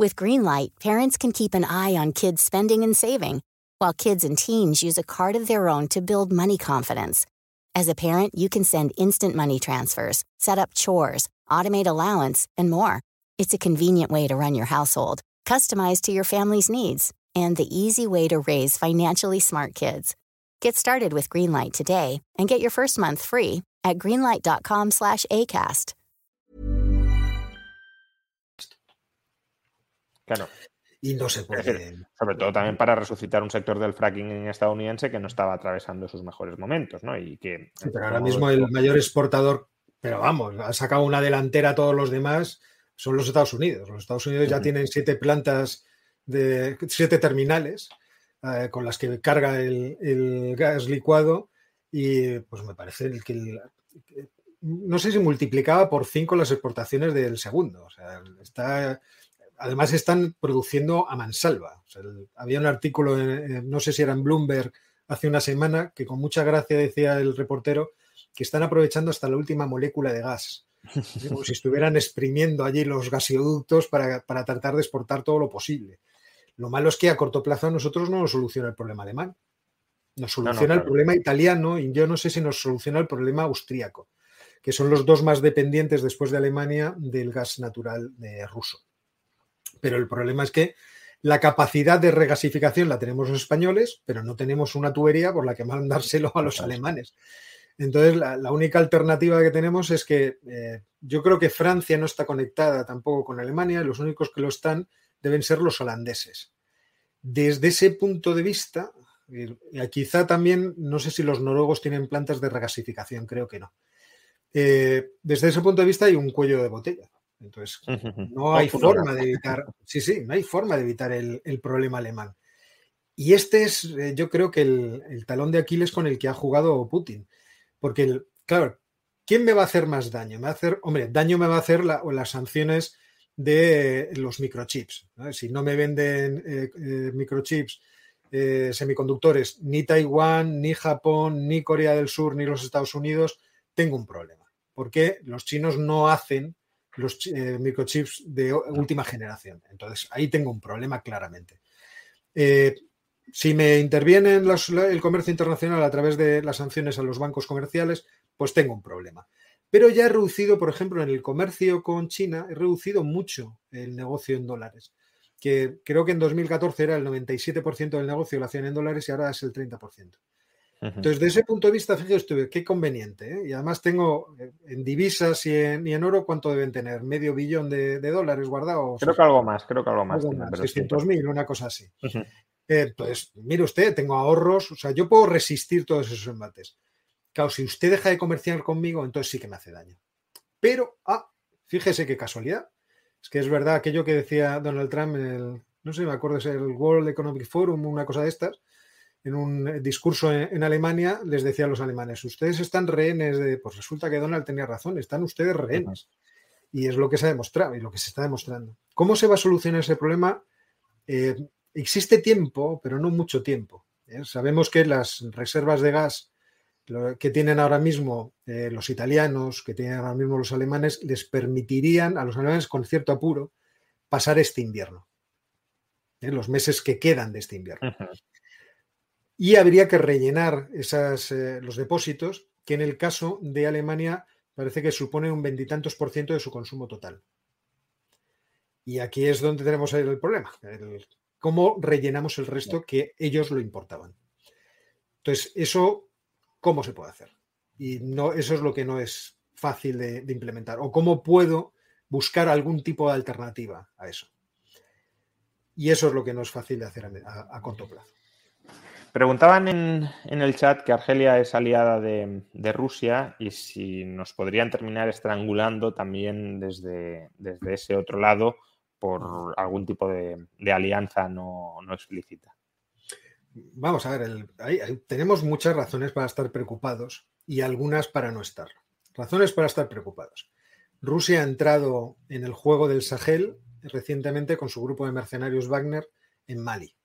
With 0.00 0.14
Greenlight, 0.14 0.78
parents 0.78 1.16
can 1.16 1.32
keep 1.32 1.54
an 1.54 1.64
eye 1.64 1.96
on 1.96 2.12
kids' 2.12 2.40
spending 2.40 2.84
and 2.84 2.96
saving, 2.96 3.42
while 3.78 3.92
kids 3.92 4.22
and 4.22 4.38
teens 4.38 4.80
use 4.80 4.96
a 4.96 5.02
card 5.02 5.34
of 5.34 5.48
their 5.48 5.68
own 5.68 5.88
to 5.88 6.00
build 6.00 6.30
money 6.30 6.56
confidence. 6.56 7.26
As 7.74 7.88
a 7.88 7.96
parent, 7.96 8.32
you 8.32 8.48
can 8.48 8.62
send 8.62 8.92
instant 8.96 9.34
money 9.34 9.58
transfers, 9.58 10.22
set 10.38 10.56
up 10.56 10.72
chores, 10.72 11.28
automate 11.50 11.88
allowance, 11.88 12.46
and 12.56 12.70
more. 12.70 13.00
It's 13.38 13.54
a 13.54 13.58
convenient 13.58 14.12
way 14.12 14.28
to 14.28 14.36
run 14.36 14.54
your 14.54 14.66
household, 14.66 15.20
customized 15.44 16.02
to 16.02 16.12
your 16.12 16.22
family's 16.22 16.70
needs, 16.70 17.12
and 17.34 17.56
the 17.56 17.66
easy 17.76 18.06
way 18.06 18.28
to 18.28 18.38
raise 18.38 18.78
financially 18.78 19.40
smart 19.40 19.74
kids. 19.74 20.14
Get 20.62 20.76
started 20.76 21.12
with 21.12 21.28
Greenlight 21.28 21.72
today 21.72 22.20
and 22.38 22.48
get 22.48 22.60
your 22.60 22.70
first 22.70 23.00
month 23.00 23.24
free 23.24 23.62
at 23.82 23.98
greenlight.com/acast. 23.98 25.92
Claro. 30.28 30.48
Y 31.00 31.14
no 31.14 31.28
se 31.28 31.44
puede. 31.44 31.62
decir, 31.72 32.06
sobre 32.18 32.34
todo 32.36 32.52
también 32.52 32.76
para 32.76 32.94
resucitar 32.96 33.42
un 33.42 33.50
sector 33.50 33.78
del 33.78 33.92
fracking 33.94 34.48
estadounidense 34.48 35.10
que 35.10 35.20
no 35.20 35.28
estaba 35.28 35.54
atravesando 35.54 36.08
sus 36.08 36.24
mejores 36.24 36.58
momentos, 36.58 37.04
¿no? 37.04 37.16
Y 37.16 37.36
que 37.38 37.72
Sí, 37.80 37.88
pero 37.92 38.06
ahora 38.06 38.20
mismo 38.20 38.50
el 38.50 38.68
mayor 38.70 38.96
exportador, 38.96 39.68
pero 40.00 40.20
vamos, 40.20 40.56
ha 40.58 40.72
sacado 40.72 41.02
una 41.04 41.20
delantera 41.20 41.70
a 41.70 41.74
todos 41.76 41.94
los 41.94 42.10
demás, 42.10 42.60
son 42.96 43.16
los 43.16 43.28
Estados 43.28 43.52
Unidos. 43.54 43.88
Los 43.88 44.02
Estados 44.02 44.26
Unidos 44.26 44.48
ya 44.48 44.60
tienen 44.60 44.88
siete 44.88 45.14
plantas, 45.14 45.84
de 46.26 46.76
siete 46.88 47.18
terminales 47.18 47.88
eh, 48.42 48.68
con 48.70 48.84
las 48.84 48.98
que 48.98 49.20
carga 49.20 49.60
el, 49.60 49.96
el 50.00 50.56
gas 50.56 50.88
licuado 50.88 51.48
y 51.92 52.40
pues 52.40 52.64
me 52.64 52.74
parece 52.74 53.10
que 53.24 53.32
el- 53.32 53.60
no 54.60 54.98
sé 54.98 55.12
si 55.12 55.18
multiplicaba 55.20 55.88
por 55.88 56.04
cinco 56.04 56.34
las 56.34 56.50
exportaciones 56.50 57.14
del 57.14 57.38
segundo. 57.38 57.84
O 57.84 57.90
sea, 57.90 58.20
está, 58.42 59.00
además 59.58 59.92
están 59.92 60.34
produciendo 60.40 61.08
a 61.08 61.16
mansalva. 61.16 61.82
O 61.86 61.90
sea, 61.90 62.02
el- 62.02 62.28
había 62.36 62.60
un 62.60 62.66
artículo, 62.66 63.18
en- 63.20 63.68
no 63.68 63.80
sé 63.80 63.92
si 63.92 64.02
era 64.02 64.12
en 64.12 64.22
Bloomberg, 64.22 64.72
hace 65.08 65.26
una 65.28 65.40
semana, 65.40 65.92
que 65.94 66.06
con 66.06 66.18
mucha 66.20 66.44
gracia 66.44 66.76
decía 66.76 67.18
el 67.18 67.36
reportero 67.36 67.90
que 68.34 68.44
están 68.44 68.62
aprovechando 68.62 69.10
hasta 69.10 69.28
la 69.28 69.36
última 69.36 69.66
molécula 69.66 70.12
de 70.12 70.20
gas. 70.20 70.66
Como 71.28 71.42
si 71.44 71.52
estuvieran 71.52 71.96
exprimiendo 71.96 72.64
allí 72.64 72.84
los 72.84 73.10
gasoductos 73.10 73.88
para, 73.88 74.20
para 74.20 74.44
tratar 74.44 74.74
de 74.74 74.80
exportar 74.80 75.22
todo 75.24 75.38
lo 75.38 75.48
posible. 75.48 75.98
Lo 76.56 76.70
malo 76.70 76.88
es 76.88 76.96
que 76.96 77.10
a 77.10 77.16
corto 77.16 77.42
plazo 77.42 77.66
a 77.66 77.70
nosotros 77.70 78.08
no 78.10 78.20
nos 78.20 78.30
soluciona 78.32 78.68
el 78.68 78.74
problema 78.74 79.02
alemán. 79.02 79.34
Nos 80.16 80.36
No, 80.38 80.44
no, 80.44 80.52
soluciona 80.52 80.74
el 80.74 80.82
problema 80.82 81.14
italiano 81.14 81.78
y 81.78 81.92
yo 81.92 82.06
no 82.06 82.16
sé 82.16 82.30
si 82.30 82.40
nos 82.40 82.60
soluciona 82.60 82.98
el 83.00 83.06
problema 83.06 83.42
austríaco, 83.44 84.08
que 84.62 84.72
son 84.72 84.88
los 84.90 85.04
dos 85.04 85.22
más 85.22 85.40
dependientes 85.42 86.02
después 86.02 86.30
de 86.30 86.36
Alemania 86.38 86.94
del 86.96 87.32
gas 87.32 87.58
natural 87.58 88.12
eh, 88.22 88.46
ruso. 88.46 88.78
Pero 89.80 89.96
el 89.96 90.08
problema 90.08 90.44
es 90.44 90.50
que 90.50 90.74
la 91.22 91.40
capacidad 91.40 91.98
de 91.98 92.10
regasificación 92.10 92.88
la 92.88 92.98
tenemos 92.98 93.28
los 93.28 93.42
españoles, 93.42 94.02
pero 94.04 94.22
no 94.22 94.36
tenemos 94.36 94.74
una 94.74 94.92
tubería 94.92 95.32
por 95.32 95.44
la 95.44 95.54
que 95.54 95.64
mandárselo 95.64 96.32
a 96.34 96.42
los 96.42 96.60
alemanes. 96.60 97.14
Entonces, 97.76 98.16
la, 98.16 98.36
la 98.36 98.52
única 98.52 98.78
alternativa 98.78 99.40
que 99.40 99.50
tenemos 99.50 99.90
es 99.90 100.04
que 100.04 100.38
eh, 100.46 100.82
yo 101.00 101.22
creo 101.22 101.38
que 101.38 101.50
Francia 101.50 101.96
no 101.96 102.06
está 102.06 102.26
conectada 102.26 102.84
tampoco 102.84 103.24
con 103.24 103.40
Alemania, 103.40 103.82
los 103.82 104.00
únicos 104.00 104.30
que 104.34 104.40
lo 104.40 104.48
están 104.48 104.88
deben 105.22 105.42
ser 105.42 105.58
los 105.58 105.80
holandeses. 105.80 106.52
Desde 107.22 107.68
ese 107.68 107.92
punto 107.92 108.34
de 108.34 108.42
vista, 108.42 108.92
eh, 109.32 109.56
quizá 109.90 110.26
también, 110.26 110.74
no 110.76 110.98
sé 110.98 111.10
si 111.10 111.22
los 111.22 111.40
noruegos 111.40 111.80
tienen 111.80 112.08
plantas 112.08 112.40
de 112.40 112.48
regasificación, 112.48 113.26
creo 113.26 113.46
que 113.46 113.60
no. 113.60 113.72
Eh, 114.52 115.10
desde 115.22 115.48
ese 115.48 115.60
punto 115.60 115.82
de 115.82 115.86
vista 115.86 116.06
hay 116.06 116.16
un 116.16 116.30
cuello 116.30 116.62
de 116.62 116.68
botella. 116.68 117.10
Entonces, 117.40 117.80
no 118.30 118.56
hay 118.56 118.68
forma 118.96 119.14
de 119.14 119.22
evitar, 119.22 119.64
sí, 119.84 120.00
sí, 120.00 120.22
no 120.26 120.34
hay 120.34 120.42
forma 120.42 120.76
de 120.76 120.82
evitar 120.82 121.12
el, 121.12 121.40
el 121.44 121.60
problema 121.60 121.98
alemán. 121.98 122.34
Y 123.14 123.32
este 123.34 123.62
es, 123.64 123.84
eh, 123.84 124.14
yo 124.14 124.28
creo 124.30 124.50
que 124.50 124.62
el, 124.62 125.02
el 125.08 125.26
talón 125.26 125.50
de 125.50 125.58
Aquiles 125.58 125.92
con 125.92 126.06
el 126.06 126.18
que 126.18 126.28
ha 126.28 126.34
jugado 126.34 126.88
Putin. 126.88 127.26
Porque, 127.80 128.02
el- 128.02 128.26
claro, 128.46 128.78
¿quién 129.24 129.44
me 129.44 129.52
va 129.52 129.62
a 129.62 129.66
hacer 129.66 129.86
más 129.86 130.10
daño? 130.10 130.38
Me 130.38 130.44
va 130.44 130.48
a 130.50 130.52
hacer, 130.52 130.78
hombre, 130.82 131.08
daño 131.10 131.36
me 131.38 131.46
va 131.46 131.56
a 131.56 131.60
hacer 131.60 131.84
la- 131.84 132.02
o 132.02 132.12
las 132.12 132.30
sanciones 132.30 132.96
de 133.36 134.10
los 134.16 134.40
microchips. 134.40 135.08
¿no? 135.16 135.32
Si 135.32 135.48
no 135.48 135.62
me 135.62 135.76
venden 135.76 136.42
eh, 136.46 136.70
eh, 136.76 137.10
microchips, 137.14 137.80
semiconductores, 138.72 139.60
ni 139.62 139.84
Taiwán, 139.84 140.60
ni 140.60 140.74
Japón, 140.74 141.48
ni 141.48 141.62
Corea 141.62 141.94
del 141.94 142.08
Sur, 142.08 142.36
ni 142.36 142.44
los 142.44 142.62
Estados 142.64 142.94
Unidos, 142.94 143.38
tengo 143.74 143.96
un 143.96 144.06
problema. 144.06 144.44
Porque 144.74 145.18
los 145.24 145.44
chinos 145.44 145.78
no 145.78 146.08
hacen 146.08 146.54
los 146.98 147.26
eh, 147.26 147.58
microchips 147.58 148.24
de 148.26 148.52
última 148.52 149.04
generación. 149.04 149.62
Entonces, 149.70 150.08
ahí 150.10 150.28
tengo 150.28 150.50
un 150.50 150.60
problema 150.60 151.02
claramente. 151.02 151.60
Eh, 152.34 152.74
si 153.32 153.54
me 153.54 153.78
interviene 153.78 154.40
los- 154.40 154.68
la- 154.70 154.86
el 154.88 155.00
comercio 155.00 155.30
internacional 155.30 155.82
a 155.82 155.90
través 155.90 156.16
de 156.16 156.42
las 156.42 156.56
sanciones 156.56 156.98
a 156.98 157.02
los 157.02 157.18
bancos 157.18 157.46
comerciales, 157.46 158.06
pues 158.36 158.54
tengo 158.54 158.72
un 158.74 158.82
problema. 158.82 159.26
Pero 159.70 159.88
ya 159.90 160.06
he 160.06 160.08
reducido, 160.08 160.58
por 160.58 160.70
ejemplo, 160.70 161.02
en 161.02 161.10
el 161.10 161.22
comercio 161.22 161.82
con 161.82 162.08
China, 162.08 162.46
he 162.50 162.54
reducido 162.54 163.04
mucho 163.04 163.60
el 163.70 163.94
negocio 163.96 164.36
en 164.36 164.46
dólares. 164.46 164.92
Que 165.40 165.80
creo 165.84 166.04
que 166.04 166.12
en 166.12 166.18
2014 166.18 166.84
era 166.84 166.96
el 166.96 167.04
97% 167.04 167.98
del 167.98 168.06
negocio 168.06 168.38
lo 168.38 168.46
hacían 168.46 168.64
en 168.66 168.74
dólares 168.74 169.08
y 169.08 169.12
ahora 169.12 169.30
es 169.30 169.42
el 169.42 169.52
30%. 169.52 170.18
Entonces, 170.80 171.18
desde 171.18 171.26
ese 171.26 171.44
punto 171.44 171.66
de 171.66 171.72
vista, 171.72 171.96
fíjate 171.96 172.14
usted, 172.14 172.48
qué 172.48 172.64
conveniente. 172.64 173.32
¿eh? 173.32 173.48
Y 173.48 173.52
además 173.52 173.82
tengo 173.82 174.36
eh, 174.38 174.52
en 174.66 174.84
divisas 174.84 175.44
y 175.46 175.56
en, 175.56 175.86
y 175.86 175.92
en 175.94 176.04
oro, 176.04 176.24
¿cuánto 176.24 176.50
deben 176.50 176.70
tener? 176.70 177.02
¿Medio 177.02 177.34
billón 177.34 177.68
de, 177.68 177.98
de 177.98 178.10
dólares 178.10 178.48
guardados? 178.48 179.00
Creo 179.00 179.14
que 179.14 179.22
algo 179.22 179.42
más, 179.42 179.64
creo 179.64 179.82
que 179.82 179.90
algo 179.90 180.04
más. 180.04 180.24
Algo 180.24 180.36
más. 180.38 180.50
600.000, 180.52 181.28
una 181.28 181.44
cosa 181.44 181.66
así. 181.66 181.84
Ujú. 182.02 182.18
Eh, 182.68 182.82
Entonces, 182.82 183.32
mire 183.34 183.64
usted, 183.64 183.94
tengo 183.94 184.14
ahorros, 184.14 184.70
o 184.70 184.76
sea, 184.76 184.92
yo 184.92 185.08
puedo 185.08 185.26
resistir 185.26 185.84
todos 185.84 186.06
esos 186.12 186.26
embates. 186.28 186.78
Claro, 187.32 187.50
si 187.50 187.64
usted 187.64 187.90
deja 187.90 188.10
de 188.10 188.18
comerciar 188.18 188.62
conmigo, 188.62 189.04
entonces 189.04 189.30
sí 189.30 189.38
que 189.38 189.48
me 189.48 189.56
hace 189.56 189.72
daño. 189.72 189.96
Pero, 190.60 190.98
ah, 191.06 191.28
fíjese 191.66 192.06
qué 192.06 192.16
casualidad. 192.16 192.68
Es 193.22 193.30
que 193.30 193.40
es 193.40 193.48
verdad 193.48 193.74
aquello 193.74 194.04
que 194.04 194.14
decía 194.14 194.60
Donald 194.60 194.90
Trump 194.90 195.16
en 195.16 195.26
el, 195.26 195.62
no 195.82 195.92
sé, 195.92 196.02
me 196.04 196.12
acuerdo, 196.12 196.38
es 196.38 196.46
el 196.46 196.62
World 196.62 197.08
Economic 197.08 197.46
Forum, 197.48 197.84
una 197.86 198.06
cosa 198.06 198.22
de 198.22 198.28
estas, 198.28 198.60
en 199.28 199.34
un 199.34 199.68
eh, 199.68 199.80
discurso 199.80 200.32
en, 200.32 200.62
Alemania, 200.62 201.20
les 201.24 201.42
decía 201.42 201.66
a 201.66 201.68
los 201.68 201.80
alemanes, 201.80 202.24
ustedes 202.24 202.60
están 202.60 202.86
rehenes 202.86 203.38
de, 203.38 203.58
pues 203.58 203.76
resulta 203.76 204.10
que 204.10 204.18
Donald 204.18 204.44
tenía 204.44 204.66
razón, 204.66 204.98
están 204.98 205.22
ustedes 205.22 205.54
rehenes. 205.54 206.08
Y 206.72 206.86
es 206.86 206.96
lo 206.96 207.08
que 207.08 207.16
se 207.16 207.26
ha 207.26 207.30
demostrado 207.30 207.74
y 207.74 207.80
lo 207.80 207.90
que 207.90 207.98
se 207.98 208.08
está 208.08 208.22
demostrando. 208.22 208.76
¿Cómo 208.94 209.16
se 209.16 209.26
va 209.26 209.34
a 209.34 209.38
solucionar 209.38 209.80
ese 209.80 209.96
problema? 209.96 210.42
Eh, 211.06 211.36
existe 211.72 212.18
tiempo, 212.18 212.80
pero 212.82 212.98
no 212.98 213.10
mucho 213.10 213.42
tiempo. 213.42 213.86
¿eh? 214.06 214.22
Sabemos 214.24 214.70
que 214.70 214.84
las 214.84 215.20
reservas 215.30 215.80
de 215.80 215.92
gas 215.92 216.32
que 217.18 217.28
tienen 217.28 217.60
ahora 217.60 217.78
mismo 217.78 218.32
los 218.46 218.88
italianos, 218.88 219.62
que 219.62 219.74
tienen 219.74 219.98
ahora 219.98 220.14
mismo 220.14 220.38
los 220.38 220.52
alemanes, 220.52 221.00
les 221.02 221.24
permitirían 221.24 222.16
a 222.16 222.24
los 222.24 222.38
alemanes 222.38 222.66
con 222.66 222.82
cierto 222.86 223.12
apuro 223.12 223.52
pasar 224.08 224.38
este 224.38 224.62
invierno, 224.62 225.06
los 226.22 226.48
meses 226.48 226.80
que 226.80 226.98
quedan 226.98 227.30
de 227.30 227.40
este 227.40 227.56
invierno. 227.56 227.94
Y 229.40 229.54
habría 229.56 229.86
que 229.86 229.98
rellenar 229.98 230.68
esas, 230.74 231.30
eh, 231.30 231.60
los 231.62 231.76
depósitos, 231.76 232.48
que 232.64 232.74
en 232.74 232.80
el 232.82 232.98
caso 232.98 233.38
de 233.40 233.66
Alemania 233.68 234.26
parece 234.54 234.82
que 234.82 234.90
supone 234.92 235.30
un 235.30 235.40
veintitantos 235.42 235.94
por 235.94 236.10
ciento 236.10 236.34
de 236.34 236.40
su 236.40 236.50
consumo 236.50 236.88
total. 236.88 237.22
Y 238.84 238.98
aquí 238.98 239.26
es 239.26 239.40
donde 239.40 239.64
tenemos 239.64 239.92
el 239.94 240.18
problema. 240.18 240.50
el- 240.62 241.06
cómo 241.38 241.76
rellenamos 241.80 242.36
el 242.38 242.46
resto 242.46 242.82
que 242.84 243.14
ellos 243.16 243.52
lo 243.52 243.60
importaban. 243.60 244.12
Entonces, 245.18 245.52
eso, 245.54 246.08
¿cómo 246.58 246.82
se 246.82 246.92
puede 246.92 247.12
hacer? 247.12 247.30
Y 247.78 248.00
no, 248.00 248.32
eso 248.32 248.54
es 248.54 248.60
lo 248.60 248.74
que 248.74 248.84
no 248.84 248.98
es 248.98 249.38
fácil 249.54 249.98
de, 249.98 250.22
de 250.22 250.32
implementar. 250.32 250.80
O 250.80 250.90
cómo 250.90 251.22
puedo 251.22 251.74
buscar 252.08 252.48
algún 252.48 252.82
tipo 252.82 253.06
de 253.08 253.14
alternativa 253.14 253.88
a 253.96 254.08
eso. 254.08 254.26
Y 255.76 255.90
eso 255.90 256.08
es 256.08 256.12
lo 256.14 256.24
que 256.24 256.34
no 256.34 256.42
es 256.42 256.50
fácil 256.50 256.80
de 256.80 256.86
hacer 256.86 257.04
a, 257.06 257.10
a- 257.24 257.56
a 257.56 257.62
corto 257.62 257.86
plazo. 257.86 258.12
Preguntaban 259.18 259.66
en, 259.66 260.08
en 260.26 260.42
el 260.42 260.54
chat 260.54 260.84
que 260.84 260.92
Argelia 260.92 261.40
es 261.40 261.52
aliada 261.52 261.98
de, 261.98 262.72
Rusia 262.72 263.34
y 263.40 263.50
si 263.50 264.04
nos 264.04 264.32
podrían 264.32 264.70
terminar 264.70 265.08
estrangulando 265.08 265.92
también 265.92 266.60
desde, 266.60 267.28
ese 267.66 267.96
otro 267.96 268.20
lado 268.20 268.54
por 269.00 269.54
algún 269.56 269.86
tipo 269.86 270.06
de, 270.06 270.46
alianza 270.72 271.28
no, 271.28 271.80
explícita. 271.90 272.54
Vamos 273.54 274.06
a 274.06 274.16
ver, 274.16 274.50
tenemos 275.08 275.42
muchas 275.42 275.74
razones 275.74 276.12
para 276.12 276.26
estar 276.26 276.52
preocupados 276.52 277.26
y 277.44 277.62
algunas 277.62 278.06
para 278.06 278.30
no 278.30 278.40
estar. 278.40 278.68
Razones 279.14 279.52
para 279.52 279.66
estar 279.66 279.88
preocupados. 279.88 280.48
Rusia 281.02 281.40
ha 281.40 281.42
entrado 281.42 282.18
en 282.28 282.44
el 282.44 282.52
juego 282.52 282.86
del 282.86 283.02
Sahel 283.02 283.58
recientemente 283.82 284.56
con 284.56 284.68
su 284.68 284.80
grupo 284.80 285.06
de 285.06 285.12
mercenarios 285.12 285.66
Wagner 285.66 286.08
en 286.46 286.62
Mali. 286.62 286.97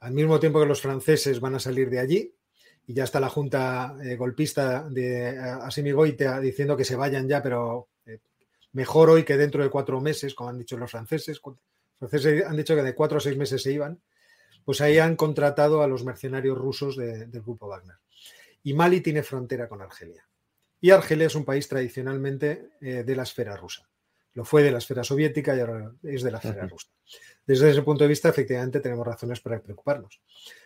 Al 0.00 0.12
mismo 0.12 0.38
tiempo 0.38 0.60
que 0.60 0.66
los 0.66 0.80
franceses 0.80 1.40
van 1.40 1.54
a 1.54 1.58
salir 1.58 1.90
de 1.90 1.98
allí, 1.98 2.36
y 2.86 2.94
ya 2.94 3.04
está 3.04 3.18
la 3.18 3.28
junta 3.28 3.96
eh, 4.02 4.16
golpista 4.16 4.88
de 4.88 5.30
eh, 5.30 5.38
Asimi 5.38 5.90
Goitea 5.90 6.38
diciendo 6.38 6.76
que 6.76 6.84
se 6.84 6.94
vayan 6.94 7.28
ya, 7.28 7.42
pero 7.42 7.88
eh, 8.06 8.20
mejor 8.72 9.10
hoy 9.10 9.24
que 9.24 9.36
dentro 9.36 9.62
de 9.62 9.70
cuatro 9.70 10.00
meses, 10.00 10.34
como 10.34 10.50
han 10.50 10.58
dicho 10.58 10.76
los 10.76 10.90
franceses. 10.90 11.40
Los 11.44 12.10
franceses 12.10 12.44
han 12.46 12.56
dicho 12.56 12.76
que 12.76 12.82
de 12.82 12.94
cuatro 12.94 13.18
o 13.18 13.20
seis 13.20 13.36
meses 13.36 13.62
se 13.62 13.72
iban. 13.72 14.00
Pues 14.64 14.80
ahí 14.80 14.98
han 14.98 15.16
contratado 15.16 15.82
a 15.82 15.88
los 15.88 16.04
mercenarios 16.04 16.58
rusos 16.58 16.96
del 16.96 17.30
grupo 17.30 17.68
Wagner. 17.68 17.96
Y 18.64 18.74
Mali 18.74 19.00
tiene 19.00 19.22
frontera 19.22 19.68
con 19.68 19.80
Argelia. 19.80 20.26
Y 20.80 20.90
Argelia 20.90 21.28
es 21.28 21.36
un 21.36 21.44
país 21.44 21.68
tradicionalmente 21.68 22.70
de 22.80 23.16
la 23.16 23.22
esfera 23.22 23.56
rusa. 23.56 23.88
Lo 24.34 24.44
fue 24.44 24.64
de 24.64 24.72
la 24.72 24.78
esfera 24.78 25.04
soviética 25.04 25.54
y 25.54 25.60
ahora 25.60 25.92
es 26.02 26.22
de 26.24 26.30
la 26.32 26.38
esfera 26.38 26.66
rusa. 26.66 26.88
Desde 27.46 27.70
ese 27.70 27.82
punto 27.82 28.04
de 28.04 28.08
vista, 28.08 28.28
efectivamente, 28.28 28.80
tenemos 28.80 29.06
razones 29.06 29.40
para 29.40 29.62
preocuparnos. 29.62 30.20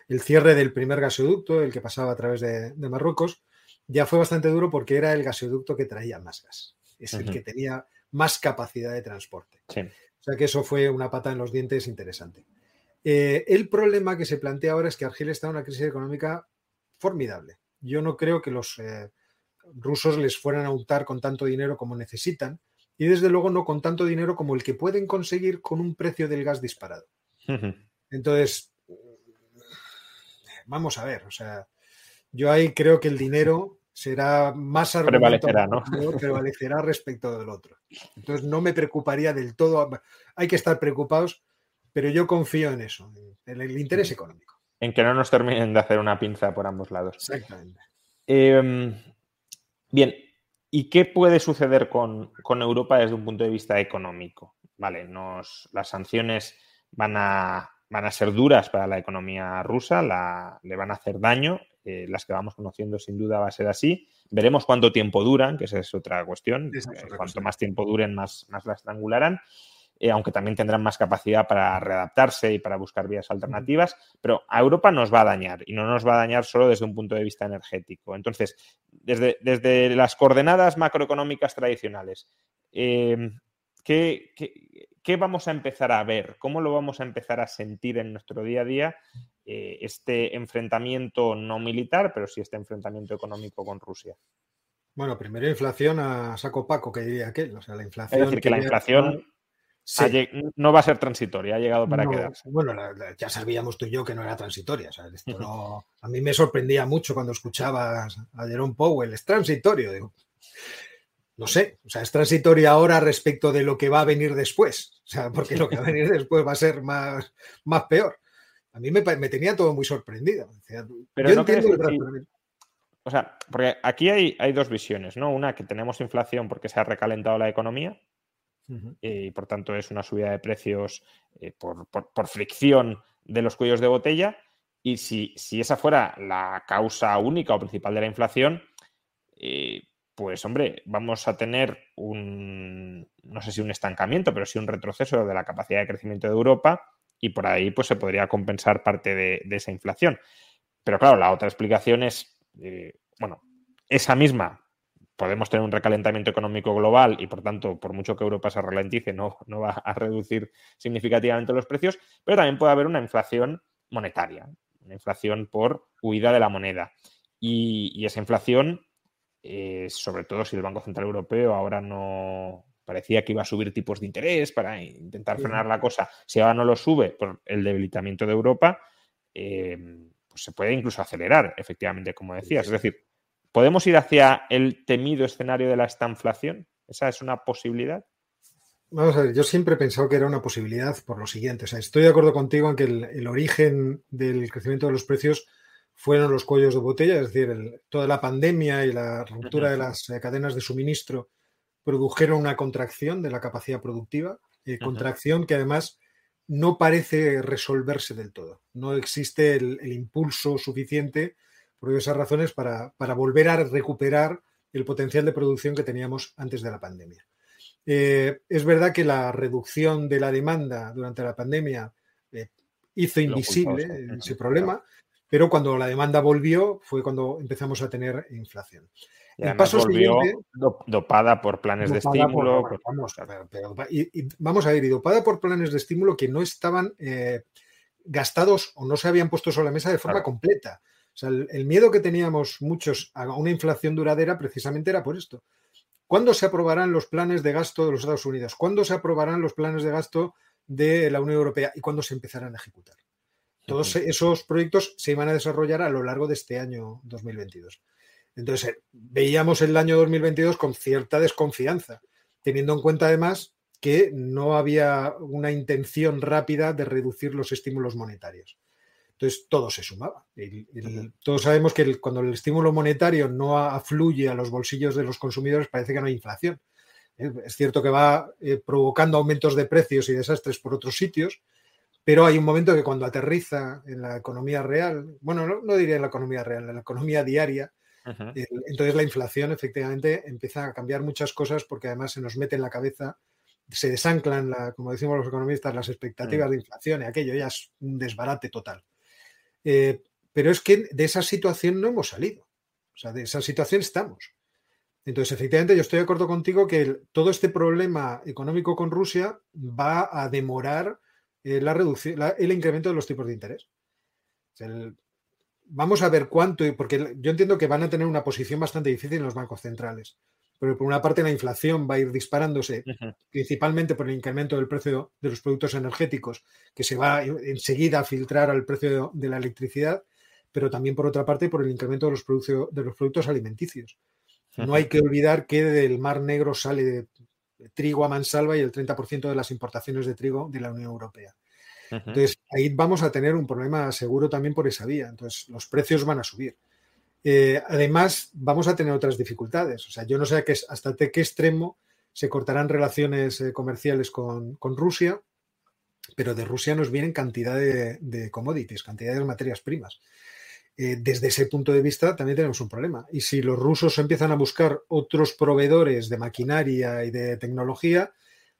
El 0.07 0.19
cierre 0.21 0.55
del 0.55 0.73
primer 0.73 0.99
gasoducto, 0.99 1.61
el 1.61 1.71
que 1.71 1.79
pasaba 1.79 2.11
a 2.11 2.15
través 2.15 2.41
de, 2.41 2.73
Marruecos, 2.75 3.43
ya 3.87 4.05
fue 4.05 4.19
bastante 4.19 4.47
duro 4.47 4.71
porque 4.71 4.97
era 4.97 5.13
el 5.13 5.23
gasoducto 5.23 5.75
que 5.75 5.85
traía 5.85 6.19
más 6.19 6.41
gas. 6.43 6.75
Es 6.97 7.13
el 7.13 7.29
que 7.29 7.41
tenía 7.41 7.85
más 8.11 8.39
capacidad 8.39 8.93
de 8.93 9.01
transporte. 9.01 9.61
O 9.67 10.23
sea 10.23 10.35
que 10.35 10.45
eso 10.45 10.63
fue 10.63 10.89
una 10.89 11.09
pata 11.09 11.31
en 11.31 11.37
los 11.37 11.51
dientes 11.51 11.87
interesante. 11.87 12.45
Eh, 13.03 13.43
el 13.47 13.69
problema 13.69 14.17
que 14.17 14.25
se 14.25 14.37
plantea 14.37 14.73
ahora 14.73 14.89
es 14.89 14.97
que 14.97 15.05
Argelia 15.05 15.31
está 15.31 15.47
en 15.47 15.51
una 15.51 15.63
crisis 15.63 15.81
económica 15.81 16.47
formidable. 16.97 17.57
Yo 17.79 18.01
no 18.01 18.15
creo 18.15 18.41
que 18.41 18.51
los 18.51 18.77
eh, 18.77 19.09
rusos 19.75 20.17
les 20.17 20.37
fueran 20.37 20.65
a 20.65 20.69
untar 20.69 21.05
con 21.05 21.19
tanto 21.19 21.45
dinero 21.45 21.77
como 21.77 21.95
necesitan 21.95 22.59
y 23.01 23.07
desde 23.07 23.29
luego 23.29 23.49
no 23.49 23.65
con 23.65 23.81
tanto 23.81 24.05
dinero 24.05 24.35
como 24.35 24.53
el 24.53 24.61
que 24.61 24.75
pueden 24.75 25.07
conseguir 25.07 25.59
con 25.59 25.81
un 25.81 25.95
precio 25.95 26.27
del 26.27 26.43
gas 26.43 26.61
disparado. 26.61 27.07
Entonces, 28.11 28.71
vamos 30.67 30.99
a 30.99 31.05
ver, 31.05 31.23
o 31.23 31.31
sea, 31.31 31.67
yo 32.31 32.51
ahí 32.51 32.75
creo 32.75 32.99
que 32.99 33.07
el 33.07 33.17
dinero 33.17 33.79
será 33.91 34.53
más 34.55 34.95
prevalecerá, 34.95 35.65
¿no? 35.65 35.83
prevalecerá 36.15 36.83
respecto 36.83 37.39
del 37.39 37.49
otro. 37.49 37.75
Entonces 38.15 38.45
no 38.45 38.61
me 38.61 38.71
preocuparía 38.71 39.33
del 39.33 39.55
todo. 39.55 39.89
Hay 40.35 40.47
que 40.47 40.57
estar 40.57 40.77
preocupados, 40.77 41.43
pero 41.91 42.07
yo 42.09 42.27
confío 42.27 42.69
en 42.69 42.81
eso, 42.81 43.11
en 43.47 43.61
el 43.61 43.79
interés 43.79 44.11
económico. 44.11 44.59
En 44.79 44.93
que 44.93 45.01
no 45.01 45.15
nos 45.15 45.31
terminen 45.31 45.73
de 45.73 45.79
hacer 45.79 45.97
una 45.97 46.19
pinza 46.19 46.53
por 46.53 46.67
ambos 46.67 46.91
lados. 46.91 47.15
Exactamente. 47.15 47.81
Em, 48.27 48.95
bien, 49.89 50.13
¿Y 50.73 50.89
qué 50.89 51.03
puede 51.03 51.41
suceder 51.41 51.89
con, 51.89 52.31
Europa 52.47 52.97
desde 52.97 53.13
un 53.13 53.25
punto 53.25 53.43
de 53.43 53.49
vista 53.49 53.77
económico? 53.79 54.55
Vale, 54.77 55.03
nos, 55.03 55.67
las 55.73 55.89
sanciones 55.89 56.57
van 56.91 57.15
a, 57.17 57.69
van 57.89 58.05
a 58.05 58.11
ser 58.11 58.31
duras 58.31 58.69
para 58.69 58.87
la 58.87 58.97
economía 58.97 59.61
rusa, 59.63 60.01
le 60.63 60.75
van 60.77 60.91
a 60.91 60.93
hacer 60.93 61.19
daño, 61.19 61.59
eh, 61.83 62.05
las 62.07 62.25
que 62.25 62.31
vamos 62.31 62.55
conociendo 62.55 62.97
sin 62.99 63.17
duda 63.17 63.39
va 63.39 63.47
a 63.47 63.51
ser 63.51 63.67
así. 63.67 64.07
Veremos 64.29 64.65
cuánto 64.65 64.93
tiempo 64.93 65.25
duran, 65.25 65.57
que 65.57 65.65
esa 65.65 65.77
es 65.77 65.93
otra 65.93 66.23
cuestión. 66.25 66.71
Eh, 66.73 66.79
cuanto 67.17 67.41
más 67.41 67.57
tiempo 67.57 67.83
duren, 67.83 68.15
más, 68.15 68.45
más 68.49 68.65
la 68.65 68.73
estrangularán. 68.73 69.41
Eh, 70.03 70.09
aunque 70.09 70.31
también 70.31 70.55
tendrán 70.55 70.81
más 70.81 70.97
capacidad 70.97 71.47
para 71.47 71.79
readaptarse 71.79 72.51
y 72.51 72.57
para 72.57 72.75
buscar 72.75 73.07
vías 73.07 73.29
alternativas, 73.29 73.95
pero 74.19 74.41
a 74.49 74.59
Europa 74.59 74.91
nos 74.91 75.13
va 75.13 75.21
a 75.21 75.25
dañar 75.25 75.61
y 75.67 75.73
no 75.73 75.85
nos 75.85 76.07
va 76.07 76.15
a 76.15 76.17
dañar 76.17 76.43
solo 76.43 76.67
desde 76.67 76.85
un 76.85 76.95
punto 76.95 77.13
de 77.13 77.23
vista 77.23 77.45
energético. 77.45 78.15
Entonces, 78.15 78.55
desde, 78.89 79.37
desde 79.41 79.95
las 79.95 80.15
coordenadas 80.15 80.75
macroeconómicas 80.75 81.53
tradicionales, 81.53 82.27
eh, 82.71 83.29
¿qué, 83.83 84.33
vamos 85.19 85.47
a 85.47 85.51
empezar 85.51 85.91
a 85.91 86.03
ver? 86.03 86.35
¿Cómo 86.39 86.61
lo 86.61 86.73
vamos 86.73 86.99
a 86.99 87.03
empezar 87.03 87.39
a 87.39 87.45
sentir 87.45 87.99
en 87.99 88.13
nuestro 88.13 88.41
día 88.41 88.61
a 88.61 88.65
día? 88.65 88.95
Eh, 89.45 89.77
este 89.81 90.35
enfrentamiento 90.35 91.35
no 91.35 91.59
militar, 91.59 92.11
pero 92.11 92.25
sí 92.25 92.41
este 92.41 92.55
enfrentamiento 92.55 93.13
económico 93.13 93.63
con 93.63 93.79
Rusia. 93.79 94.15
Bueno, 94.95 95.15
primero 95.17 95.47
inflación 95.47 95.99
a 95.99 96.35
saco 96.37 96.65
paco, 96.65 96.91
que 96.91 97.01
diría 97.01 97.27
aquel. 97.27 97.55
O 97.55 97.61
sea, 97.61 97.75
la 97.75 97.83
inflación. 97.83 98.19
Es 98.19 98.27
decir, 98.27 98.41
que, 98.41 98.49
la 98.49 98.57
inflación 98.57 99.30
no 100.55 100.71
va 100.71 100.79
a 100.79 100.83
ser 100.83 100.97
transitoria, 100.97 101.55
ha 101.55 101.59
llegado 101.59 101.87
para 101.87 102.07
quedarse. 102.07 102.49
Bueno, 102.49 102.73
ya 103.17 103.29
sabíamos 103.29 103.77
tú 103.77 103.85
y 103.85 103.91
yo 103.91 104.05
que 104.05 104.15
no 104.15 104.23
era 104.23 104.35
transitoria. 104.35 104.89
a 106.01 106.07
mí 106.07 106.21
me 106.21 106.33
sorprendía 106.33 106.85
mucho 106.85 107.13
cuando 107.13 107.31
escuchabas 107.31 108.17
a 108.33 108.47
Jerome 108.47 108.75
Powell, 108.75 109.13
es 109.13 109.25
transitorio. 109.25 110.11
no 111.37 111.47
sé, 111.47 111.79
o 111.85 111.89
sea, 111.89 112.01
es 112.01 112.11
transitoria 112.11 112.71
ahora 112.71 112.99
respecto 112.99 113.51
de 113.51 113.63
lo 113.63 113.77
que 113.77 113.89
va 113.89 114.01
a 114.01 114.05
venir 114.05 114.35
después. 114.35 115.01
O 115.03 115.07
sea, 115.07 115.31
porque 115.31 115.57
lo 115.57 115.67
que 115.67 115.75
va 115.75 115.83
a 115.83 115.91
venir 115.91 116.09
después 116.09 116.45
va 116.45 116.53
a 116.53 116.55
ser 116.55 116.81
más, 116.81 117.33
más 117.65 117.83
peor. 117.83 118.17
A 118.73 118.79
mí 118.79 118.91
me, 118.91 119.01
tenía 119.01 119.55
todo 119.55 119.73
muy 119.73 119.83
sorprendido. 119.83 120.49
Pero 121.13 121.29
yo 121.29 121.39
entiendo 121.41 121.89
el 121.89 122.27
O 123.03 123.11
sea, 123.11 123.37
porque 123.51 123.75
aquí 123.83 124.09
hay, 124.09 124.37
hay 124.39 124.53
dos 124.53 124.69
visiones, 124.69 125.17
¿no? 125.17 125.33
Una 125.33 125.53
que 125.53 125.65
tenemos 125.65 125.99
inflación 125.99 126.47
porque 126.47 126.69
se 126.69 126.79
ha 126.79 126.85
recalentado 126.85 127.37
la 127.37 127.49
economía, 127.49 127.99
eh, 129.01 129.25
y 129.27 129.31
por 129.31 129.47
tanto 129.47 129.75
es 129.75 129.91
una 129.91 130.03
subida 130.03 130.31
de 130.31 130.39
precios 130.39 131.03
eh, 131.39 131.51
por, 131.57 131.87
fricción 132.27 132.99
de 133.25 133.41
los 133.41 133.55
cuellos 133.55 133.81
de 133.81 133.87
botella. 133.87 134.37
Y 134.83 134.97
si, 134.97 135.35
esa 135.51 135.77
fuera 135.77 136.15
la 136.17 136.63
causa 136.67 137.17
única 137.17 137.53
o 137.53 137.59
principal 137.59 137.93
de 137.93 138.01
la 138.01 138.07
inflación, 138.07 138.63
eh, 139.35 139.83
pues 140.15 140.43
hombre, 140.45 140.81
vamos 140.85 141.27
a 141.27 141.37
tener 141.37 141.77
un, 141.95 143.07
no 143.23 143.41
sé 143.41 143.51
si 143.51 143.61
un 143.61 143.71
estancamiento, 143.71 144.33
pero 144.33 144.45
sí 144.45 144.59
un 144.59 144.67
retroceso 144.67 145.25
de 145.25 145.33
la 145.33 145.43
capacidad 145.43 145.81
de 145.81 145.87
crecimiento 145.87 146.27
de 146.27 146.33
Europa 146.33 146.81
y 147.19 147.29
por 147.29 147.45
ahí 147.47 147.71
pues 147.71 147.87
se 147.87 147.95
podría 147.95 148.27
compensar 148.27 148.83
parte 148.83 149.15
de 149.15 149.55
esa 149.55 149.71
inflación. 149.71 150.19
Pero 150.83 150.97
claro, 150.97 151.17
la 151.17 151.31
otra 151.31 151.47
explicación 151.47 152.01
es, 152.03 152.39
bueno, 153.19 153.41
esa 153.87 154.15
misma 154.15 154.60
podemos 155.21 155.51
tener 155.51 155.63
un 155.63 155.71
recalentamiento 155.71 156.31
económico 156.31 156.73
global 156.73 157.15
y 157.19 157.27
por 157.27 157.43
tanto, 157.43 157.79
por 157.79 157.93
mucho 157.93 158.15
que 158.15 158.23
Europa 158.23 158.49
se 158.49 158.59
ralentice, 158.59 159.13
no, 159.13 159.37
no 159.45 159.59
va 159.59 159.69
a 159.69 159.93
reducir 159.93 160.51
significativamente 160.79 161.53
los 161.53 161.67
precios, 161.67 161.99
pero 162.23 162.37
también 162.37 162.57
puede 162.57 162.71
haber 162.71 162.87
una 162.87 162.97
inflación 162.97 163.61
monetaria, 163.91 164.49
una 164.83 164.95
inflación 164.95 165.45
por 165.45 165.89
huida 166.01 166.33
de 166.33 166.39
la 166.39 166.49
moneda. 166.49 166.93
Y, 167.39 168.03
esa 168.03 168.19
inflación, 168.19 168.81
eh, 169.43 169.85
sobre 169.91 170.23
todo 170.23 170.43
si 170.43 170.55
el 170.55 170.63
Banco 170.63 170.81
Central 170.81 171.05
Europeo 171.05 171.53
ahora 171.53 171.81
no 171.81 172.65
parecía 172.83 173.23
que 173.23 173.33
iba 173.33 173.43
a 173.43 173.45
subir 173.45 173.71
tipos 173.71 173.99
de 173.99 174.07
interés 174.07 174.51
para 174.51 174.81
intentar 174.81 175.39
frenar 175.39 175.67
la 175.67 175.79
cosa, 175.79 176.09
si 176.25 176.39
ahora 176.39 176.55
no 176.55 176.65
lo 176.65 176.75
sube 176.75 177.11
por 177.11 177.43
el 177.45 177.63
debilitamiento 177.63 178.25
de 178.25 178.31
Europa, 178.31 178.79
eh, 179.35 179.77
pues 180.27 180.43
se 180.43 180.51
puede 180.51 180.73
incluso 180.73 180.99
acelerar, 180.99 181.53
efectivamente, 181.57 182.15
como 182.15 182.33
decías. 182.33 182.65
Es 182.65 182.71
decir, 182.71 183.10
¿Podemos 183.51 183.85
ir 183.87 183.97
hacia 183.97 184.43
el 184.49 184.85
temido 184.85 185.25
escenario 185.25 185.69
de 185.69 185.75
la 185.75 185.85
estanflación? 185.85 186.67
¿Esa 186.87 187.09
es 187.09 187.21
una 187.21 187.43
posibilidad? 187.43 188.05
Vamos 188.89 189.15
a 189.15 189.23
ver, 189.23 189.33
yo 189.33 189.43
siempre 189.43 189.75
he 189.75 189.77
pensado 189.77 190.07
que 190.09 190.17
era 190.17 190.27
una 190.27 190.41
posibilidad 190.41 190.97
por 191.05 191.17
lo 191.17 191.27
siguiente. 191.27 191.65
O 191.65 191.67
sea, 191.67 191.79
estoy 191.79 192.03
de 192.03 192.09
acuerdo 192.09 192.33
contigo 192.33 192.69
en 192.69 192.75
que 192.75 192.83
el, 192.83 193.27
origen 193.27 194.03
del 194.09 194.49
crecimiento 194.51 194.87
de 194.87 194.93
los 194.93 195.05
precios 195.05 195.47
fueron 195.95 196.31
los 196.31 196.45
cuellos 196.45 196.73
de 196.73 196.79
botella, 196.79 197.19
es 197.19 197.31
decir, 197.31 197.81
toda 197.89 198.07
la 198.07 198.19
pandemia 198.19 198.85
y 198.85 198.91
la 198.91 199.23
ruptura 199.25 199.71
de 199.71 199.77
las 199.77 200.09
eh, 200.09 200.19
cadenas 200.19 200.55
de 200.55 200.61
suministro 200.61 201.29
produjeron 201.83 202.39
una 202.39 202.57
contracción 202.57 203.21
de 203.21 203.31
la 203.31 203.39
capacidad 203.39 203.81
productiva, 203.81 204.39
eh, 204.65 204.77
contracción 204.77 205.45
que 205.45 205.55
además 205.55 205.99
no 206.47 206.77
parece 206.77 207.41
resolverse 207.41 208.13
del 208.13 208.33
todo. 208.33 208.61
No 208.73 208.93
existe 208.95 209.55
el 209.55 209.93
impulso 209.93 210.57
suficiente 210.57 211.37
por 211.81 211.91
esas 211.95 212.15
razones 212.15 212.53
para, 212.53 212.93
volver 213.15 213.49
a 213.49 213.57
recuperar 213.63 214.39
el 214.71 214.85
potencial 214.85 215.25
de 215.25 215.33
producción 215.33 215.75
que 215.75 215.81
teníamos 215.81 216.33
antes 216.37 216.61
de 216.61 216.69
la 216.69 216.79
pandemia. 216.79 217.25
Eh, 217.83 218.41
es 218.47 218.63
verdad 218.63 218.93
que 218.93 219.03
la 219.03 219.31
reducción 219.31 220.07
de 220.07 220.19
la 220.19 220.31
demanda 220.31 220.93
durante 220.93 221.23
la 221.23 221.35
pandemia 221.35 221.91
eh, 222.31 222.49
hizo 222.93 223.19
invisible 223.19 224.09
ese 224.15 224.35
problema, 224.35 224.83
pero 225.27 225.49
cuando 225.49 225.75
la 225.75 225.87
demanda 225.87 226.21
volvió 226.21 226.79
fue 226.83 227.01
cuando 227.01 227.39
empezamos 227.41 227.81
a 227.81 227.89
tener 227.89 228.27
inflación. 228.29 228.87
el 229.37 229.55
paso 229.55 229.79
volvió 229.79 230.19
dopada 230.85 231.41
por 231.41 231.61
planes 231.61 231.89
de 231.89 231.97
estímulo. 231.97 232.61
vamos, 232.85 233.15
y, 233.89 234.29
vamos, 234.37 234.67
a 234.67 234.71
ver, 234.71 234.85
y 234.85 234.89
dopada 234.89 235.23
por 235.23 235.39
planes 235.39 235.71
de 235.71 235.77
estímulo 235.77 236.15
que 236.15 236.27
no 236.27 236.43
estaban 236.43 236.93
eh, 236.99 237.41
gastados 238.05 238.71
o 238.75 238.85
no 238.85 238.95
se 238.97 239.07
habían 239.07 239.31
puesto 239.31 239.51
sobre 239.51 239.65
la 239.65 239.71
mesa 239.71 239.91
de 239.91 239.97
forma 239.97 240.21
completa. 240.21 240.79
O 241.13 241.17
sea, 241.17 241.29
el, 241.29 241.65
miedo 241.65 241.91
que 241.91 241.99
teníamos 241.99 242.61
muchos 242.61 243.11
a 243.13 243.27
una 243.35 243.49
inflación 243.49 243.95
duradera 243.95 244.37
precisamente 244.37 244.89
era 244.89 245.03
por 245.03 245.17
esto. 245.17 245.43
¿Cuándo 246.07 246.33
se 246.33 246.45
aprobarán 246.45 246.91
los 246.91 247.05
planes 247.05 247.43
de 247.43 247.51
gasto 247.53 247.85
de 247.85 247.91
los 247.91 248.01
Estados 248.01 248.25
Unidos? 248.25 248.55
¿Cuándo 248.55 248.83
se 248.83 248.93
aprobarán 248.93 249.41
los 249.41 249.53
planes 249.53 249.83
de 249.83 249.91
gasto 249.91 250.35
de 250.67 251.09
la 251.09 251.21
Unión 251.21 251.37
Europea? 251.37 251.71
¿Y 251.75 251.81
cuándo 251.81 252.01
se 252.01 252.13
empezarán 252.13 252.53
a 252.53 252.57
ejecutar? 252.57 252.97
Todos 253.65 253.95
esos 253.95 254.43
proyectos 254.43 254.95
se 254.97 255.11
iban 255.11 255.29
a 255.29 255.33
desarrollar 255.33 255.81
a 255.81 255.89
lo 255.89 256.03
largo 256.03 256.27
de 256.27 256.33
este 256.33 256.59
año 256.59 256.99
2022. 257.03 257.81
Entonces, 258.35 258.77
veíamos 258.91 259.61
el 259.61 259.77
año 259.77 259.97
2022 259.97 260.57
con 260.57 260.73
cierta 260.73 261.19
desconfianza. 261.19 262.01
teniendo 262.43 262.73
en 262.73 262.81
cuenta 262.81 263.05
además 263.05 263.53
que 263.79 264.11
no 264.13 264.57
había 264.57 265.15
una 265.19 265.51
intención 265.51 266.21
rápida 266.21 266.73
de 266.73 266.85
reducir 266.85 267.35
los 267.35 267.51
estímulos 267.51 267.95
monetarios. 267.95 268.57
Entonces, 269.21 269.45
todo 269.47 269.69
se 269.69 269.83
sumaba. 269.83 270.25
todos 271.23 271.43
sabemos 271.43 271.75
que 271.75 271.99
cuando 271.99 272.21
el 272.21 272.33
estímulo 272.33 272.73
monetario 272.73 273.29
no 273.29 273.55
afluye 273.59 274.27
a 274.27 274.33
los 274.33 274.49
bolsillos 274.49 274.95
de 274.95 275.03
los 275.03 275.19
consumidores, 275.19 275.67
parece 275.67 275.93
que 275.93 276.01
no 276.01 276.07
hay 276.07 276.13
inflación. 276.13 276.59
¿eh? 277.19 277.31
Es 277.45 277.55
cierto 277.55 277.83
que 277.83 277.89
va 277.89 278.31
eh, 278.39 278.59
provocando 278.65 279.19
aumentos 279.19 279.55
de 279.55 279.65
precios 279.65 280.09
y 280.09 280.13
desastres 280.13 280.57
por 280.57 280.73
otros 280.73 280.97
sitios, 280.97 281.39
pero 282.03 282.25
hay 282.25 282.39
un 282.39 282.43
momento 282.43 282.73
que 282.73 282.83
cuando 282.83 283.05
aterriza 283.05 283.83
en 283.85 284.01
la 284.01 284.17
economía 284.17 284.63
real, 284.63 285.05
bueno, 285.21 285.45
no, 285.45 285.75
diría 285.75 285.97
en 285.97 286.01
la 286.01 286.07
economía 286.07 286.43
real, 286.43 286.67
en 286.67 286.73
la 286.73 286.81
economía 286.81 287.23
diaria, 287.23 287.71
entonces 288.03 288.95
la 288.95 289.03
inflación 289.03 289.51
efectivamente 289.51 290.23
empieza 290.25 290.65
a 290.65 290.73
cambiar 290.73 291.03
muchas 291.03 291.31
cosas 291.31 291.63
porque 291.65 291.89
además 291.89 292.13
se 292.13 292.21
nos 292.21 292.37
mete 292.37 292.55
en 292.55 292.63
la 292.63 292.71
cabeza, 292.71 293.19
se 293.69 293.91
desanclan, 293.91 294.51
como 294.75 294.91
decimos 294.91 295.19
los 295.19 295.27
economistas, 295.27 295.75
las 295.75 295.89
expectativas 295.89 296.47
mm. 296.47 296.49
de 296.49 296.57
inflación 296.57 297.01
y 297.03 297.05
aquello 297.05 297.35
ya 297.35 297.45
es 297.45 297.71
un 297.81 297.99
desbarate 297.99 298.49
total. 298.49 298.83
Eh, 299.63 300.01
pero 300.33 300.51
es 300.51 300.61
que 300.61 300.87
de 300.91 301.03
esa 301.03 301.21
situación 301.21 301.81
no 301.81 301.89
hemos 301.89 302.09
salido. 302.09 302.43
O 302.43 302.97
sea, 302.97 303.13
de 303.13 303.23
esa 303.23 303.41
situación 303.41 303.81
estamos. 303.81 304.33
Entonces, 305.05 305.31
efectivamente, 305.31 305.75
yo 305.75 305.81
estoy 305.81 305.97
de 305.97 306.03
acuerdo 306.03 306.27
contigo 306.27 306.67
que 306.67 307.01
todo 307.11 307.31
este 307.31 307.49
problema 307.49 308.21
económico 308.25 308.75
con 308.75 308.91
Rusia 308.91 309.39
va 309.55 310.09
a 310.11 310.29
demorar 310.29 310.99
eh, 311.43 311.59
la 311.59 311.73
reducción, 311.73 312.19
el 312.37 312.51
incremento 312.51 312.89
de 312.89 312.95
los 312.95 313.07
tipos 313.07 313.25
de 313.25 313.33
interés. 313.33 313.67
vamos 315.65 316.01
a 316.01 316.09
ver 316.09 316.27
cuánto, 316.27 316.63
porque 316.75 317.15
yo 317.17 317.31
entiendo 317.31 317.57
que 317.57 317.67
van 317.67 317.83
a 317.83 317.89
tener 317.89 318.05
una 318.05 318.23
posición 318.23 318.59
bastante 318.59 318.89
difícil 318.89 319.17
en 319.17 319.23
los 319.23 319.33
bancos 319.33 319.61
centrales. 319.61 320.17
Pero 320.61 320.77
por 320.77 320.85
una 320.85 321.01
parte 321.01 321.23
la 321.23 321.31
inflación 321.31 321.87
va 321.89 321.95
a 321.95 321.99
ir 321.99 322.11
disparándose, 322.11 322.83
principalmente 323.31 323.95
por 323.95 324.07
el 324.07 324.13
incremento 324.13 324.57
del 324.57 324.67
precio 324.67 325.11
de 325.19 325.31
los 325.31 325.41
productos 325.41 325.73
energéticos, 325.73 326.43
que 326.75 326.83
se 326.83 326.95
va 326.95 327.23
enseguida 327.23 328.01
a 328.01 328.03
filtrar 328.03 328.51
al 328.51 328.63
precio 328.63 329.09
de, 329.15 329.27
la 329.27 329.37
electricidad, 329.37 330.03
pero 330.51 330.69
también 330.69 330.93
por 330.93 331.07
otra 331.07 331.25
parte 331.25 331.49
por 331.49 331.63
el 331.63 331.71
incremento 331.71 332.05
de 332.05 332.11
los, 332.11 332.25
de 332.71 332.83
los 332.83 332.95
productos 332.95 333.27
alimenticios. 333.27 333.97
No 334.55 334.75
hay 334.75 334.85
que 334.85 334.99
olvidar 334.99 335.47
que 335.47 335.63
del 335.63 335.97
Mar 335.97 336.21
Negro 336.21 336.53
sale 336.53 337.07
trigo 337.73 338.05
a 338.05 338.09
mansalva 338.09 338.55
y 338.55 338.59
el 338.59 338.71
30% 338.71 339.29
de 339.29 339.35
las 339.35 339.49
importaciones 339.49 340.05
de 340.05 340.13
trigo 340.13 340.47
de 340.51 340.59
la 340.59 340.71
Unión 340.71 340.91
Europea. 340.91 341.35
Entonces, 341.89 342.37
ahí 342.51 342.69
vamos 342.69 343.01
a 343.01 343.11
tener 343.11 343.33
un 343.33 343.47
problema 343.47 343.91
seguro 343.91 344.29
también 344.29 344.53
por 344.53 344.67
esa 344.67 344.85
vía. 344.85 345.07
Entonces, 345.07 345.49
los 345.49 345.65
precios 345.65 346.05
van 346.05 346.19
a 346.19 346.23
subir. 346.23 346.55
Eh, 347.23 347.61
además, 347.67 348.29
vamos 348.33 348.67
a 348.67 348.75
tener 348.75 348.93
otras 348.93 349.17
dificultades. 349.17 349.87
O 349.87 349.91
sea, 349.91 350.05
yo 350.05 350.17
no 350.17 350.25
sé 350.25 350.43
hasta 350.69 350.95
qué 350.95 351.21
extremo 351.21 351.77
se 352.13 352.29
cortarán 352.29 352.69
relaciones 352.69 353.39
eh, 353.41 353.53
comerciales 353.53 354.11
con, 354.11 354.57
Rusia, 354.61 355.21
pero 356.15 356.35
de 356.35 356.45
Rusia 356.45 356.75
nos 356.75 356.91
vienen 356.91 357.13
cantidad 357.13 357.57
de, 357.57 358.29
commodities, 358.31 358.83
cantidad 358.83 359.13
de 359.13 359.23
materias 359.23 359.61
primas. 359.61 359.99
Eh, 360.77 360.97
desde 360.99 361.27
ese 361.27 361.45
punto 361.45 361.73
de 361.73 361.81
vista 361.81 362.15
también 362.15 362.35
tenemos 362.35 362.59
un 362.59 362.69
problema. 362.69 363.05
Y 363.11 363.21
si 363.21 363.41
los 363.41 363.57
rusos 363.57 363.97
empiezan 363.97 364.31
a 364.31 364.35
buscar 364.35 364.81
otros 364.87 365.33
proveedores 365.33 366.09
de 366.09 366.17
maquinaria 366.17 367.05
y 367.05 367.11
de 367.11 367.37
tecnología, 367.37 368.11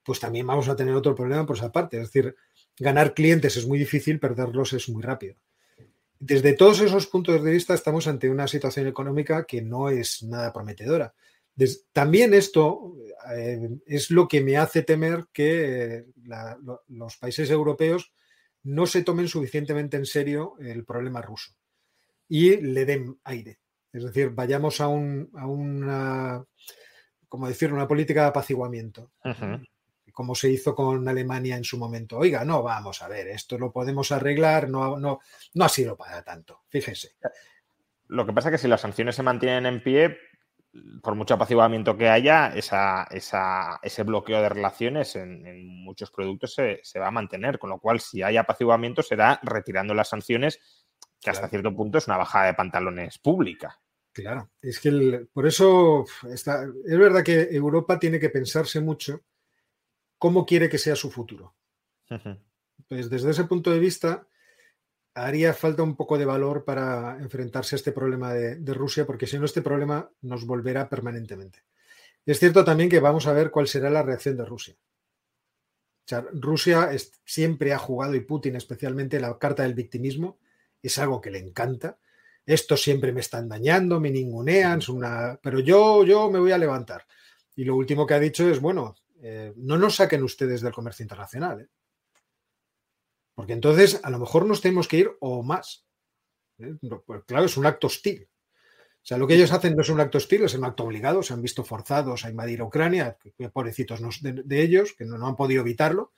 pues 0.03 0.20
también 0.20 0.47
vamos 0.47 0.68
a 0.70 0.76
tener 0.76 0.93
otro 0.93 1.16
problema 1.16 1.45
por 1.45 1.57
esa 1.57 1.72
parte. 1.72 1.99
Es 1.99 2.12
decir, 2.12 2.36
ganar 2.78 3.14
clientes 3.14 3.57
es 3.57 3.68
muy 3.68 3.80
difícil, 3.80 4.20
perderlos 4.20 4.74
es 4.74 4.88
muy 4.89 5.01
rápido. 5.01 5.36
Desde 6.24 6.53
todos 6.53 6.80
esos 6.82 7.07
puntos 7.07 7.43
de 7.43 7.51
vista 7.51 7.74
estamos 7.74 8.05
ante 8.05 8.30
una 8.30 8.47
situación 8.47 8.86
económica 8.86 9.43
que 9.43 9.63
no 9.63 9.89
es 9.89 10.22
nada 10.22 10.53
prometedora. 10.53 11.15
también 11.91 12.36
esto 12.36 12.93
eh, 13.36 13.69
es 13.88 14.11
lo 14.11 14.28
que 14.28 14.41
me 14.41 14.55
hace 14.55 14.84
temer 14.84 15.26
que 15.34 16.05
los 16.89 17.17
países 17.17 17.49
europeos 17.49 18.13
no 18.61 18.86
se 18.86 19.01
tomen 19.01 19.28
suficientemente 19.28 19.97
en 19.97 20.05
serio 20.05 20.57
el 20.59 20.86
problema 20.86 21.24
ruso 21.24 21.53
y 22.30 22.55
le 22.57 22.86
den 22.86 23.19
aire. 23.24 23.57
Es 23.91 24.03
decir, 24.03 24.30
vayamos 24.30 24.80
a, 24.80 24.89
una, 24.89 26.45
como 27.28 27.47
decir, 27.47 27.74
una 27.74 27.88
política 27.88 28.22
de 28.22 28.28
apaciguamiento 28.28 29.11
como 30.12 30.36
se 30.36 30.49
hizo 30.49 30.76
con 30.76 31.07
Alemania 31.07 31.55
en 31.55 31.64
su 31.64 31.78
momento. 31.78 32.18
Oiga, 32.18 32.43
no, 32.45 32.64
vamos 32.64 33.01
a 33.01 33.07
ver, 33.07 33.28
esto 33.28 33.57
lo 33.57 33.72
podemos 33.72 34.12
arreglar, 34.12 34.70
no, 34.70 34.97
no, 34.97 35.20
no 35.53 35.66
ha 35.66 35.70
sido 35.70 35.95
para 35.97 36.24
tanto, 36.24 36.62
fíjese. 36.70 37.16
Lo 38.07 38.26
que 38.26 38.34
pasa 38.34 38.49
es 38.49 38.53
que 38.53 38.57
si 38.57 38.68
las 38.68 38.82
sanciones 38.82 39.16
se 39.16 39.24
mantienen 39.24 39.66
en 39.66 39.82
pie, 39.82 40.18
por 41.01 41.16
mucho 41.16 41.34
apaciguamiento 41.34 41.97
que 41.97 42.09
haya, 42.09 42.47
esa, 42.55 43.07
ese 43.12 44.03
bloqueo 44.03 44.41
de 44.41 44.49
relaciones 44.49 45.16
en, 45.16 45.68
muchos 45.84 46.12
productos 46.12 46.53
se, 46.53 46.99
va 46.99 47.07
a 47.07 47.12
mantener, 47.12 47.59
con 47.59 47.70
lo 47.70 47.80
cual 47.80 47.99
si 47.99 48.22
hay 48.22 48.38
apaciguamiento 48.38 49.03
será 49.03 49.39
retirando 49.43 49.93
las 49.93 50.09
sanciones, 50.09 50.59
que 51.20 51.30
hasta 51.30 51.49
cierto 51.49 51.76
punto 51.76 51.97
es 51.97 52.07
una 52.07 52.18
bajada 52.18 52.47
de 52.47 52.53
pantalones 52.53 53.18
pública. 53.20 53.80
Claro, 54.14 54.49
es 54.62 54.80
que 54.80 55.26
por 55.32 55.47
eso 55.47 56.05
está, 56.30 56.64
es 56.64 56.97
verdad 56.97 57.24
que 57.24 57.47
Europa 57.51 57.97
tiene 57.97 58.20
que 58.20 58.30
pensarse 58.30 58.82
mucho 58.82 59.22
cómo 60.22 60.45
quiere 60.45 60.69
que 60.69 60.78
sea 60.78 60.95
su 60.95 61.09
futuro. 61.09 61.55
Pues 62.88 63.09
desde 63.09 63.32
ese 63.32 63.45
punto 63.45 63.72
de 63.72 63.80
vista, 63.80 64.28
haría 65.15 65.51
falta 65.51 65.82
un 65.82 65.95
poco 65.95 66.15
de 66.19 66.26
valor 66.26 66.63
para 66.63 67.17
enfrentarse 67.19 67.74
a 67.74 67.78
este 67.78 67.91
problema 67.91 68.32
de, 68.32 68.74
Rusia, 68.76 69.07
porque 69.07 69.26
si 69.26 69.39
no, 69.39 69.45
este 69.45 69.63
problema 69.63 70.11
nos 70.22 70.45
volverá 70.45 70.88
permanentemente. 70.89 71.63
Es 72.24 72.38
cierto 72.38 72.63
también 72.63 72.88
que 72.88 72.99
vamos 72.99 73.26
a 73.26 73.34
ver 73.34 73.49
cuál 73.49 73.67
será 73.67 73.89
la 73.89 74.03
reacción 74.03 74.38
de 74.38 74.45
Rusia. 74.45 74.76
Rusia 76.34 76.91
siempre 77.26 77.74
ha 77.74 77.80
jugado, 77.80 78.13
y 78.13 78.19
Putin 78.19 78.55
especialmente, 78.55 79.19
la 79.19 79.39
carta 79.39 79.63
del 79.63 79.74
victimismo. 79.74 80.38
Es 80.84 80.99
algo 80.99 81.19
que 81.19 81.32
le 81.32 81.39
encanta. 81.39 81.97
Estos 82.45 82.84
siempre 82.84 83.11
me 83.11 83.22
están 83.22 83.49
dañando, 83.49 83.99
me 83.99 84.11
ningunean, 84.11 84.82
una... 84.89 85.39
pero 85.41 85.61
yo, 85.61 86.05
yo 86.05 86.30
me 86.30 86.38
voy 86.38 86.51
a 86.51 86.59
levantar. 86.59 87.07
Y 87.55 87.63
lo 87.63 87.76
último 87.76 88.05
que 88.05 88.13
ha 88.13 88.19
dicho 88.19 88.47
es, 88.47 88.59
bueno, 88.59 88.95
eh, 89.22 89.53
no 89.55 89.78
nos 89.78 89.95
saquen 89.95 90.24
ustedes 90.24 90.61
del 90.61 90.74
comercio 90.74 91.03
internacional. 91.03 91.61
¿eh? 91.61 91.67
Porque 93.36 93.53
entonces 93.53 93.99
a 94.03 94.09
lo 94.09 94.19
mejor 94.19 94.45
nos 94.45 94.61
tenemos 94.61 94.88
que 94.88 94.97
ir 94.97 95.11
o 95.19 95.43
más. 95.43 95.86
¿eh? 96.59 96.76
Pues 97.05 97.24
claro, 97.26 97.45
es 97.45 97.57
un 97.57 97.65
acto 97.65 97.88
hostil. 97.88 98.28
O 98.28 99.03
sea, 99.03 99.17
lo 99.17 99.26
que 99.26 99.34
ellos 99.34 99.51
hacen 99.51 99.76
no 99.76 99.82
es 99.82 99.89
un 99.89 99.99
acto 99.99 100.19
hostil, 100.19 100.43
es 100.43 100.53
un 100.53 100.63
acto 100.63 100.84
obligado. 100.84 101.24
Se 101.24 101.34
han 101.34 101.41
visto 101.41 101.63
forzados 101.63 102.24
a 102.24 102.30
invadir 102.30 102.61
Ucrania, 102.61 103.17
pobrecitos 103.51 103.99
de, 104.22 104.61
ellos, 104.61 104.93
que 104.93 105.05
no, 105.05 105.26
han 105.26 105.36
podido 105.36 105.61
evitarlo. 105.61 106.11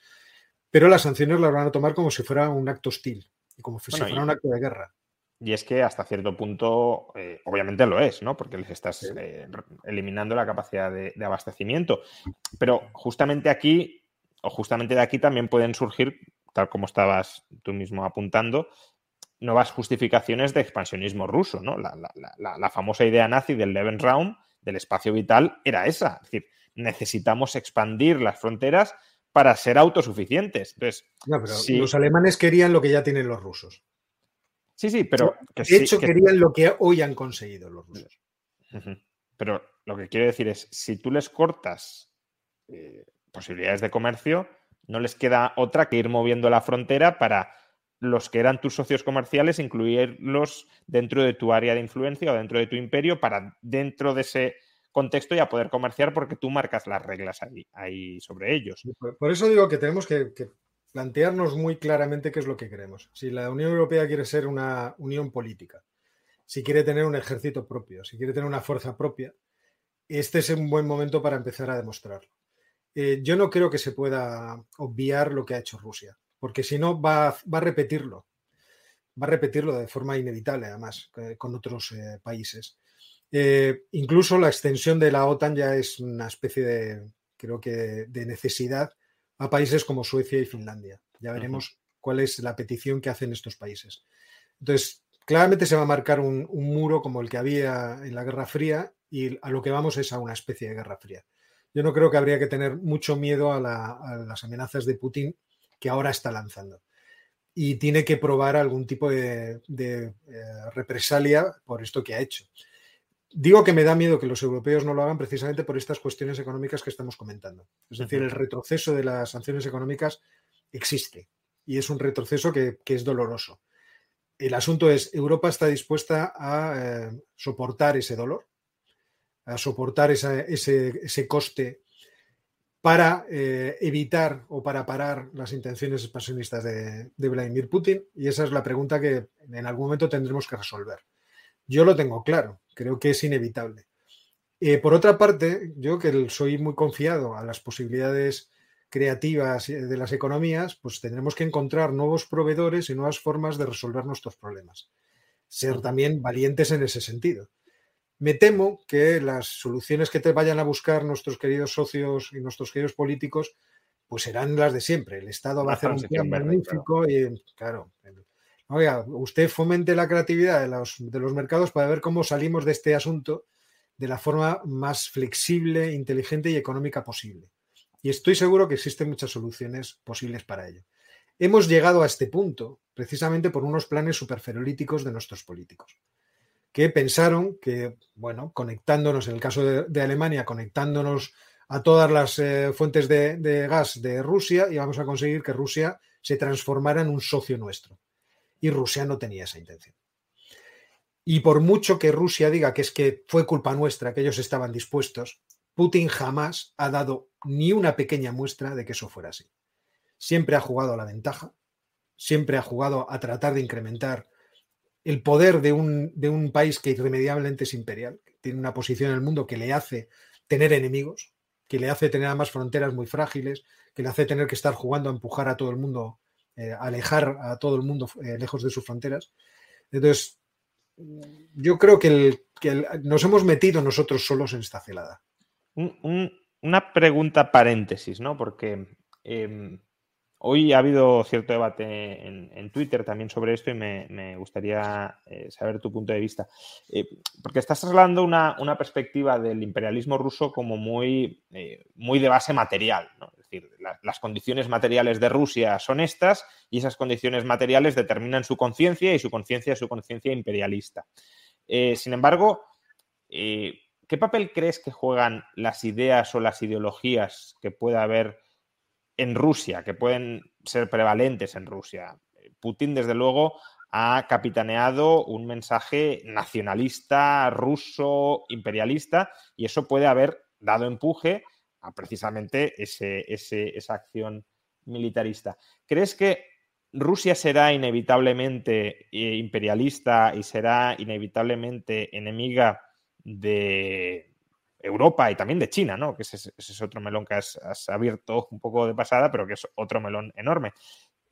Pero 0.69 0.89
las 0.89 1.03
sanciones 1.03 1.39
las 1.39 1.53
van 1.53 1.67
a 1.67 1.71
tomar 1.71 1.93
como 1.93 2.11
si 2.11 2.23
fuera 2.23 2.49
un 2.49 2.67
acto 2.67 2.89
hostil 2.89 3.29
como 3.61 3.79
si 3.79 3.91
fuera 3.91 4.21
un 4.21 4.29
acto 4.29 4.49
de 4.49 4.59
guerra. 4.59 4.93
Y 5.39 5.53
es 5.53 5.63
que 5.63 5.83
hasta 5.83 6.05
cierto 6.05 6.37
punto, 6.37 7.07
eh, 7.15 7.41
obviamente 7.45 7.85
lo 7.85 7.99
es, 7.99 8.21
¿no? 8.21 8.37
Porque 8.37 8.57
les 8.57 8.69
estás 8.69 9.11
eh, 9.17 9.47
eliminando 9.83 10.35
la 10.35 10.45
capacidad 10.45 10.91
de, 10.91 11.13
abastecimiento. 11.23 12.01
Pero 12.57 12.83
justamente 12.93 13.49
aquí, 13.49 14.03
o 14.41 14.49
justamente 14.49 14.95
de 14.95 15.01
aquí 15.01 15.19
también 15.19 15.49
pueden 15.49 15.75
surgir, 15.75 16.19
tal 16.53 16.69
como 16.69 16.85
estabas 16.85 17.45
tú 17.61 17.73
mismo 17.73 18.05
apuntando, 18.05 18.69
nuevas 19.41 19.71
justificaciones 19.71 20.53
de 20.53 20.61
expansionismo 20.61 21.27
ruso, 21.27 21.59
¿no? 21.61 21.77
La, 21.77 22.69
famosa 22.69 23.03
idea 23.03 23.27
nazi 23.27 23.55
del 23.55 23.73
Lebensraum, 23.73 24.37
del 24.61 24.77
espacio 24.77 25.11
vital, 25.11 25.59
era 25.65 25.85
esa. 25.87 26.21
Es 26.23 26.31
decir, 26.31 26.47
necesitamos 26.75 27.55
expandir 27.55 28.21
las 28.21 28.39
fronteras 28.39 28.95
para 29.33 29.55
ser 29.57 29.77
autosuficientes. 29.77 30.73
Entonces, 30.75 31.05
los 31.69 31.95
alemanes 31.95 32.37
querían 32.37 32.71
lo 32.71 32.81
que 32.81 32.91
ya 32.91 33.03
tienen 33.03 33.27
los 33.27 33.41
rusos. 33.41 33.83
Sí, 34.83 34.89
sí, 34.89 35.03
pero. 35.05 35.37
de 35.55 35.77
hecho, 35.77 35.97
querían 35.97 36.37
lo 36.37 36.51
que 36.51 36.73
hoy 36.79 37.01
han 37.01 37.15
conseguido 37.15 37.69
los 37.69 37.87
rusos. 37.87 38.19
Pero 39.37 39.61
lo 39.85 39.95
que 39.95 40.09
quiero 40.09 40.25
decir 40.25 40.49
es: 40.49 40.67
si 40.71 40.97
tú 40.97 41.09
les 41.09 41.29
cortas 41.29 42.11
eh, 42.67 43.05
posibilidades 43.31 43.79
de 43.79 43.89
comercio, 43.89 44.45
no 44.87 44.99
les 44.99 45.15
queda 45.15 45.53
otra 45.55 45.87
que 45.87 45.95
ir 45.95 46.09
moviendo 46.09 46.49
la 46.49 46.59
frontera 46.59 47.17
para 47.17 47.55
los 48.01 48.29
que 48.29 48.39
eran 48.39 48.59
tus 48.59 48.75
socios 48.75 49.03
comerciales, 49.03 49.59
incluirlos 49.59 50.67
dentro 50.85 51.23
de 51.23 51.33
tu 51.33 51.53
área 51.53 51.75
de 51.75 51.79
influencia 51.79 52.33
o 52.33 52.35
dentro 52.35 52.59
de 52.59 52.67
tu 52.67 52.75
imperio, 52.75 53.21
para 53.21 53.57
dentro 53.61 54.13
de 54.13 54.19
ese 54.19 54.55
contexto 54.91 55.33
ya 55.33 55.47
poder 55.47 55.69
comerciar 55.69 56.13
porque 56.13 56.35
tú 56.35 56.49
marcas 56.49 56.87
las 56.87 57.01
reglas 57.01 57.39
ahí, 57.71 58.19
sobre 58.19 58.53
ellos. 58.53 58.83
Por, 59.17 59.31
eso 59.31 59.47
digo 59.47 59.69
que 59.69 59.77
tenemos 59.77 60.05
que 60.05 60.33
plantearnos 60.93 61.57
muy 61.57 61.77
claramente 61.77 62.31
qué 62.31 62.39
es 62.39 62.47
lo 62.47 62.55
que 62.55 62.69
queremos. 62.69 63.09
Si 63.13 63.31
la 63.31 63.49
Unión 63.49 63.71
Europea 63.71 64.07
quiere 64.07 64.25
ser 64.25 64.47
una 64.47 64.95
unión 64.99 65.31
política, 65.31 65.83
si 66.45 66.63
quiere 66.63 66.83
tener 66.83 67.03
un 67.05 67.15
ejército 67.15 67.67
propio, 67.67 68.05
si 68.05 68.15
quiere 68.15 68.31
tener 68.31 68.47
una 68.47 68.61
fuerza 68.61 68.95
propia, 68.95 69.33
este 70.07 70.39
es 70.39 70.49
un 70.51 70.69
buen 70.69 70.85
momento 70.85 71.21
para 71.21 71.35
empezar 71.35 71.69
a 71.71 71.77
demostrarlo. 71.77 72.29
Eh, 72.93 73.21
yo 73.23 73.35
no 73.35 73.49
creo 73.49 73.71
que 73.71 73.79
se 73.79 73.93
pueda 73.93 74.63
obviar 74.77 75.33
lo 75.33 75.43
que 75.43 75.55
ha 75.55 75.59
hecho 75.59 75.79
Rusia, 75.79 76.15
porque 76.39 76.63
si 76.63 76.77
no 76.77 77.01
va, 77.01 77.29
a 77.29 77.59
repetirlo. 77.59 78.27
Va 79.19 79.27
a 79.27 79.31
repetirlo 79.31 79.77
de 79.77 79.87
forma 79.87 80.17
inevitable, 80.17 80.67
además, 80.67 81.09
eh, 81.17 81.35
con 81.37 81.55
otros 81.55 81.91
eh, 81.91 82.19
países. 82.21 82.77
incluso 83.91 84.37
la 84.37 84.47
extensión 84.49 84.99
de 84.99 85.11
la 85.11 85.25
OTAN 85.25 85.55
ya 85.55 85.75
es 85.75 85.99
una 85.99 86.27
especie 86.27 86.63
de 86.63 87.09
creo 87.35 87.59
que 87.59 88.05
de 88.07 88.25
necesidad, 88.27 88.93
a 89.37 89.49
países 89.49 89.85
como 89.85 90.03
Suecia 90.03 90.39
y 90.39 90.45
Finlandia. 90.45 91.01
Ya 91.19 91.33
veremos 91.33 91.79
cuál 91.99 92.19
es 92.19 92.39
la 92.39 92.55
petición 92.55 93.01
que 93.01 93.09
hacen 93.09 93.31
estos 93.31 93.55
países. 93.55 94.05
Entonces, 94.59 95.03
claramente 95.25 95.65
se 95.65 95.75
va 95.75 95.83
a 95.83 95.85
marcar 95.85 96.19
un, 96.19 96.47
muro 96.51 97.01
como 97.01 97.21
el 97.21 97.29
que 97.29 97.37
había 97.37 97.99
en 98.03 98.15
la 98.15 98.23
Guerra 98.23 98.45
Fría 98.45 98.93
y 99.09 99.37
a 99.41 99.49
lo 99.49 99.61
que 99.61 99.71
vamos 99.71 99.97
es 99.97 100.11
a 100.11 100.19
una 100.19 100.33
especie 100.33 100.69
de 100.69 100.75
Guerra 100.75 100.97
Fría. 100.97 101.23
Yo 101.73 101.81
no 101.81 101.93
creo 101.93 102.11
que 102.11 102.17
habría 102.17 102.39
que 102.39 102.47
tener 102.47 102.77
mucho 102.77 103.15
miedo 103.15 103.51
a, 103.51 103.59
las 103.59 104.43
amenazas 104.43 104.85
de 104.85 104.95
Putin 104.95 105.35
que 105.79 105.89
ahora 105.89 106.11
está 106.11 106.31
lanzando. 106.31 106.81
Y 107.55 107.75
tiene 107.75 108.03
que 108.03 108.17
probar 108.17 108.55
algún 108.55 108.85
tipo 108.87 109.09
de, 109.09 109.61
eh, 109.77 110.13
represalia 110.73 111.53
por 111.65 111.81
esto 111.81 112.03
que 112.03 112.15
ha 112.15 112.19
hecho. 112.19 112.45
Digo 113.35 113.63
que 113.63 113.73
me 113.73 113.83
da 113.83 113.95
miedo 113.95 114.19
que 114.19 114.27
los 114.27 114.43
europeos 114.43 114.85
no 114.85 114.93
lo 114.93 115.01
hagan 115.01 115.17
precisamente 115.17 115.63
por 115.63 115.75
estas 115.75 115.99
cuestiones 115.99 116.37
económicas 116.37 116.83
que 116.83 116.91
estamos 116.91 117.17
comentando. 117.17 117.67
Es 117.89 117.97
decir, 117.97 118.21
el 118.21 118.29
retroceso 118.29 118.93
de 118.93 119.03
las 119.03 119.31
sanciones 119.31 119.65
económicas 119.65 120.21
existe 120.71 121.29
y 121.65 121.79
es 121.79 121.89
un 121.89 121.97
retroceso 121.97 122.51
que, 122.53 122.79
es 122.85 123.03
doloroso. 123.03 123.61
El 124.37 124.53
asunto 124.53 124.89
es, 124.91 125.13
Europa 125.15 125.49
está 125.49 125.65
dispuesta 125.65 126.33
a 126.35 126.75
eh, 126.77 127.21
soportar 127.35 127.97
ese 127.97 128.15
dolor, 128.15 128.47
a 129.45 129.57
soportar 129.57 130.11
ese, 130.11 131.27
coste 131.27 131.81
para 132.81 133.25
eh, 133.31 133.77
evitar 133.81 134.45
o 134.49 134.61
para 134.61 134.85
parar 134.85 135.29
las 135.33 135.53
intenciones 135.53 136.03
expansionistas 136.03 136.63
de, 136.63 137.11
de 137.15 137.29
Vladimir 137.29 137.67
Putin. 137.67 138.05
Y 138.13 138.27
esa 138.27 138.43
es 138.43 138.51
la 138.51 138.61
pregunta 138.61 138.99
que 139.01 139.29
en 139.51 139.65
algún 139.65 139.85
momento 139.85 140.07
tendremos 140.07 140.47
que 140.47 140.57
resolver. 140.57 140.99
Yo 141.65 141.85
lo 141.85 141.95
tengo 141.95 142.23
claro, 142.23 142.59
creo 142.73 142.99
que 142.99 143.11
es 143.11 143.23
inevitable. 143.23 143.85
Eh, 144.59 144.77
por 144.77 144.93
otra 144.93 145.17
parte, 145.17 145.73
yo 145.75 145.99
que 145.99 146.29
soy 146.29 146.57
muy 146.57 146.73
confiado 146.73 147.35
a 147.35 147.43
las 147.43 147.59
posibilidades 147.59 148.49
creativas 148.89 149.67
de 149.67 149.97
las 149.97 150.13
economías, 150.13 150.75
pues 150.75 151.01
tendremos 151.01 151.35
que 151.35 151.43
encontrar 151.43 151.91
nuevos 151.91 152.25
proveedores 152.27 152.89
y 152.89 152.95
nuevas 152.95 153.19
formas 153.19 153.57
de 153.57 153.65
resolver 153.65 154.05
nuestros 154.05 154.37
problemas. 154.37 154.89
Ser 155.47 155.81
también 155.81 156.21
valientes 156.21 156.71
en 156.71 156.83
ese 156.83 157.01
sentido. 157.01 157.49
Me 158.19 158.35
temo 158.35 158.81
que 158.87 159.19
las 159.19 159.47
soluciones 159.47 160.09
que 160.09 160.19
te 160.19 160.31
vayan 160.31 160.59
a 160.59 160.63
buscar 160.63 161.03
nuestros 161.03 161.37
queridos 161.37 161.73
socios 161.73 162.29
y 162.31 162.39
nuestros 162.39 162.71
queridos 162.71 162.93
políticos, 162.93 163.55
pues 164.07 164.23
serán 164.23 164.55
las 164.55 164.71
de 164.71 164.79
siempre. 164.79 165.17
El 165.17 165.27
Estado 165.27 165.65
va 165.65 165.73
a 165.73 165.75
hacer 165.75 165.89
un 165.89 166.03
plan 166.03 166.29
magnífico 166.29 167.09
y, 167.09 167.43
claro, 167.55 167.91
Oiga, 168.67 169.03
usted 169.07 169.49
fomente 169.49 169.95
la 169.95 170.07
creatividad 170.07 170.61
de 170.61 170.67
los, 170.67 170.95
de 170.97 171.19
los 171.19 171.33
mercados 171.33 171.71
para 171.71 171.87
ver 171.87 172.01
cómo 172.01 172.23
salimos 172.23 172.65
de 172.65 172.71
este 172.71 172.95
asunto 172.95 173.45
de 173.97 174.07
la 174.07 174.17
forma 174.17 174.61
más 174.65 175.09
flexible, 175.09 175.91
inteligente 175.91 176.49
y 176.49 176.55
económica 176.55 177.03
posible. 177.03 177.49
Y 178.01 178.09
estoy 178.09 178.35
seguro 178.35 178.67
que 178.67 178.75
existen 178.75 179.09
muchas 179.09 179.31
soluciones 179.31 179.99
posibles 180.03 180.43
para 180.43 180.67
ello. 180.67 180.83
Hemos 181.39 181.67
llegado 181.67 182.03
a 182.03 182.05
este 182.05 182.27
punto 182.27 182.79
precisamente 182.93 183.49
por 183.49 183.63
unos 183.63 183.85
planes 183.85 184.15
superferolíticos 184.15 185.03
de 185.03 185.11
nuestros 185.11 185.43
políticos, 185.43 185.97
que 186.71 186.89
pensaron 186.89 187.57
que, 187.61 187.97
bueno, 188.15 188.51
conectándonos, 188.53 189.27
en 189.27 189.35
el 189.35 189.41
caso 189.41 189.63
de, 189.63 190.01
Alemania, 190.01 190.45
conectándonos 190.45 191.33
a 191.69 191.81
todas 191.81 192.09
las 192.09 192.39
eh, 192.39 192.71
fuentes 192.73 193.07
de, 193.07 193.37
de 193.37 193.67
gas 193.67 194.01
de 194.01 194.21
Rusia, 194.21 194.67
íbamos 194.71 194.99
a 194.99 195.05
conseguir 195.05 195.41
que 195.41 195.53
Rusia 195.53 195.99
se 196.21 196.37
transformara 196.37 197.01
en 197.01 197.09
un 197.09 197.21
socio 197.21 197.57
nuestro 197.57 197.99
y 198.63 198.69
Rusia 198.69 199.03
no 199.03 199.17
tenía 199.17 199.43
esa 199.43 199.59
intención. 199.59 199.93
Y 201.25 201.41
por 201.41 201.59
mucho 201.59 201.99
que 201.99 202.13
Rusia 202.13 202.49
diga 202.49 202.73
que 202.73 202.81
es 202.81 202.91
que 202.91 203.25
fue 203.27 203.45
culpa 203.45 203.75
nuestra, 203.75 204.13
que 204.13 204.21
ellos 204.21 204.37
estaban 204.37 204.71
dispuestos, 204.71 205.41
Putin 205.73 206.07
jamás 206.07 206.73
ha 206.77 206.89
dado 206.89 207.27
ni 207.43 207.73
una 207.73 207.97
pequeña 207.97 208.31
muestra 208.31 208.73
de 208.73 208.85
que 208.85 208.93
eso 208.93 209.09
fuera 209.09 209.29
así. 209.29 209.51
Siempre 210.17 210.55
ha 210.55 210.61
jugado 210.61 210.93
a 210.93 210.95
la 210.95 211.03
ventaja, 211.03 211.53
siempre 212.15 212.55
ha 212.55 212.61
jugado 212.61 213.05
a 213.11 213.19
tratar 213.19 213.53
de 213.53 213.59
incrementar 213.59 214.29
el 215.03 215.21
poder 215.21 215.59
de 215.59 215.73
un, 215.73 216.13
de 216.15 216.29
un 216.29 216.53
país 216.53 216.79
que 216.79 216.91
irremediablemente 216.91 217.65
es 217.65 217.73
imperial, 217.73 218.21
que 218.25 218.37
tiene 218.39 218.59
una 218.59 218.73
posición 218.73 219.09
en 219.09 219.17
el 219.17 219.23
mundo 219.23 219.45
que 219.45 219.57
le 219.57 219.73
hace 219.73 220.07
tener 220.47 220.71
enemigos, 220.71 221.33
que 221.67 221.79
le 221.79 221.89
hace 221.89 222.07
tener 222.07 222.27
además 222.27 222.49
fronteras 222.49 222.93
muy 222.93 223.07
frágiles, 223.07 223.65
que 223.93 224.03
le 224.03 224.07
hace 224.07 224.25
tener 224.25 224.47
que 224.47 224.55
estar 224.55 224.73
jugando 224.73 225.09
a 225.09 225.13
empujar 225.13 225.49
a 225.49 225.57
todo 225.57 225.69
el 225.69 225.75
mundo 225.75 226.21
eh, 226.55 226.73
alejar 226.77 227.37
a 227.41 227.57
todo 227.57 227.75
el 227.75 227.81
mundo 227.81 228.09
eh, 228.23 228.37
lejos 228.37 228.63
de 228.63 228.69
sus 228.69 228.85
fronteras. 228.85 229.31
Entonces, 229.91 230.39
yo 231.55 231.77
creo 231.77 231.99
que, 231.99 232.45
nos 233.03 233.23
hemos 233.23 233.43
metido 233.43 233.81
nosotros 233.81 234.25
solos 234.25 234.53
en 234.53 234.59
esta 234.59 234.79
celada. 234.79 235.21
una 235.75 236.93
pregunta 236.93 237.51
paréntesis, 237.51 238.19
¿no? 238.19 238.37
Porque 238.37 238.97
em, 239.23 239.79
Hoy 240.45 240.73
ha 240.73 240.79
habido 240.79 241.23
cierto 241.23 241.53
debate 241.53 242.27
en, 242.27 242.69
Twitter 242.69 243.05
también 243.05 243.29
sobre 243.29 243.53
esto 243.53 243.71
y 243.71 243.75
me, 243.75 244.35
gustaría 244.35 245.17
eh, 245.25 245.49
saber 245.49 245.79
tu 245.79 245.89
punto 245.89 246.11
de 246.11 246.19
vista. 246.19 246.49
Porque 247.41 247.59
estás 247.59 247.79
trasladando 247.79 248.25
una, 248.25 248.77
perspectiva 248.77 249.39
del 249.39 249.63
imperialismo 249.63 250.17
ruso 250.17 250.51
como 250.51 250.75
muy, 250.75 251.41
muy 251.95 252.19
de 252.19 252.27
base 252.27 252.51
material. 252.51 253.07
Es 253.39 253.42
decir, 253.61 253.77
las 254.01 254.19
condiciones 254.19 254.67
materiales 254.67 255.19
de 255.19 255.29
Rusia 255.29 255.79
son 255.79 255.99
estas 255.99 256.45
y 256.69 256.79
esas 256.79 256.95
condiciones 256.95 257.45
materiales 257.45 257.95
determinan 257.95 258.43
su 258.43 258.57
conciencia 258.57 259.13
y 259.13 259.19
su 259.19 259.29
conciencia 259.29 259.73
es 259.73 259.79
su 259.79 259.87
conciencia 259.87 260.31
imperialista. 260.31 261.05
sin 261.67 262.13
embargo, 262.13 262.63
¿qué 263.29 264.17
papel 264.19 264.51
crees 264.53 264.79
que 264.79 264.91
juegan 264.91 265.43
las 265.55 265.83
ideas 265.83 266.33
o 266.35 266.39
las 266.39 266.61
ideologías 266.61 267.55
que 267.61 267.71
pueda 267.71 268.03
haber 268.03 268.39
en 269.17 269.35
Rusia, 269.35 269.83
que 269.83 269.93
pueden 269.93 270.51
ser 270.65 270.89
prevalentes 270.89 271.55
en 271.55 271.65
Rusia. 271.65 272.17
Putin, 272.59 272.95
desde 272.95 273.13
luego, 273.13 273.59
ha 273.91 274.25
capitaneado 274.27 275.23
un 275.25 275.45
mensaje 275.45 276.21
nacionalista, 276.25 277.49
ruso, 277.49 278.43
imperialista, 278.49 279.31
y 279.55 279.65
eso 279.65 279.87
puede 279.87 280.07
haber 280.07 280.43
dado 280.59 280.85
empuje 280.85 281.43
precisamente 281.91 282.81
ese, 282.81 283.25
esa 283.27 283.93
acción 283.93 284.45
militarista. 284.85 285.57
¿Crees 285.85 286.15
que 286.15 286.45
Rusia 286.91 287.35
será 287.35 287.73
inevitablemente 287.73 289.07
eh, 289.11 289.35
imperialista 289.35 290.33
y 290.35 290.43
será 290.43 290.95
inevitablemente 290.97 292.15
enemiga 292.15 292.81
de, 293.23 294.33
Europa 294.83 295.31
y 295.31 295.35
también 295.35 295.59
de 295.59 295.69
China, 295.69 295.95
¿no? 295.95 296.13
Que 296.13 296.23
ese, 296.23 296.51
es 296.55 296.81
otro 296.81 296.99
melón 296.99 297.25
que 297.25 297.35
has, 297.35 297.89
abierto 297.89 298.49
un 298.51 298.59
poco 298.59 298.85
de 298.85 298.93
pasada, 298.93 299.31
pero 299.31 299.47
que 299.47 299.53
es 299.53 299.65
otro 299.75 300.01
melón 300.01 300.31
enorme. 300.35 300.73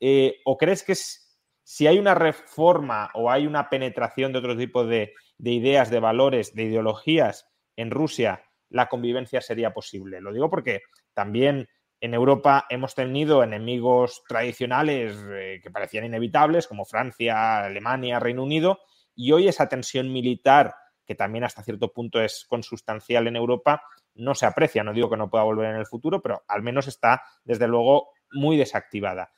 Eh, 0.00 0.40
¿O 0.46 0.56
crees 0.56 0.82
que 0.82 0.94
si 0.94 1.86
hay 1.86 1.98
una 1.98 2.14
reforma 2.14 3.10
o 3.14 3.30
hay 3.30 3.46
una 3.46 3.68
penetración 3.68 4.32
de 4.32 4.38
otro 4.38 4.56
tipo 4.56 4.84
de, 4.86 5.12
ideas, 5.38 5.90
de 5.90 6.00
valores, 6.00 6.54
de 6.54 6.64
ideologías 6.64 7.46
en 7.76 7.90
Rusia, 7.90 8.42
la 8.72 8.88
convivencia 8.88 9.40
sería 9.40 9.72
posible? 9.72 10.20
Lo 10.20 10.32
digo 10.32 10.50
porque 10.50 10.82
también 11.14 11.68
en 12.00 12.14
Europa 12.14 12.66
hemos 12.68 12.94
tenido 12.94 13.42
enemigos 13.44 14.22
tradicionales 14.26 15.16
eh, 15.30 15.60
que 15.62 15.70
parecían 15.70 16.04
inevitables, 16.04 16.66
como 16.66 16.84
Francia, 16.84 17.64
Alemania, 17.64 18.18
Reino 18.18 18.42
Unido, 18.42 18.80
y 19.14 19.32
hoy 19.32 19.46
esa 19.46 19.68
tensión 19.68 20.12
militar 20.12 20.74
que 21.06 21.14
también 21.14 21.44
hasta 21.44 21.62
cierto 21.62 21.92
punto 21.92 22.20
es 22.20 22.44
consustancial 22.48 23.26
en 23.26 23.36
Europa, 23.36 23.82
no 24.14 24.34
se 24.34 24.46
aprecia. 24.46 24.84
No 24.84 24.92
digo 24.92 25.10
que 25.10 25.16
no 25.16 25.30
pueda 25.30 25.44
volver 25.44 25.70
en 25.70 25.76
el 25.76 25.86
futuro, 25.86 26.22
pero 26.22 26.42
al 26.48 26.62
menos 26.62 26.86
está, 26.86 27.22
desde 27.44 27.68
luego, 27.68 28.10
muy 28.32 28.56
desactivada. 28.56 29.32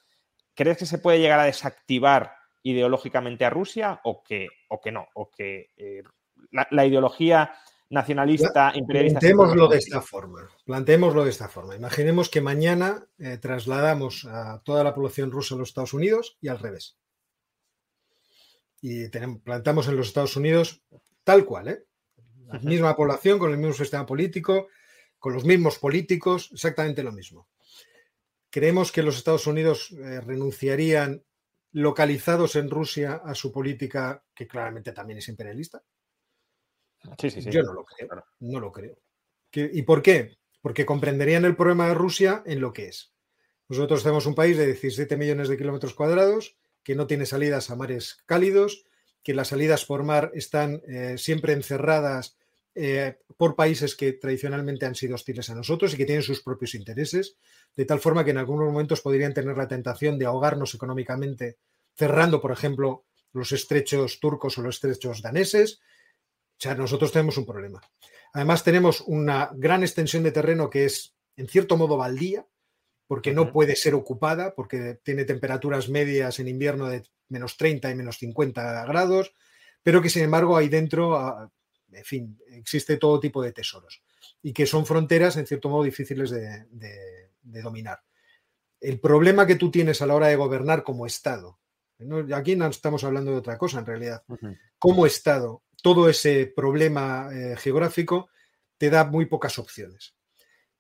¿Crees 0.55 0.79
que 0.79 0.87
se 0.87 0.99
puede 0.99 1.21
llegar 1.21 1.41
a 1.41 1.45
desactivar 1.45 2.37
ideológicamente 2.63 3.45
a 3.45 3.51
Rusia 3.51 4.01
o 4.05 4.23
que, 4.23 4.49
o 4.69 4.81
que 4.81 4.93
no? 4.93 5.09
O 5.15 5.31
que 5.31 5.71
eh, 5.77 6.03
la, 6.51 6.87
ideología 6.87 7.55
nacionalista, 7.95 8.73
imperialista. 8.75 9.21
Plantémoslo 9.21 9.69
de 9.69 9.79
esta 9.79 10.03
forma. 10.03 10.51
Plantémoslo 10.65 11.25
de 11.25 11.31
esta 11.31 11.49
forma. 11.49 11.77
Imaginemos 11.77 12.29
que 12.29 12.41
mañana 12.41 13.07
eh, 13.19 13.39
trasladamos 13.39 14.27
a 14.27 14.61
toda 14.63 14.85
la 14.85 14.95
población 14.95 15.31
rusa 15.31 15.55
a 15.55 15.59
los 15.59 15.69
Estados 15.69 15.95
Unidos 15.95 16.37
y 16.41 16.49
al 16.49 16.59
revés. 16.59 16.99
Y 18.83 19.09
plantamos 19.43 19.89
en 19.89 19.97
los 19.97 20.09
Estados 20.09 20.37
Unidos 20.37 20.83
tal 21.23 21.47
cual, 21.47 21.69
¿eh? 21.69 21.85
La 22.47 22.59
misma 22.59 22.95
población, 22.95 23.39
con 23.39 23.51
el 23.51 23.57
mismo 23.57 23.73
sistema 23.73 24.05
político, 24.05 24.69
con 25.19 25.33
los 25.33 25.45
mismos 25.45 25.79
políticos, 25.79 26.51
exactamente 26.53 27.03
lo 27.03 27.13
mismo. 27.13 27.49
¿Creemos 28.51 28.93
que 28.93 29.03
los 29.03 29.17
Estados 29.17 29.47
Unidos 29.47 29.91
eh, 29.93 30.21
renunciarían 30.21 31.25
localizados 31.73 32.57
en 32.57 32.69
Rusia 32.69 33.23
a 33.25 33.35
su 33.35 33.51
política, 33.51 34.23
que 34.35 34.47
claramente 34.47 34.93
también 34.93 35.19
es 35.19 35.29
imperialista? 35.29 35.83
Sí, 37.19 37.31
sí, 37.31 37.43
sí. 37.43 37.51
Yo 37.51 37.63
no 37.63 37.73
lo 37.73 37.85
creo. 37.85 38.25
No 38.41 38.61
lo 38.61 38.73
creo. 38.73 38.99
¿Y 39.53 39.83
por 39.83 40.03
qué? 40.03 40.37
Porque 40.61 40.87
comprenderían 40.87 41.45
el 41.45 41.57
problema 41.57 41.89
de 41.89 41.95
Rusia 41.95 42.43
en 42.47 42.61
lo 42.61 42.73
que 42.73 42.89
es. 42.89 43.13
Nosotros 43.69 44.03
tenemos 44.03 44.27
un 44.27 44.35
país 44.35 44.57
de 44.57 44.67
17 44.67 45.17
millones 45.17 45.49
de 45.49 45.57
kilómetros 45.57 45.95
cuadrados 45.95 46.57
que 46.83 46.95
no 46.95 47.07
tiene 47.07 47.27
salidas 47.27 47.71
a 47.71 47.77
mares 47.77 48.19
cálidos, 48.27 48.85
que 49.23 49.35
las 49.35 49.49
salidas 49.49 49.85
por 49.85 50.03
mar 50.03 50.31
están 50.35 50.83
eh, 50.87 51.17
siempre 51.17 51.55
encerradas 51.55 52.37
eh, 52.75 53.19
por 53.37 53.57
países 53.57 53.95
que 53.95 54.13
tradicionalmente 54.13 54.85
han 54.85 54.95
sido 54.95 55.15
hostiles 55.15 55.49
a 55.49 55.55
nosotros 55.55 55.95
y 55.95 55.97
que 55.97 56.05
tienen 56.05 56.23
sus 56.23 56.43
propios 56.43 56.75
intereses, 56.75 57.37
de 57.77 57.85
tal 57.85 58.01
forma 58.01 58.25
que 58.25 58.33
en 58.33 58.39
algunos 58.39 58.67
momentos 58.67 59.01
podrían 59.01 59.33
tener 59.33 59.57
la 59.57 59.69
tentación 59.69 60.19
de 60.19 60.27
ahogarnos 60.27 60.75
económicamente, 60.75 61.57
cerrando, 61.95 62.41
por 62.41 62.53
ejemplo, 62.53 63.05
los 63.33 63.53
estrechos 63.53 64.21
turcos 64.21 64.59
o 64.59 64.63
los 64.63 64.77
estrechos 64.77 65.23
daneses. 65.23 65.81
O 66.55 66.61
sea, 66.61 66.75
nosotros 66.75 67.13
tenemos 67.13 67.37
un 67.37 67.47
problema. 67.47 67.81
Además, 68.33 68.65
tenemos 68.65 69.03
una 69.03 69.51
gran 69.55 69.83
extensión 69.83 70.23
de 70.23 70.33
terreno 70.33 70.71
que 70.71 70.87
es, 70.87 71.15
en 71.37 71.49
cierto 71.49 71.77
modo, 71.77 71.97
baldía, 71.97 72.47
porque 73.07 73.33
no 73.33 73.53
puede 73.53 73.77
ser 73.77 73.95
ocupada, 73.95 74.55
porque 74.55 74.99
tiene 75.03 75.25
temperaturas 75.25 75.89
medias 75.89 76.39
en 76.39 76.49
invierno 76.49 76.89
de 76.89 77.05
menos 77.29 77.57
30 77.57 77.91
y 77.91 77.95
menos 77.95 78.19
50 78.19 78.87
grados, 78.87 79.35
pero 79.83 80.01
que 80.01 80.11
sin 80.11 80.25
embargo 80.25 80.57
ahí 80.57 80.69
dentro, 80.69 81.17
ah, 81.17 81.51
en 81.93 82.05
fin, 82.05 82.39
existe 82.49 82.97
todo 82.97 83.21
tipo 83.21 83.43
de 83.43 83.53
tesoros 83.53 84.03
y 84.43 84.53
que 84.53 84.67
son 84.67 84.87
fronteras 84.87 85.37
en 85.37 85.47
cierto 85.47 85.69
modo 85.69 85.85
difíciles 85.85 86.31
de, 86.31 86.67
dominar. 87.43 88.01
El 88.81 89.01
problema 89.01 89.47
que 89.47 89.57
tú 89.57 89.71
tienes 89.71 90.01
a 90.03 90.07
la 90.07 90.15
hora 90.15 90.29
de 90.29 90.37
gobernar 90.37 90.83
como 90.83 91.07
Estado, 91.07 91.59
aquí 92.35 92.57
no 92.57 92.67
estamos 92.67 93.05
hablando 93.05 93.31
de 93.31 93.39
otra 93.39 93.59
cosa 93.59 93.79
en 93.79 93.87
realidad, 93.87 94.23
como 94.79 95.07
Estado, 95.07 95.63
todo 95.85 96.09
ese 96.09 96.47
problema 96.47 97.29
eh, 97.31 97.57
geográfico 97.59 98.31
te 98.79 98.89
da 98.89 99.05
muy 99.05 99.27
pocas 99.27 99.59
opciones. 99.59 100.17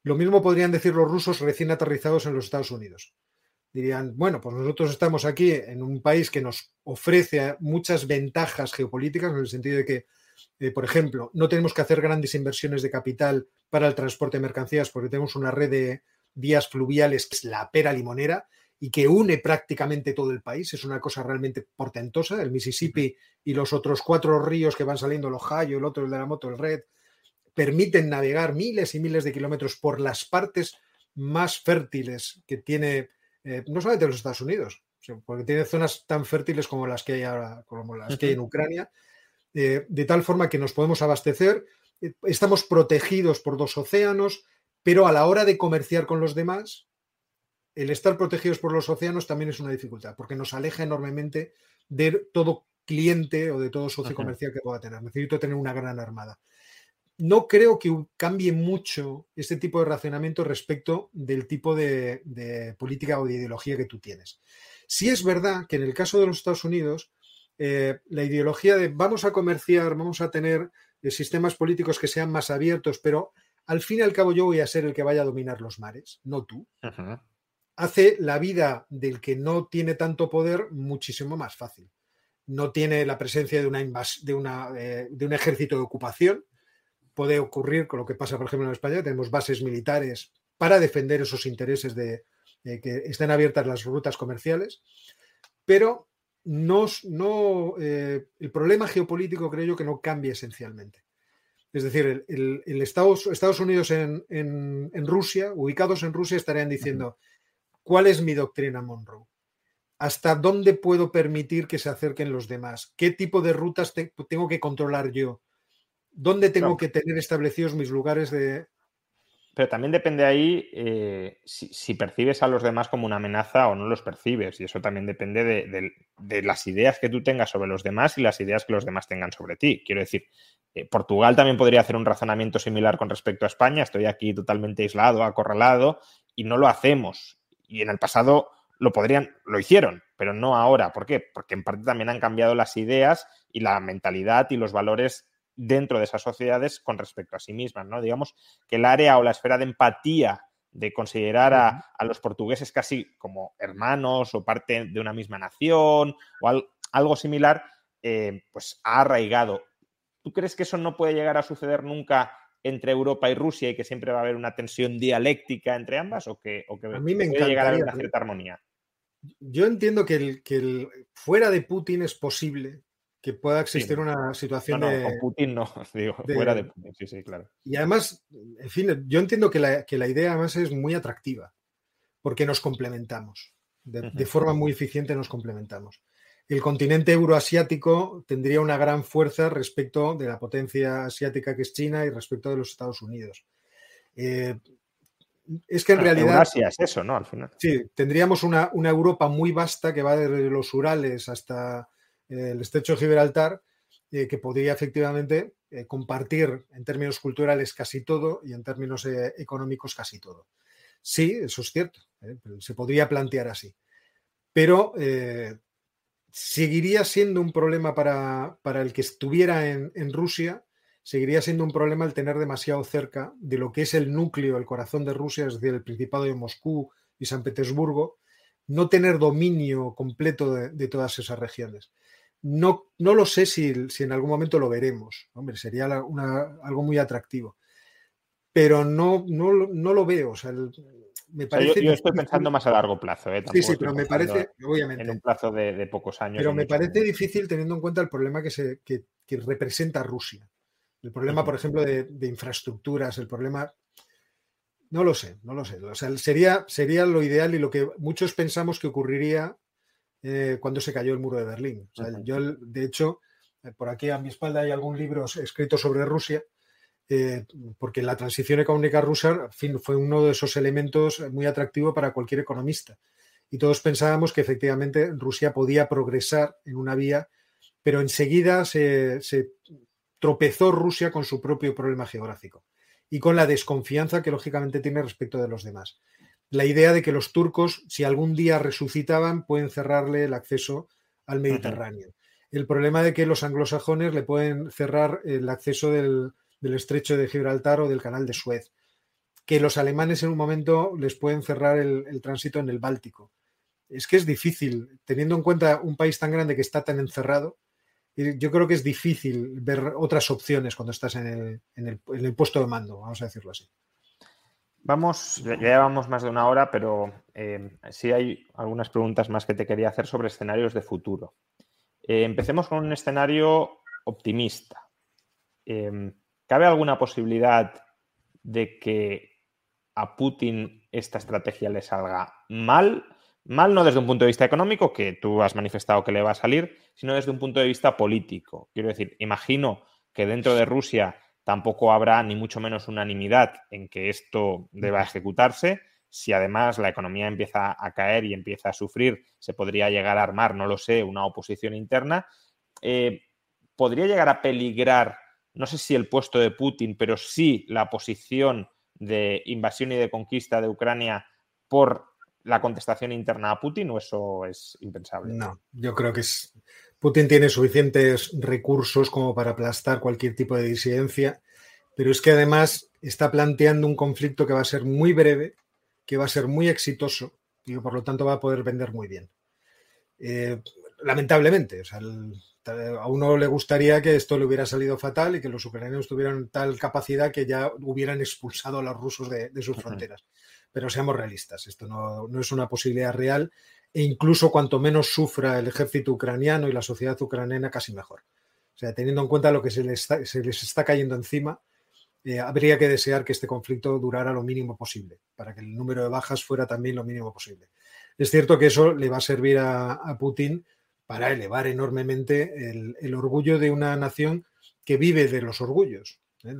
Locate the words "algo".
156.92-157.16, 235.84-236.82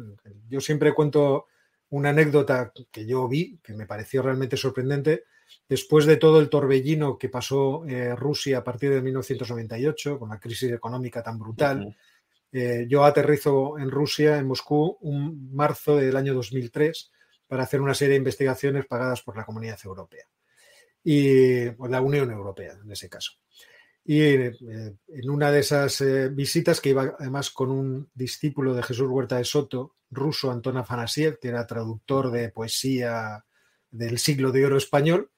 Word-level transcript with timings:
Yo 0.49 0.61
siempre 0.61 0.93
cuento 0.93 1.47
una 1.91 2.11
anécdota 2.11 2.73
que 2.91 3.07
yo 3.07 3.29
vi, 3.29 3.59
que 3.62 3.75
me 3.75 3.87
pareció 3.87 4.23
realmente 4.23 4.57
sorprendente, 4.57 5.25
después 5.69 6.07
de 6.07 6.16
todo 6.16 6.41
el 6.41 6.49
torbellino 6.49 7.19
que 7.19 7.29
pasó 7.29 7.85
eh, 7.87 8.15
Rusia 8.16 8.59
a 8.59 8.65
partir 8.65 8.91
de 8.91 9.03
1998, 9.03 10.19
con 10.19 10.31
la 10.31 10.41
crisis 10.41 10.73
económica 10.73 11.23
tan 11.23 11.39
brutal. 11.39 11.97
Eh, 12.53 12.87
yo 12.89 13.05
aterrizo 13.05 13.79
en 13.79 13.91
Rusia, 13.91 14.39
en 14.39 14.47
Moscú, 14.47 14.99
un 15.01 15.53
marzo 15.53 15.97
del 15.97 16.16
año 16.16 16.35
2003 16.35 17.11
para 17.47 17.65
hacer 17.65 17.81
una 17.81 17.95
serie 17.95 18.12
de 18.12 18.19
investigaciones 18.19 18.87
pagadas 18.87 19.23
por 19.23 19.37
la 19.37 19.45
Comunidad 19.45 19.79
Europea 19.85 20.25
y 21.03 21.71
por 21.71 21.91
la 21.91 22.01
Unión 22.01 22.31
Europea 22.31 22.79
en 22.83 22.91
ese 22.91 23.09
caso. 23.09 23.33
Y 24.07 24.21
eh, 24.21 24.53
en 25.09 25.31
una 25.31 25.51
de 25.51 25.61
esas 25.61 26.01
eh, 26.03 26.29
visitas, 26.29 26.81
que 26.81 26.91
iba 26.91 27.17
además 27.19 27.51
con 27.51 27.71
un 27.71 28.11
discípulo 28.15 28.75
de 28.75 28.83
Jesús 28.83 29.09
Huerta 29.09 29.39
de 29.39 29.45
Soto, 29.45 29.97
ruso, 30.11 30.51
Antón 30.51 30.77
Afanasiev, 30.77 31.39
que 31.41 31.49
era 31.49 31.67
traductor 31.67 32.31
de 32.31 32.51
poesía 32.51 33.45
del 33.91 34.19
siglo 34.19 34.53
de 34.53 34.67
oro 34.67 34.77
español, 34.77 35.31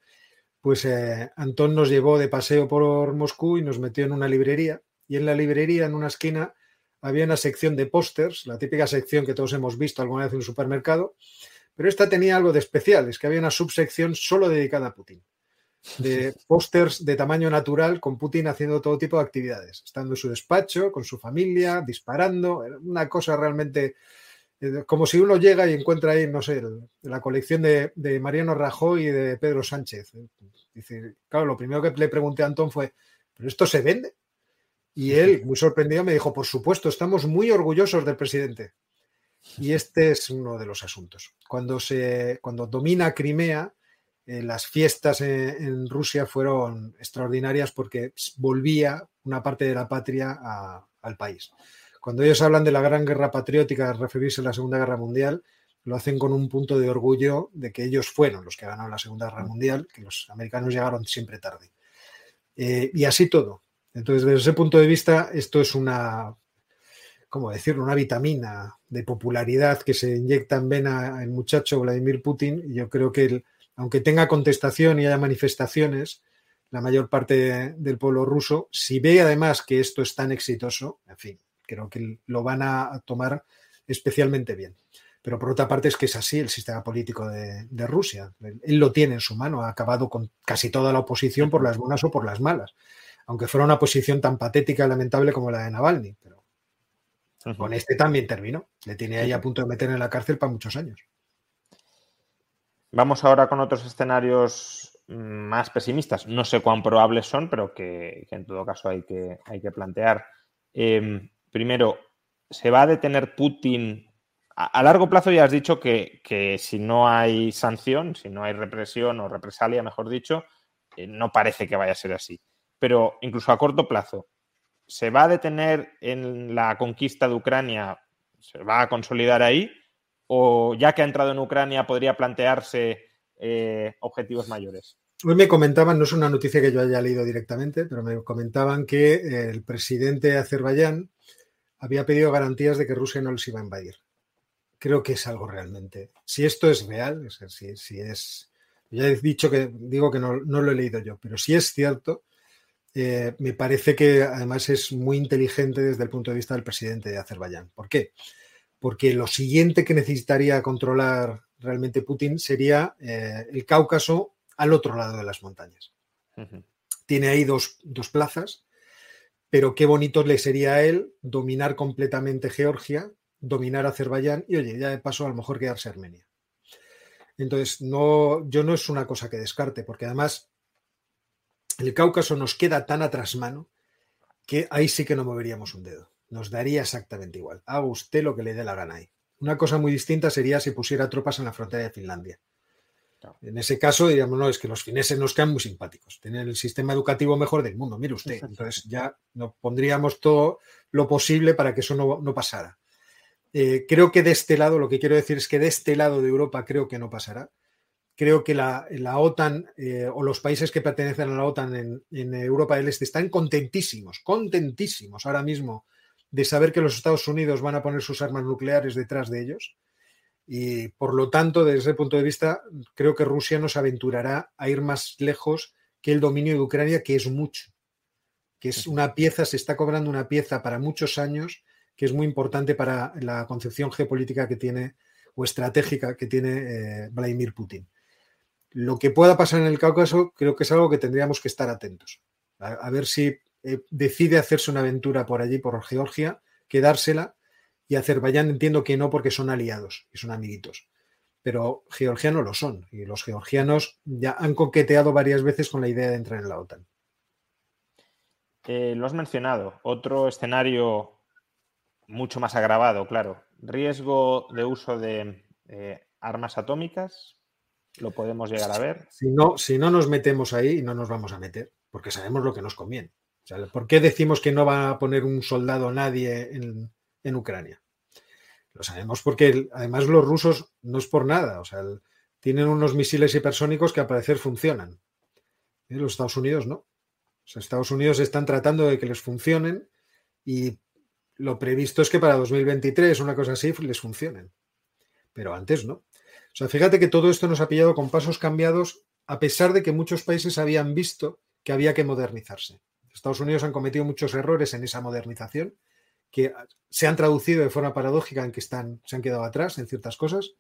pues 0.61 0.85
eh, 0.85 1.31
Antón 1.37 1.77
nos 1.77 1.89
llevó 1.89 2.19
de 2.19 2.29
paseo 2.29 2.67
por 2.67 3.15
Moscú 3.15 3.59
y 3.59 3.63
nos 3.63 3.79
metió 3.79 4.05
en 4.05 4.13
una 4.13 4.27
librería. 4.27 4.83
Y 5.07 5.17
en 5.17 5.27
la 5.27 5.37
librería, 5.37 5.87
en 5.87 5.95
una 5.95 6.09
esquina, 6.09 6.53
había 7.01 7.25
una 7.25 7.37
sección 7.37 7.77
de 7.77 7.87
pósters, 7.87 8.47
la 8.47 8.59
típica 8.59 8.89
sección 8.89 9.25
que 9.25 9.35
todos 9.35 9.53
hemos 9.53 9.79
visto 9.79 10.03
alguna 10.03 10.25
vez 10.25 10.33
en 10.33 10.39
un 10.39 10.43
supermercado, 10.43 11.15
pero 11.77 11.89
esta 11.89 12.09
tenía 12.09 12.37
algo 12.37 12.53
de 12.53 12.59
especial, 12.59 13.09
es 13.09 13.19
que 13.19 13.29
había 13.29 13.39
una 13.39 13.53
subsección 13.53 14.17
solo 14.17 14.49
dedicada 14.49 14.89
a 14.89 14.95
Putin 14.95 15.23
de 15.99 16.35
pósters 16.47 17.05
de 17.05 17.17
tamaño 17.17 17.51
natural 17.51 18.01
con 18.01 18.19
Putin 18.19 18.49
haciendo 18.49 18.81
todo 18.81 18.99
tipo 18.99 19.17
de 19.17 19.25
actividades, 19.25 19.83
estando 19.85 20.13
en 20.13 20.17
su 20.17 20.29
despacho, 20.29 20.93
con 20.93 21.05
su 21.05 21.19
familia, 21.19 21.83
disparando, 21.87 22.65
una 22.83 23.09
cosa 23.09 23.37
realmente 23.37 23.97
eh, 24.61 24.85
como 24.87 25.05
si 25.07 25.19
uno 25.19 25.37
llega 25.37 25.69
y 25.69 25.75
encuentra 25.75 26.13
ahí, 26.13 26.27
no 26.27 26.41
sé, 26.41 26.63
la 27.03 27.21
colección 27.21 27.63
de, 27.63 28.21
Mariano 28.21 28.55
Rajoy 28.55 29.07
y 29.07 29.11
de 29.11 29.37
Pedro 29.37 29.63
Sánchez. 29.63 30.13
Dice, 30.73 31.17
claro, 31.29 31.47
lo 31.47 31.57
primero 31.57 31.83
que 31.83 31.91
le 31.91 32.09
pregunté 32.09 32.43
a 32.43 32.47
Antón 32.47 32.71
fue, 32.71 32.95
¿pero 33.35 33.49
esto 33.49 33.67
se 33.67 33.83
vende? 33.83 34.15
Y 34.95 35.13
él, 35.15 35.45
muy 35.45 35.57
sorprendido, 35.57 36.05
me 36.05 36.13
dijo, 36.13 36.33
por 36.33 36.47
supuesto, 36.47 36.89
estamos 36.89 37.27
muy 37.27 37.51
orgullosos 37.51 38.05
del 38.05 38.17
presidente. 38.17 38.73
Y 39.59 39.73
este 39.73 40.11
es 40.11 40.29
uno 40.31 40.59
de 40.59 40.67
los 40.67 40.83
asuntos. 40.83 41.35
Cuando, 41.49 41.79
se, 41.79 42.41
cuando 42.43 42.67
domina 42.67 43.15
Crimea, 43.15 43.73
eh, 44.27 44.43
las 44.43 44.66
fiestas 44.66 45.20
en, 45.20 45.89
Rusia 45.89 46.27
fueron 46.27 46.97
extraordinarias 46.98 47.70
porque 47.70 48.12
volvía 48.39 49.09
una 49.24 49.43
parte 49.43 49.66
de 49.66 49.74
la 49.74 49.89
patria 49.89 50.40
al 51.01 51.16
país. 51.16 51.53
Cuando 52.01 52.23
ellos 52.23 52.43
hablan 52.43 52.65
de 52.65 52.73
la 52.73 52.81
gran 52.81 53.05
guerra 53.05 53.31
patriótica, 53.31 53.89
de 53.89 53.93
referirse 53.94 54.40
a 54.40 54.44
la 54.44 54.53
Segunda 54.53 54.78
Guerra 54.78 54.97
Mundial, 54.97 55.43
lo 55.85 55.94
hacen 55.94 56.19
con 56.19 56.32
un 56.32 56.48
punto 56.48 56.78
de 56.78 56.90
orgullo 56.90 57.51
de 57.53 57.73
que 57.73 57.85
ellos 57.85 58.09
fueron 58.09 58.44
los 58.44 58.57
que 58.57 58.66
ganaron 58.66 58.90
la 58.90 58.98
Segunda 58.98 59.27
Guerra 59.27 59.44
Mundial, 59.44 59.86
que 59.93 60.03
los 60.03 60.27
americanos 60.31 60.74
llegaron 60.74 61.05
siempre 61.05 61.39
tarde. 61.39 61.70
Eh, 62.57 62.90
y 62.93 63.05
así 63.05 63.28
todo. 63.28 63.62
Entonces, 63.94 64.24
desde 64.24 64.40
ese 64.40 64.53
punto 64.53 64.78
de 64.78 64.86
vista, 64.89 65.31
esto 65.32 65.61
es 65.61 65.74
una, 65.77 66.35
¿cómo 67.28 67.51
decirlo?, 67.51 67.85
una 67.85 67.94
vitamina 67.94 68.77
de 68.89 69.05
popularidad 69.05 69.82
que 69.82 69.94
se 69.94 70.16
inyecta 70.16 70.57
en 70.57 70.69
vena 70.69 71.23
el 71.23 71.31
muchacho 71.31 71.81
Vladimir 71.81 72.20
Putin. 72.23 72.65
Y 72.69 72.74
yo 72.74 72.90
creo 72.90 73.12
que 73.12 73.24
el, 73.24 73.44
aunque 73.77 74.01
tenga 74.01 74.28
contestación 74.28 74.98
y 74.98 75.07
haya 75.07 75.19
manifestaciones, 75.19 76.23
la 76.70 76.81
mayor 76.81 77.09
parte 77.09 77.74
del 77.77 77.98
pueblo 77.98 78.24
ruso, 78.24 78.69
si 78.73 78.98
ve 78.98 79.20
además 79.20 79.62
que 79.62 79.78
esto 79.81 80.03
es 80.03 80.15
tan 80.15 80.32
exitoso, 80.32 81.01
en 81.07 81.16
fin, 81.16 81.39
creo 81.62 81.89
que 81.89 82.20
lo 82.27 82.43
van 82.43 82.62
a 82.62 83.03
tomar 83.05 83.44
especialmente 83.86 84.55
bien. 84.57 84.77
Pero 85.27 85.40
por 85.40 85.51
otra 85.51 85.66
parte 85.66 85.89
es 85.89 85.97
que 85.97 86.07
es 86.07 86.15
así 86.15 86.39
el 86.39 86.48
sistema 86.48 86.85
político 86.85 87.28
de, 87.28 87.66
Rusia. 87.89 88.32
Él 88.62 88.77
lo 88.77 88.93
tiene 88.93 89.15
en 89.15 89.20
su 89.20 89.35
mano, 89.35 89.62
ha 89.62 89.69
acabado 89.69 90.09
con 90.09 90.31
casi 90.44 90.70
toda 90.70 90.93
la 90.93 91.01
oposición 91.01 91.51
por 91.51 91.65
las 91.65 91.77
buenas 91.77 92.05
o 92.05 92.12
por 92.12 92.24
las 92.24 92.40
malas. 92.40 92.77
Aunque 93.27 93.48
fuera 93.48 93.65
una 93.65 93.77
posición 93.77 94.20
tan 94.20 94.39
patética 94.39 94.85
y 94.85 94.89
lamentable 94.89 95.32
como 95.32 95.51
la 95.51 95.65
de 95.65 95.73
Navalny. 95.73 96.16
Pero... 96.23 96.44
Con 97.57 97.73
este 97.73 97.97
también 97.97 98.28
terminó. 98.28 98.69
Le 98.85 98.94
tiene 98.94 99.19
ahí 99.19 99.32
a 99.32 99.40
punto 99.40 99.62
de 99.62 99.66
meter 99.66 99.90
en 99.90 99.98
la 99.98 100.09
cárcel 100.09 100.39
para 100.39 100.53
muchos 100.53 100.77
años. 100.77 101.01
Vamos 102.93 103.25
ahora 103.25 103.49
con 103.49 103.61
otros 103.61 103.85
escenarios 103.85 104.97
más 105.09 105.71
pesimistas. 105.71 106.27
No 106.27 106.45
sé 106.45 106.61
cuán 106.61 106.83
probables 106.83 107.27
son, 107.27 107.49
pero 107.49 107.75
que, 107.75 108.27
en 108.31 108.47
todo 108.47 108.65
caso 108.65 108.89
hay 108.89 109.03
que, 109.03 109.39
hay 109.45 109.61
que 109.61 109.71
plantear. 109.71 110.25
Em, 110.73 111.31
primero, 111.51 111.99
¿se 112.51 112.71
va 112.71 112.83
a 112.83 112.87
detener 112.87 113.35
Putin? 113.35 114.07
A, 114.57 114.83
largo 114.83 115.09
plazo 115.09 115.31
ya 115.31 115.45
has 115.45 115.51
dicho 115.51 115.79
que, 115.81 116.57
si 116.59 116.79
no 116.79 117.09
hay 117.09 117.53
sanción, 117.53 118.15
si 118.15 118.31
no 118.31 118.45
hay 118.45 118.53
represión 118.53 119.21
o 119.21 119.29
represalia, 119.29 119.83
mejor 119.83 120.09
dicho, 120.09 120.45
eh, 120.97 121.07
no 121.07 121.31
parece 121.31 121.69
que 121.69 121.77
vaya 121.77 121.93
a 121.93 121.97
ser 121.97 122.13
así. 122.13 122.41
Pero 122.79 123.19
incluso 123.21 123.53
a 123.53 123.59
corto 123.59 123.87
plazo, 123.89 124.29
¿se 124.87 125.11
va 125.11 125.25
a 125.25 125.29
detener 125.29 125.93
en 126.01 126.55
la 126.55 126.77
conquista 126.79 127.29
de 127.29 127.35
Ucrania? 127.35 127.99
¿Se 128.41 128.63
va 128.63 128.83
a 128.83 128.89
consolidar 128.89 129.43
ahí? 129.43 129.71
¿O 130.28 130.74
ya 130.74 130.93
que 130.93 131.03
ha 131.03 131.05
entrado 131.05 131.32
en 131.32 131.39
Ucrania 131.39 131.86
podría 131.86 132.16
plantearse 132.16 133.07
eh, 133.39 133.94
objetivos 134.01 134.48
mayores? 134.48 134.98
Hoy 135.24 135.35
me 135.35 135.48
comentaban, 135.48 135.98
no 135.98 136.05
es 136.05 136.12
una 136.12 136.28
noticia 136.28 136.61
que 136.61 136.73
yo 136.73 136.81
haya 136.81 137.01
leído 137.01 137.24
directamente, 137.24 137.86
pero 137.86 138.03
me 138.03 138.23
comentaban 138.23 138.85
que 138.85 139.15
el 139.51 139.62
presidente 139.62 140.28
de 140.28 140.39
Azerbaiyán 140.39 141.11
había 141.78 142.05
pedido 142.05 142.32
garantías 142.32 142.78
de 142.78 142.86
que 142.86 142.94
Rusia 142.94 143.23
no 143.23 143.32
les 143.32 143.48
iba 143.48 143.61
a 143.61 143.65
invadir. 143.65 143.97
Creo 144.78 145.03
que 145.03 145.15
es 145.15 145.27
algo 145.27 145.48
realmente. 145.48 146.11
Si 146.24 146.44
esto 146.44 146.70
es 146.70 146.86
real, 146.86 147.28
si, 147.48 147.77
si 147.77 148.01
es. 148.01 148.51
Ya 148.90 149.09
he 149.09 149.16
dicho 149.16 149.51
que 149.51 149.70
digo 149.73 150.11
que 150.11 150.19
no, 150.19 150.35
lo 150.36 150.70
he 150.70 150.74
leído 150.74 151.01
yo, 151.01 151.19
pero 151.19 151.39
si 151.39 151.55
es 151.55 151.73
cierto, 151.73 152.24
eh, 152.94 153.35
me 153.39 153.53
parece 153.53 153.97
que 153.97 154.23
además 154.23 154.69
es 154.69 154.93
muy 154.93 155.16
inteligente 155.16 155.81
desde 155.81 156.05
el 156.05 156.11
punto 156.11 156.31
de 156.31 156.36
vista 156.36 156.55
del 156.55 156.62
presidente 156.62 157.11
de 157.11 157.19
Azerbaiyán. 157.19 157.70
¿Por 157.74 157.89
qué? 157.89 158.12
Porque 158.78 159.15
lo 159.15 159.27
siguiente 159.27 159.85
que 159.85 159.94
necesitaría 159.94 160.62
controlar 160.62 161.43
realmente 161.59 162.03
Putin 162.03 162.39
sería 162.39 162.94
eh, 163.01 163.47
el 163.51 163.65
Cáucaso 163.65 164.35
al 164.57 164.73
otro 164.73 164.94
lado 164.97 165.16
de 165.16 165.24
las 165.24 165.43
montañas. 165.43 165.93
Tiene 167.07 167.28
ahí 167.28 167.44
dos, 167.44 167.78
plazas, 168.12 168.65
pero 169.48 169.74
qué 169.74 169.86
bonito 169.86 170.23
le 170.23 170.39
sería 170.39 170.74
a 170.74 170.82
él 170.82 171.15
dominar 171.23 171.77
completamente 171.77 172.51
Georgia, 172.51 173.11
dominar 173.40 173.86
Azerbaiyán 173.86 174.44
y, 174.48 174.57
oye, 174.57 174.78
ya 174.78 174.90
de 174.90 174.98
paso 174.98 175.24
a 175.24 175.28
lo 175.28 175.35
mejor 175.35 175.59
quedarse 175.59 175.89
Armenia. 175.89 176.27
Entonces, 177.39 177.81
no, 177.81 178.48
yo 178.48 178.62
no 178.65 178.74
es 178.74 178.89
una 178.89 179.07
cosa 179.07 179.31
que 179.31 179.36
descarte, 179.36 179.82
porque 179.85 180.07
además 180.07 180.51
el 181.78 181.94
Cáucaso 181.94 182.36
nos 182.36 182.55
queda 182.55 182.86
tan 182.86 183.03
atrás 183.03 183.36
mano 183.36 183.69
que 184.47 184.66
ahí 184.70 184.89
sí 184.89 185.05
que 185.05 185.16
no 185.16 185.24
moveríamos 185.24 185.74
un 185.74 185.85
dedo. 185.85 186.11
Nos 186.31 186.51
daría 186.51 186.82
exactamente 186.82 187.39
igual. 187.39 187.62
Haga 187.66 187.86
usted 187.86 188.23
lo 188.23 188.35
que 188.35 188.43
le 188.43 188.55
dé 188.55 188.65
la 188.65 188.74
gana 188.74 188.97
ahí. 188.97 189.09
Una 189.40 189.57
cosa 189.57 189.78
muy 189.78 189.93
distinta 189.93 190.31
sería 190.31 190.61
si 190.61 190.70
pusiera 190.70 191.09
tropas 191.09 191.39
en 191.39 191.44
la 191.44 191.53
frontera 191.53 191.85
de 191.85 191.90
Finlandia. 191.90 192.39
En 193.43 193.59
ese 193.59 193.78
caso, 193.78 194.09
diríamos, 194.09 194.39
no, 194.39 194.48
es 194.48 194.59
que 194.59 194.69
los 194.69 194.82
fineses 194.82 195.19
nos 195.19 195.35
quedan 195.35 195.51
muy 195.51 195.61
simpáticos, 195.61 196.20
tienen 196.20 196.48
el 196.48 196.57
sistema 196.57 196.93
educativo 196.93 197.36
mejor 197.36 197.62
del 197.62 197.77
mundo, 197.77 197.98
mire 197.98 198.15
usted. 198.15 198.40
Entonces 198.43 198.85
ya 198.85 199.16
nos 199.35 199.55
pondríamos 199.61 200.20
todo 200.20 200.59
lo 200.90 201.09
posible 201.09 201.55
para 201.55 201.74
que 201.74 201.81
eso 201.81 201.94
no, 201.94 202.35
pasara. 202.35 202.78
Eh, 203.53 203.86
creo 203.89 204.12
que 204.12 204.23
de 204.23 204.32
este 204.32 204.59
lado, 204.59 204.78
lo 204.78 204.89
que 204.89 204.98
quiero 204.98 205.16
decir 205.16 205.39
es 205.39 205.48
que 205.48 205.59
de 205.59 205.66
este 205.66 205.97
lado 205.97 206.20
de 206.20 206.28
Europa 206.28 206.65
creo 206.65 206.89
que 206.89 206.98
no 206.98 207.11
pasará. 207.11 207.51
Creo 208.15 208.44
que 208.44 208.55
la, 208.55 208.86
OTAN 209.19 209.66
eh, 209.77 210.09
o 210.12 210.23
los 210.23 210.40
países 210.40 210.70
que 210.70 210.81
pertenecen 210.81 211.31
a 211.31 211.36
la 211.36 211.44
OTAN 211.44 211.74
en, 211.74 212.05
en 212.11 212.35
Europa 212.35 212.77
del 212.77 212.89
Este 212.89 213.05
están 213.05 213.28
contentísimos, 213.28 214.20
contentísimos 214.23 215.27
ahora 215.27 215.43
mismo 215.43 215.86
de 216.31 216.44
saber 216.44 216.73
que 216.73 216.81
los 216.81 216.97
Estados 216.97 217.28
Unidos 217.28 217.61
van 217.61 217.74
a 217.74 217.82
poner 217.82 218.03
sus 218.03 218.23
armas 218.23 218.44
nucleares 218.44 218.94
detrás 218.94 219.31
de 219.31 219.43
ellos 219.43 219.77
y 220.47 220.89
por 220.89 221.15
lo 221.15 221.28
tanto, 221.28 221.65
desde 221.65 221.81
ese 221.81 221.94
punto 221.94 222.16
de 222.16 222.23
vista, 222.23 222.62
creo 222.94 223.15
que 223.15 223.24
Rusia 223.24 223.59
nos 223.59 223.77
aventurará 223.77 224.53
a 224.57 224.69
ir 224.69 224.81
más 224.81 225.16
lejos 225.19 225.74
que 226.01 226.12
el 226.12 226.20
dominio 226.20 226.55
de 226.55 226.61
Ucrania, 226.61 227.03
que 227.03 227.16
es 227.16 227.28
mucho, 227.28 227.73
que 228.61 228.69
es 228.69 228.86
una 228.86 229.15
pieza, 229.15 229.44
se 229.44 229.57
está 229.57 229.77
cobrando 229.77 230.09
una 230.09 230.28
pieza 230.28 230.62
para 230.62 230.78
muchos 230.78 231.19
años, 231.19 231.65
que 231.97 232.05
es 232.05 232.12
muy 232.12 232.27
importante 232.27 232.77
para 232.77 233.12
la 233.20 233.44
concepción 233.47 233.90
geopolítica 233.90 234.47
que 234.47 234.57
tiene 234.57 234.94
o 235.35 235.44
estratégica 235.44 236.16
que 236.16 236.27
tiene 236.27 236.51
eh, 236.51 237.09
Vladimir 237.11 237.53
Putin. 237.53 237.89
Lo 238.70 238.98
que 238.98 239.11
pueda 239.11 239.36
pasar 239.36 239.61
en 239.61 239.66
el 239.66 239.78
Cáucaso 239.78 240.32
creo 240.32 240.55
que 240.55 240.62
es 240.62 240.73
algo 240.73 240.89
que 240.89 240.98
tendríamos 240.98 241.40
que 241.40 241.48
estar 241.48 241.69
atentos. 241.69 242.20
A, 242.59 242.89
ver 242.90 243.07
si 243.07 243.36
eh, 243.67 243.81
decide 243.91 244.39
hacerse 244.39 244.71
una 244.71 244.79
aventura 244.79 245.27
por 245.27 245.43
allí, 245.43 245.59
por 245.59 245.83
Georgia, 245.83 246.41
quedársela 246.69 247.35
y 247.89 247.97
Azerbaiyán 247.97 248.49
entiendo 248.49 248.85
que 248.85 248.97
no 248.97 249.11
porque 249.11 249.33
son 249.33 249.51
aliados 249.51 250.07
y 250.13 250.19
son 250.19 250.31
amiguitos. 250.31 250.89
Pero 251.43 251.85
georgianos 251.91 252.45
lo 252.45 252.55
son 252.55 252.87
y 252.93 253.05
los 253.07 253.25
georgianos 253.25 254.01
ya 254.05 254.37
han 254.39 254.55
coqueteado 254.55 255.13
varias 255.13 255.43
veces 255.43 255.69
con 255.69 255.81
la 255.81 255.89
idea 255.89 256.11
de 256.11 256.17
entrar 256.17 256.41
en 256.41 256.49
la 256.49 256.61
OTAN. 256.61 256.87
Eh, 258.69 258.95
lo 258.97 259.05
has 259.05 259.15
mencionado, 259.15 259.81
otro 259.83 260.29
escenario 260.29 261.21
mucho 262.07 262.39
más 262.39 262.55
agravado, 262.55 263.09
claro. 263.09 263.43
Riesgo 263.59 264.47
de 264.53 264.65
uso 264.65 264.97
de 264.97 265.45
eh, 265.69 266.07
armas 266.21 266.57
atómicas, 266.57 267.37
lo 267.99 268.13
podemos 268.13 268.49
llegar 268.49 268.71
a 268.71 268.79
ver. 268.79 269.09
Si 269.11 269.29
no, 269.29 269.59
si 269.59 269.77
no 269.77 269.91
nos 269.91 270.09
metemos 270.09 270.53
ahí, 270.53 270.83
no 270.83 270.95
nos 270.95 271.09
vamos 271.09 271.33
a 271.33 271.39
meter, 271.41 271.73
porque 271.91 272.13
sabemos 272.13 272.45
lo 272.45 272.55
que 272.55 272.63
nos 272.63 272.77
conviene. 272.77 273.13
¿Por 273.73 273.86
qué 273.86 274.01
decimos 274.01 274.40
que 274.40 274.52
no 274.52 274.64
va 274.64 274.90
a 274.90 274.98
poner 274.98 275.24
un 275.24 275.43
soldado 275.43 275.93
nadie 275.93 276.55
en, 276.56 276.90
en 277.27 277.35
Ucrania. 277.35 277.82
Lo 278.73 278.82
sabemos 278.82 279.23
porque 279.23 279.68
además 279.73 280.06
los 280.06 280.24
rusos 280.24 280.73
no 280.82 280.98
es 280.98 281.06
por 281.06 281.24
nada, 281.27 281.60
o 281.60 281.64
sea, 281.64 281.82
tienen 282.40 282.68
unos 282.68 282.94
misiles 282.94 283.35
hipersónicos 283.35 283.93
que 283.93 284.01
al 284.01 284.06
parecer 284.06 284.39
funcionan. 284.39 285.01
¿Eh? 285.89 285.97
Los 285.97 286.12
Estados 286.12 286.36
Unidos 286.36 286.66
no. 286.66 286.86
Los 287.44 287.56
Estados 287.56 287.90
Unidos 287.90 288.20
están 288.20 288.47
tratando 288.47 288.86
de 288.86 288.98
que 288.98 289.06
les 289.06 289.20
funcionen 289.20 289.89
y 290.44 290.78
lo 291.36 291.59
previsto 291.59 292.02
es 292.02 292.10
que 292.10 292.20
para 292.20 292.36
2023, 292.36 293.18
una 293.20 293.35
cosa 293.35 293.52
así, 293.52 293.73
les 293.81 294.01
funcionen. 294.01 294.52
Pero 295.32 295.55
antes 295.55 295.85
no. 295.85 295.94
O 295.94 296.55
sea, 296.55 296.68
fíjate 296.68 297.01
que 297.01 297.09
todo 297.09 297.28
esto 297.28 297.48
nos 297.48 297.60
ha 297.60 297.68
pillado 297.68 297.94
con 297.94 298.10
pasos 298.10 298.39
cambiados 298.39 299.02
a 299.27 299.40
pesar 299.40 299.73
de 299.73 299.82
que 299.82 299.93
muchos 299.93 300.23
países 300.23 300.59
habían 300.59 300.94
visto 300.94 301.40
que 301.64 301.73
había 301.73 301.93
que 301.93 302.05
modernizarse. 302.05 302.81
Estados 303.17 303.41
Unidos 303.41 303.65
han 303.65 303.73
cometido 303.73 304.05
muchos 304.05 304.35
errores 304.35 304.75
en 304.75 304.85
esa 304.85 305.01
modernización 305.01 305.75
que 306.31 306.53
se 306.91 307.07
han 307.07 307.17
traducido 307.17 307.63
de 307.63 307.71
forma 307.71 307.95
paradójica 307.95 308.45
en 308.45 308.53
que 308.53 308.61
están, 308.61 309.01
se 309.05 309.17
han 309.17 309.23
quedado 309.23 309.45
atrás 309.45 309.79
en 309.79 309.87
ciertas 309.87 310.17
cosas, 310.17 310.53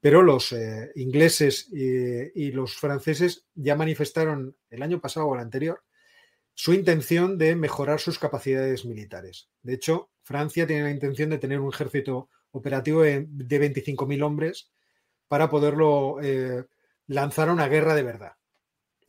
pero 0.00 0.22
los 0.22 0.52
eh, 0.52 0.92
ingleses 0.94 1.68
y, 1.72 2.52
los 2.52 2.76
franceses 2.76 3.46
ya 3.54 3.74
manifestaron 3.74 4.56
el 4.70 4.82
año 4.82 5.00
pasado 5.00 5.26
o 5.26 5.34
el 5.34 5.40
anterior 5.40 5.82
su 6.54 6.72
intención 6.72 7.38
de 7.38 7.56
mejorar 7.56 8.00
sus 8.00 8.18
capacidades 8.18 8.84
militares. 8.84 9.48
De 9.62 9.74
hecho, 9.74 10.10
Francia 10.22 10.66
tiene 10.66 10.84
la 10.84 10.90
intención 10.90 11.30
de 11.30 11.38
tener 11.38 11.60
un 11.60 11.72
ejército 11.72 12.28
operativo 12.50 13.02
de, 13.02 13.26
25.000 13.26 14.22
hombres 14.24 14.70
para 15.28 15.50
poderlo 15.50 16.18
eh, 16.20 16.64
lanzar 17.06 17.48
a 17.48 17.52
una 17.52 17.68
guerra 17.68 17.94
de 17.94 18.02
verdad. 18.02 18.32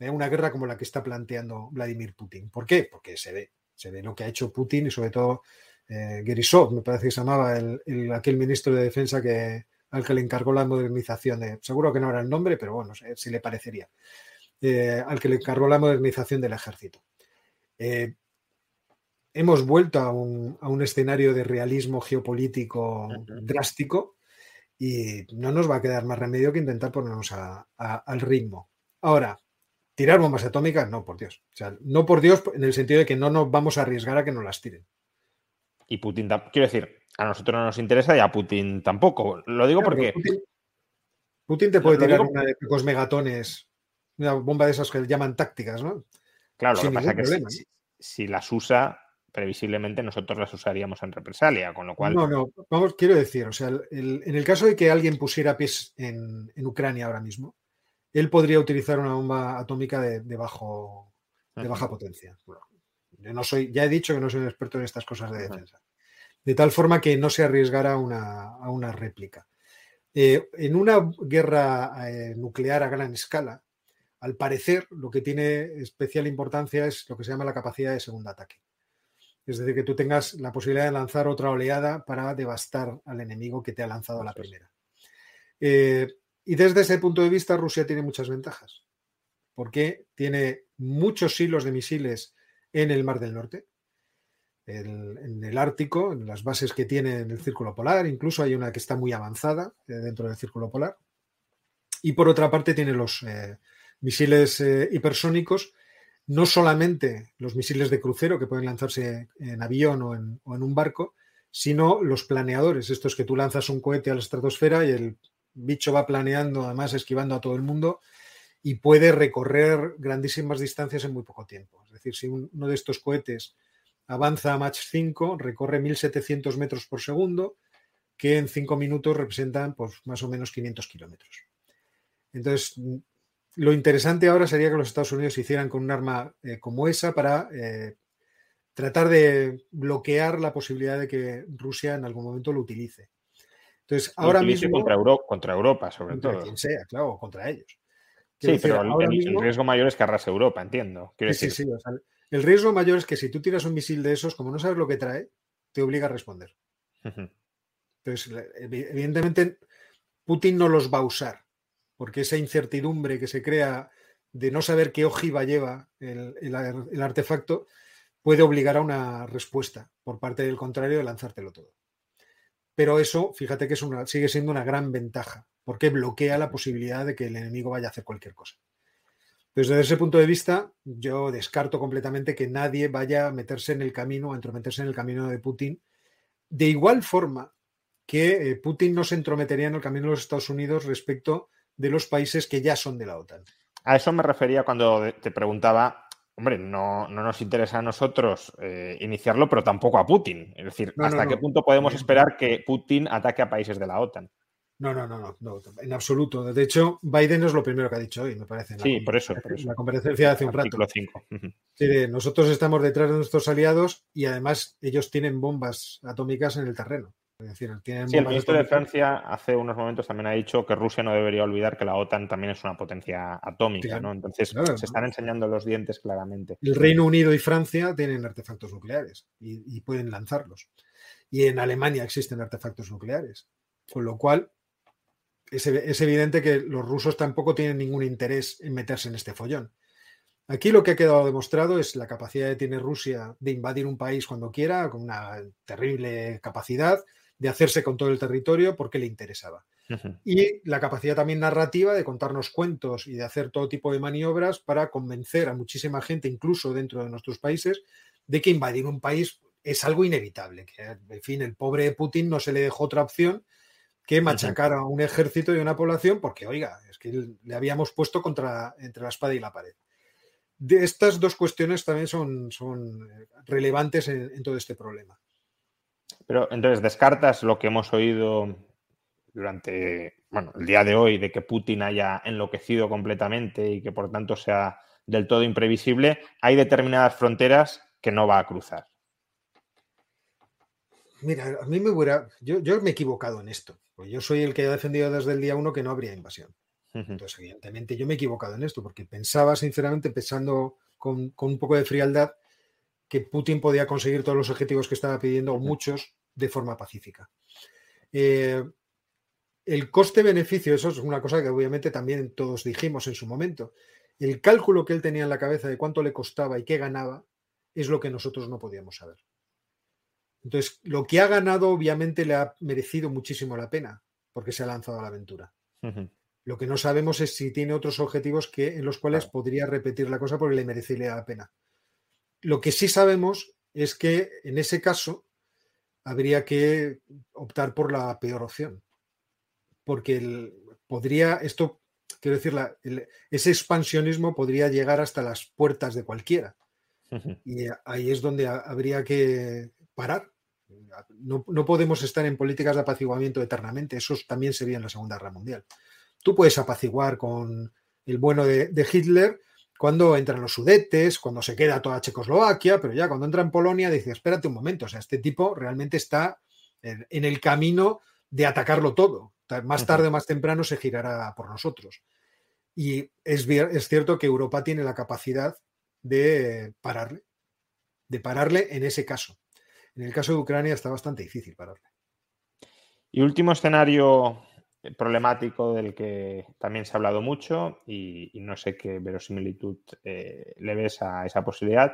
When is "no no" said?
52.14-52.50, 196.58-197.22, 204.78-205.06, 204.94-205.18, 205.06-205.36, 205.18-205.60, 351.08-351.64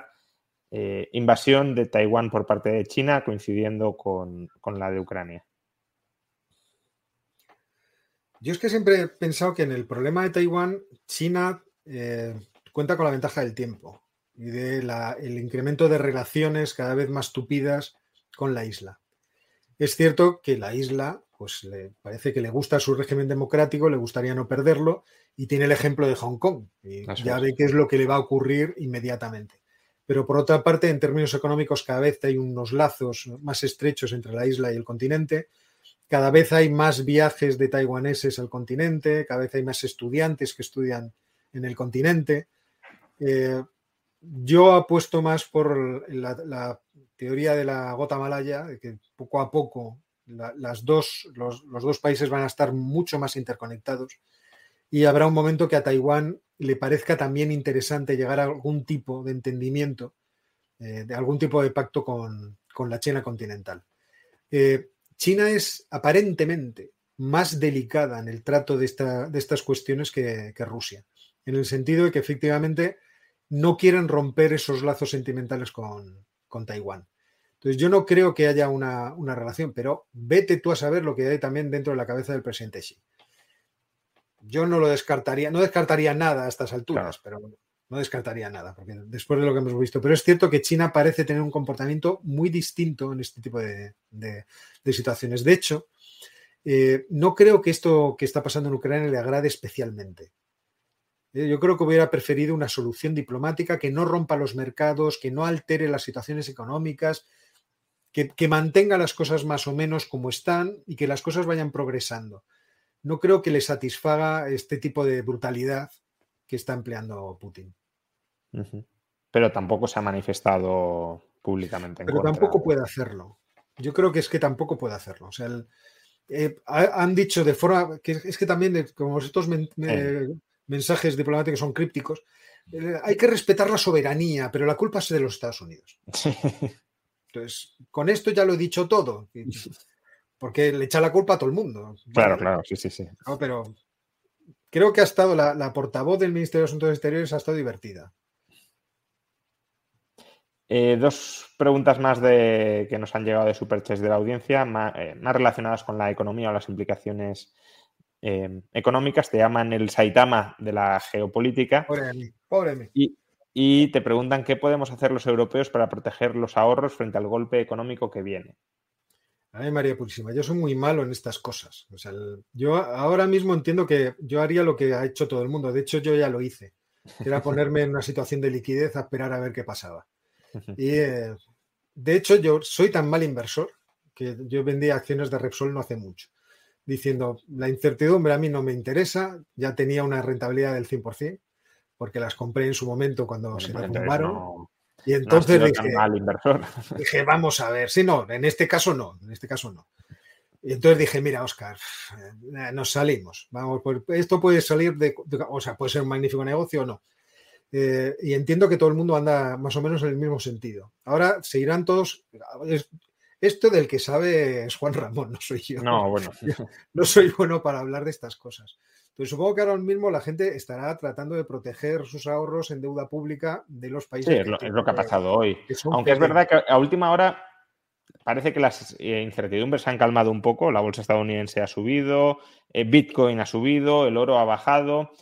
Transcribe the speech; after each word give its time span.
Eh, 0.71 1.09
invasión 1.13 1.75
de 1.75 1.87
Taiwán 1.87 2.31
por 2.31 2.47
parte 2.47 2.71
de 2.71 2.85
China 2.85 3.25
coincidiendo 3.25 3.97
con, 3.97 4.49
la 4.65 4.91
de 4.91 5.01
Ucrania. 5.01 5.45
Yo 8.41 8.53
es 8.53 8.59
que 8.59 8.69
siempre 8.69 9.01
he 9.01 9.09
pensado 9.09 9.55
que 9.55 9.63
en 9.63 9.73
el 9.73 9.87
problema 9.87 10.23
de 10.23 10.31
Taiwán, 10.31 10.81
China 11.07 11.63
eh, 11.85 12.35
cuenta 12.73 12.97
con 12.97 13.07
la 13.07 13.13
ventaja 13.13 13.43
del 13.43 13.55
tiempo 13.55 14.03
y 14.35 14.45
del 14.45 14.91
el 15.19 15.39
incremento 15.39 15.89
de 15.89 15.99
relaciones 15.99 16.75
cada 16.75 16.95
vez 16.95 17.09
más 17.09 17.33
tupidas 17.33 17.97
con 18.37 18.55
la 18.55 18.65
isla. 18.65 19.01
Es 19.79 19.97
cierto 19.97 20.41
que 20.43 20.59
la 20.59 20.75
isla 20.75 21.23
pues 21.39 21.65
le 21.65 21.93
parece 22.03 22.33
que 22.33 22.41
le 22.41 22.51
gusta 22.51 22.81
su 22.81 22.95
régimen 22.95 23.29
democrático, 23.29 23.89
le 23.89 23.97
gustaría 23.97 24.35
no 24.35 24.49
perderlo, 24.49 25.05
y 25.37 25.47
tiene 25.47 25.67
el 25.67 25.73
ejemplo 25.73 26.07
de 26.07 26.15
Hong 26.15 26.39
Kong. 26.39 26.67
Y 26.83 27.07
ya 27.23 27.39
ve 27.39 27.55
qué 27.57 27.65
es 27.65 27.73
lo 27.73 27.87
que 27.87 27.99
le 27.99 28.07
va 28.07 28.17
a 28.17 28.21
ocurrir 28.21 28.75
inmediatamente. 28.79 29.55
Pero 30.07 30.27
por 30.27 30.39
otra 30.39 30.63
parte, 30.63 30.89
en 30.89 31.01
términos 31.01 31.35
económicos, 31.35 31.83
cada 31.83 32.01
vez 32.01 32.19
hay 32.23 32.39
unos 32.39 32.73
lazos 32.73 33.29
más 33.41 33.63
estrechos 33.65 34.13
entre 34.13 34.33
la 34.33 34.47
isla 34.47 34.73
y 34.73 34.77
el 34.77 34.85
continente. 34.85 35.49
Cada 36.09 36.31
vez 36.31 36.53
hay 36.53 36.71
más 36.71 37.05
viajes 37.05 37.59
de 37.59 37.69
taiwaneses 37.69 38.39
al 38.39 38.49
continente, 38.49 39.27
cada 39.27 39.41
vez 39.41 39.55
hay 39.55 39.65
más 39.65 39.83
estudiantes 39.83 40.55
que 40.55 40.63
estudian 40.63 41.13
en 41.53 41.65
el 41.65 41.75
continente. 41.75 42.47
Eh, 43.19 43.63
yo 44.21 44.73
apuesto 44.73 45.23
más 45.23 45.45
por 45.45 46.09
la, 46.13 46.37
la, 46.45 46.81
teoría 47.17 47.55
de 47.55 47.65
la 47.65 47.93
gota 47.95 48.19
malaya, 48.19 48.65
de 48.65 48.79
que 48.79 48.99
poco 49.17 49.41
a 49.41 49.51
poco 49.51 49.99
las 50.27 50.85
dos, 50.85 51.29
los, 51.35 51.65
dos 51.67 51.99
países 51.99 52.29
van 52.29 52.43
a 52.43 52.47
estar 52.47 52.73
mucho 52.73 53.19
más 53.19 53.37
interconectados 53.37 54.19
y 54.91 55.05
habrá 55.05 55.27
un 55.27 55.35
momento 55.35 55.69
que 55.69 55.77
a 55.77 55.83
Taiwán 55.83 56.41
le 56.59 56.77
parezca 56.77 57.17
también 57.17 57.53
interesante 57.53 58.17
llegar 58.17 58.41
a 58.41 58.45
algún 58.45 58.85
tipo 58.85 59.23
de 59.23 59.33
entendimiento, 59.33 60.15
eh, 60.79 61.05
de 61.05 61.15
algún 61.15 61.39
tipo 61.39 61.63
de 61.63 61.71
pacto 61.71 62.05
con, 62.05 62.59
la 62.89 63.01
China 63.01 63.23
continental. 63.23 63.83
Eh, 64.51 64.91
China 65.17 65.49
es 65.49 65.87
aparentemente 65.91 66.93
más 67.19 67.59
delicada 67.59 68.19
en 68.19 68.29
el 68.29 68.43
trato 68.43 68.77
de, 68.77 68.85
esta, 68.85 69.29
de 69.29 69.39
estas 69.39 69.63
cuestiones 69.63 70.13
que, 70.13 70.53
Rusia, 70.59 71.05
en 71.45 71.57
el 71.57 71.65
sentido 71.65 72.05
de 72.05 72.11
que 72.11 72.19
efectivamente 72.19 72.99
no 73.49 73.77
quieren 73.77 74.09
romper 74.09 74.53
esos 74.53 74.83
lazos 74.83 75.11
sentimentales 75.11 75.73
con, 75.73 76.27
con 76.49 76.67
Taiwán. 76.67 77.07
Entonces, 77.67 77.83
yo 77.83 77.89
no 77.89 78.07
creo 78.07 78.33
que 78.33 78.47
haya 78.47 78.69
una, 78.69 79.35
relación, 79.35 79.73
pero 79.73 80.07
vete 80.13 80.59
tú 80.59 80.71
a 80.71 80.77
saber 80.77 81.03
lo 81.03 81.17
que 81.17 81.27
hay 81.27 81.41
también 81.41 81.69
dentro 81.69 81.93
de 81.93 81.97
la 81.97 82.07
cabeza 82.07 82.33
del 82.33 82.45
presidente 82.45 82.79
Xi. 82.79 82.97
Yo 84.43 84.69
no 84.69 84.79
lo 84.79 84.87
descartaría, 84.87 85.51
no 85.51 85.61
descartaría 85.61 86.15
nada 86.15 86.45
a 86.45 86.49
estas 86.49 86.73
alturas, 86.73 87.19
pero 87.19 87.41
no 87.89 87.99
descartaría 87.99 88.49
nada, 88.51 88.73
porque 88.73 88.95
después 89.07 89.41
de 89.41 89.47
lo 89.47 89.53
que 89.53 89.59
hemos 89.59 89.77
visto. 89.81 90.01
Pero 90.01 90.15
es 90.15 90.23
cierto 90.23 90.49
que 90.49 90.63
China 90.63 90.93
parece 90.93 91.25
tener 91.25 91.43
un 91.43 91.51
comportamiento 91.51 92.21
muy 92.23 92.51
distinto 92.51 93.13
en 93.13 93.19
este 93.19 93.41
tipo 93.41 93.59
de, 93.59 93.97
situaciones. 94.85 95.43
De 95.43 95.53
hecho, 95.53 95.89
eh, 96.65 97.07
no 97.11 97.35
creo 97.35 97.61
que 97.61 97.71
esto 97.71 98.15
que 98.17 98.27
está 98.27 98.45
pasando 98.45 98.69
en 98.69 98.77
Ucrania 98.77 99.11
le 99.11 99.19
agrade 99.19 99.49
especialmente. 99.49 100.31
Eh, 101.33 101.49
yo 101.49 101.59
creo 101.59 101.77
que 101.77 101.83
hubiera 101.83 102.13
preferido 102.13 102.55
una 102.55 102.69
solución 102.69 103.13
diplomática 103.13 103.77
que 103.77 103.91
no 103.91 104.05
rompa 104.05 104.37
los 104.37 104.55
mercados, 104.55 105.19
que 105.21 105.33
no 105.33 105.45
altere 105.45 105.89
las 105.89 106.05
situaciones 106.05 106.49
económicas, 106.49 107.27
que, 108.25 108.49
mantenga 108.49 108.97
las 108.97 109.13
cosas 109.13 109.45
más 109.45 109.67
o 109.67 109.75
menos 109.75 110.07
como 110.07 110.31
están 110.31 110.79
y 110.87 110.97
que 110.97 111.07
las 111.07 111.21
cosas 111.21 111.45
vayan 111.45 111.71
progresando. 111.71 112.45
No 113.03 113.21
creo 113.21 113.43
que 113.43 113.51
le 113.51 113.61
satisfaga 113.61 114.49
este 114.49 114.79
tipo 114.79 115.05
de 115.05 115.21
brutalidad 115.21 115.91
que 116.47 116.57
está 116.57 116.73
empleando 116.73 117.37
Putin. 117.39 117.75
Pero 119.31 119.53
tampoco 119.53 119.87
se 119.87 119.99
ha 119.99 120.03
manifestado 120.03 121.25
públicamente. 121.43 122.07
Pero 122.07 122.23
tampoco 122.23 122.63
puede 122.63 122.83
hacerlo. 122.83 123.39
Yo 123.77 123.93
creo 123.93 124.11
que 124.11 124.21
es 124.21 124.29
que 124.31 124.39
tampoco 124.39 124.79
puede 124.79 124.95
hacerlo. 124.95 125.29
O 125.29 125.33
sea, 125.33 125.51
eh, 126.29 126.57
han 126.67 127.15
dicho 127.15 127.45
de 127.45 127.53
forma 127.53 127.99
que 127.99 128.13
es 128.13 128.39
que 128.39 128.47
también, 128.47 128.89
como 128.95 129.19
estos 129.19 129.47
mensajes 130.67 131.17
diplomáticos 131.19 131.61
son 131.61 131.75
crípticos, 131.75 132.25
eh, 132.73 132.99
hay 133.05 133.17
que 133.17 133.27
respetar 133.27 133.69
la 133.69 133.77
soberanía, 133.77 134.51
pero 134.51 134.65
la 134.65 134.75
culpa 134.75 135.01
es 135.01 135.09
de 135.11 135.21
los 135.21 135.35
Estados 135.35 135.61
Unidos. 135.61 136.01
Entonces, 137.27 137.77
con 137.91 138.09
esto 138.09 138.31
ya 138.31 138.45
lo 138.45 138.55
he 138.55 138.59
dicho 138.59 138.89
todo, 138.89 139.29
porque 140.39 140.73
le 140.73 140.85
echa 140.85 141.01
la 141.01 141.13
culpa 141.13 141.35
a 141.35 141.39
todo 141.39 141.49
el 141.49 141.57
mundo. 141.57 141.95
Claro, 142.13 142.39
claro, 142.39 142.63
sí, 142.65 142.77
sí, 142.77 142.91
sí. 142.91 143.07
pero 143.39 143.75
creo 144.71 144.93
que 144.93 145.01
ha 145.01 145.05
estado 145.05 145.35
la, 145.35 145.73
portavoz 145.73 146.19
del 146.19 146.33
Ministerio 146.33 146.63
de 146.63 146.71
Asuntos 146.71 146.91
Exteriores 146.91 147.33
ha 147.33 147.39
estado 147.39 147.57
divertida. 147.57 148.13
Eh, 150.69 150.97
dos 150.99 151.55
preguntas 151.57 152.01
más 152.01 152.21
de, 152.21 152.87
que 152.91 152.99
nos 152.99 153.15
han 153.15 153.25
llegado 153.25 153.47
de 153.47 153.55
Superchess 153.55 154.01
de 154.01 154.09
la 154.09 154.17
audiencia, 154.17 154.63
eh, 154.97 155.15
más, 155.15 155.37
relacionadas 155.37 155.85
con 155.85 155.97
la 155.97 156.11
economía 156.11 156.51
o 156.51 156.53
las 156.53 156.69
implicaciones 156.69 157.55
eh, 158.21 158.63
económicas. 158.73 159.31
Te 159.31 159.39
llaman 159.39 159.73
el 159.73 159.91
Saitama 159.91 160.57
de 160.59 160.73
la 160.73 160.99
geopolítica. 160.99 161.87
Pobre 161.87 162.13
mí, 162.13 162.31
pobre 162.49 162.75
mí. 162.75 162.87
Y, 162.95 163.17
y 163.59 163.91
te 163.91 164.03
preguntan 164.03 164.45
qué 164.45 164.57
podemos 164.57 164.91
hacer 164.91 165.13
los 165.13 165.27
europeos 165.27 165.71
para 165.71 165.89
proteger 165.89 166.37
los 166.37 166.59
ahorros 166.59 166.93
frente 166.93 167.17
al 167.17 167.27
golpe 167.27 167.59
económico 167.59 168.11
que 168.11 168.21
viene. 168.21 168.55
Ay, 169.51 169.73
María 169.73 169.97
Purísima, 169.97 170.35
yo 170.35 170.43
soy 170.43 170.59
muy 170.59 170.75
malo 170.75 171.03
en 171.03 171.11
estas 171.11 171.39
cosas. 171.39 171.87
O 171.91 171.97
sea, 171.97 172.13
yo 172.53 172.77
ahora 172.77 173.27
mismo 173.27 173.55
entiendo 173.55 173.87
que 173.87 174.15
yo 174.19 174.43
haría 174.43 174.63
lo 174.63 174.77
que 174.77 174.93
ha 174.93 175.07
hecho 175.07 175.27
todo 175.27 175.41
el 175.41 175.49
mundo. 175.49 175.73
De 175.73 175.81
hecho, 175.81 175.97
yo 176.01 176.15
ya 176.15 176.29
lo 176.29 176.43
hice. 176.43 176.75
Era 177.25 177.41
ponerme 177.41 177.81
en 177.81 177.91
una 177.91 178.03
situación 178.03 178.43
de 178.43 178.51
liquidez 178.51 178.95
a 178.95 179.01
esperar 179.01 179.33
a 179.33 179.41
ver 179.41 179.55
qué 179.55 179.65
pasaba. 179.65 180.07
Y 180.77 180.91
eh, 180.91 181.35
de 181.95 182.15
hecho, 182.15 182.37
yo 182.37 182.61
soy 182.61 182.91
tan 182.91 183.09
mal 183.09 183.23
inversor 183.23 183.71
que 184.15 184.37
yo 184.49 184.65
vendí 184.65 184.91
acciones 184.91 185.31
de 185.31 185.39
Repsol 185.39 185.73
no 185.73 185.81
hace 185.81 185.97
mucho, 185.97 186.29
diciendo, 186.85 187.41
la 187.49 187.71
incertidumbre 187.71 188.35
a 188.35 188.39
mí 188.39 188.51
no 188.51 188.63
me 188.63 188.75
interesa, 188.75 189.43
ya 189.55 189.75
tenía 189.75 190.05
una 190.05 190.21
rentabilidad 190.21 190.75
del 190.75 190.87
100%, 190.87 191.41
porque 191.97 192.21
las 192.21 192.35
compré 192.35 192.67
en 192.67 192.75
su 192.75 192.87
momento 192.87 193.27
cuando 193.27 193.59
se 193.59 193.73
derrumbaron. 193.73 194.69
y 195.05 195.15
entonces 195.15 195.73
dije, 196.97 197.23
vamos 197.23 197.61
a 197.61 197.71
ver, 197.71 197.91
si 197.91 198.03
no, 198.03 198.27
en 198.29 198.45
este 198.45 198.69
caso 198.69 198.95
no, 198.95 199.19
en 199.23 199.33
este 199.33 199.49
caso 199.49 199.73
no. 199.73 199.89
Y 200.63 200.73
entonces 200.73 200.99
dije, 200.99 201.21
mira, 201.21 201.45
Oscar, 201.45 201.77
eh, 202.17 202.73
nos 202.73 202.91
salimos. 202.91 203.47
Vamos, 203.53 203.83
pues, 203.85 204.03
esto 204.09 204.41
puede 204.41 204.61
salir 204.61 204.97
de, 204.97 205.15
o 205.49 205.61
sea, 205.61 205.77
puede 205.77 205.91
ser 205.91 206.03
un 206.03 206.09
magnífico 206.09 206.45
negocio 206.45 206.83
o 206.83 206.87
no. 206.87 207.03
Eh, 207.71 208.17
y 208.23 208.35
entiendo 208.35 208.69
que 208.69 208.77
todo 208.77 208.89
el 208.89 208.97
mundo 208.97 209.15
anda 209.15 209.57
más 209.57 209.77
o 209.77 209.83
menos 209.83 210.03
en 210.03 210.09
el 210.09 210.17
mismo 210.17 210.41
sentido. 210.41 210.93
Ahora 211.05 211.41
se 211.43 211.61
irán 211.61 211.85
todos. 211.85 212.25
esto 213.41 213.71
del 213.71 213.87
que 213.87 214.01
sabe 214.01 214.65
es 214.65 214.75
Juan 214.77 214.95
Ramón, 214.95 215.33
no 215.33 215.39
soy 215.41 215.61
yo. 215.61 215.83
No, 215.83 216.11
bueno. 216.11 216.31
no 216.95 217.05
soy 217.05 217.31
bueno 217.31 217.63
para 217.63 217.81
hablar 217.81 218.05
de 218.05 218.11
estas 218.11 218.35
cosas. 218.37 218.79
Entonces, 219.17 219.31
supongo 219.31 219.55
que 219.55 219.63
ahora 219.63 219.79
mismo 219.79 220.11
la 220.11 220.21
gente 220.21 220.57
estará 220.57 220.95
tratando 220.99 221.37
de 221.37 221.45
proteger 221.45 222.05
sus 222.05 222.27
ahorros 222.27 222.71
en 222.71 222.83
deuda 222.83 223.09
pública 223.09 223.65
de 223.67 223.89
los 223.89 224.07
países. 224.07 224.31
Sí, 224.31 224.41
es 224.41 224.47
lo, 224.47 224.59
que, 224.59 224.91
ha 224.91 224.95
pasado 224.95 225.33
hoy. 225.33 225.57
Aunque 225.91 226.13
es 226.13 226.19
verdad 226.19 226.47
que 226.47 226.61
a 226.69 226.77
última 226.77 227.11
hora 227.11 227.43
parece 228.25 228.53
que 228.53 228.61
las 228.61 228.95
eh, 228.99 229.23
incertidumbres 229.23 229.81
se 229.81 229.89
han 229.89 229.97
calmado 229.97 230.31
un 230.31 230.43
poco. 230.43 230.71
La 230.71 230.83
bolsa 230.83 231.01
estadounidense 231.01 231.63
ha 231.63 231.67
subido, 231.67 232.41
eh, 232.75 232.85
Bitcoin 232.85 233.41
ha 233.41 233.47
subido, 233.47 234.07
el 234.07 234.19
oro 234.19 234.39
ha 234.39 234.45
bajado 234.45 235.13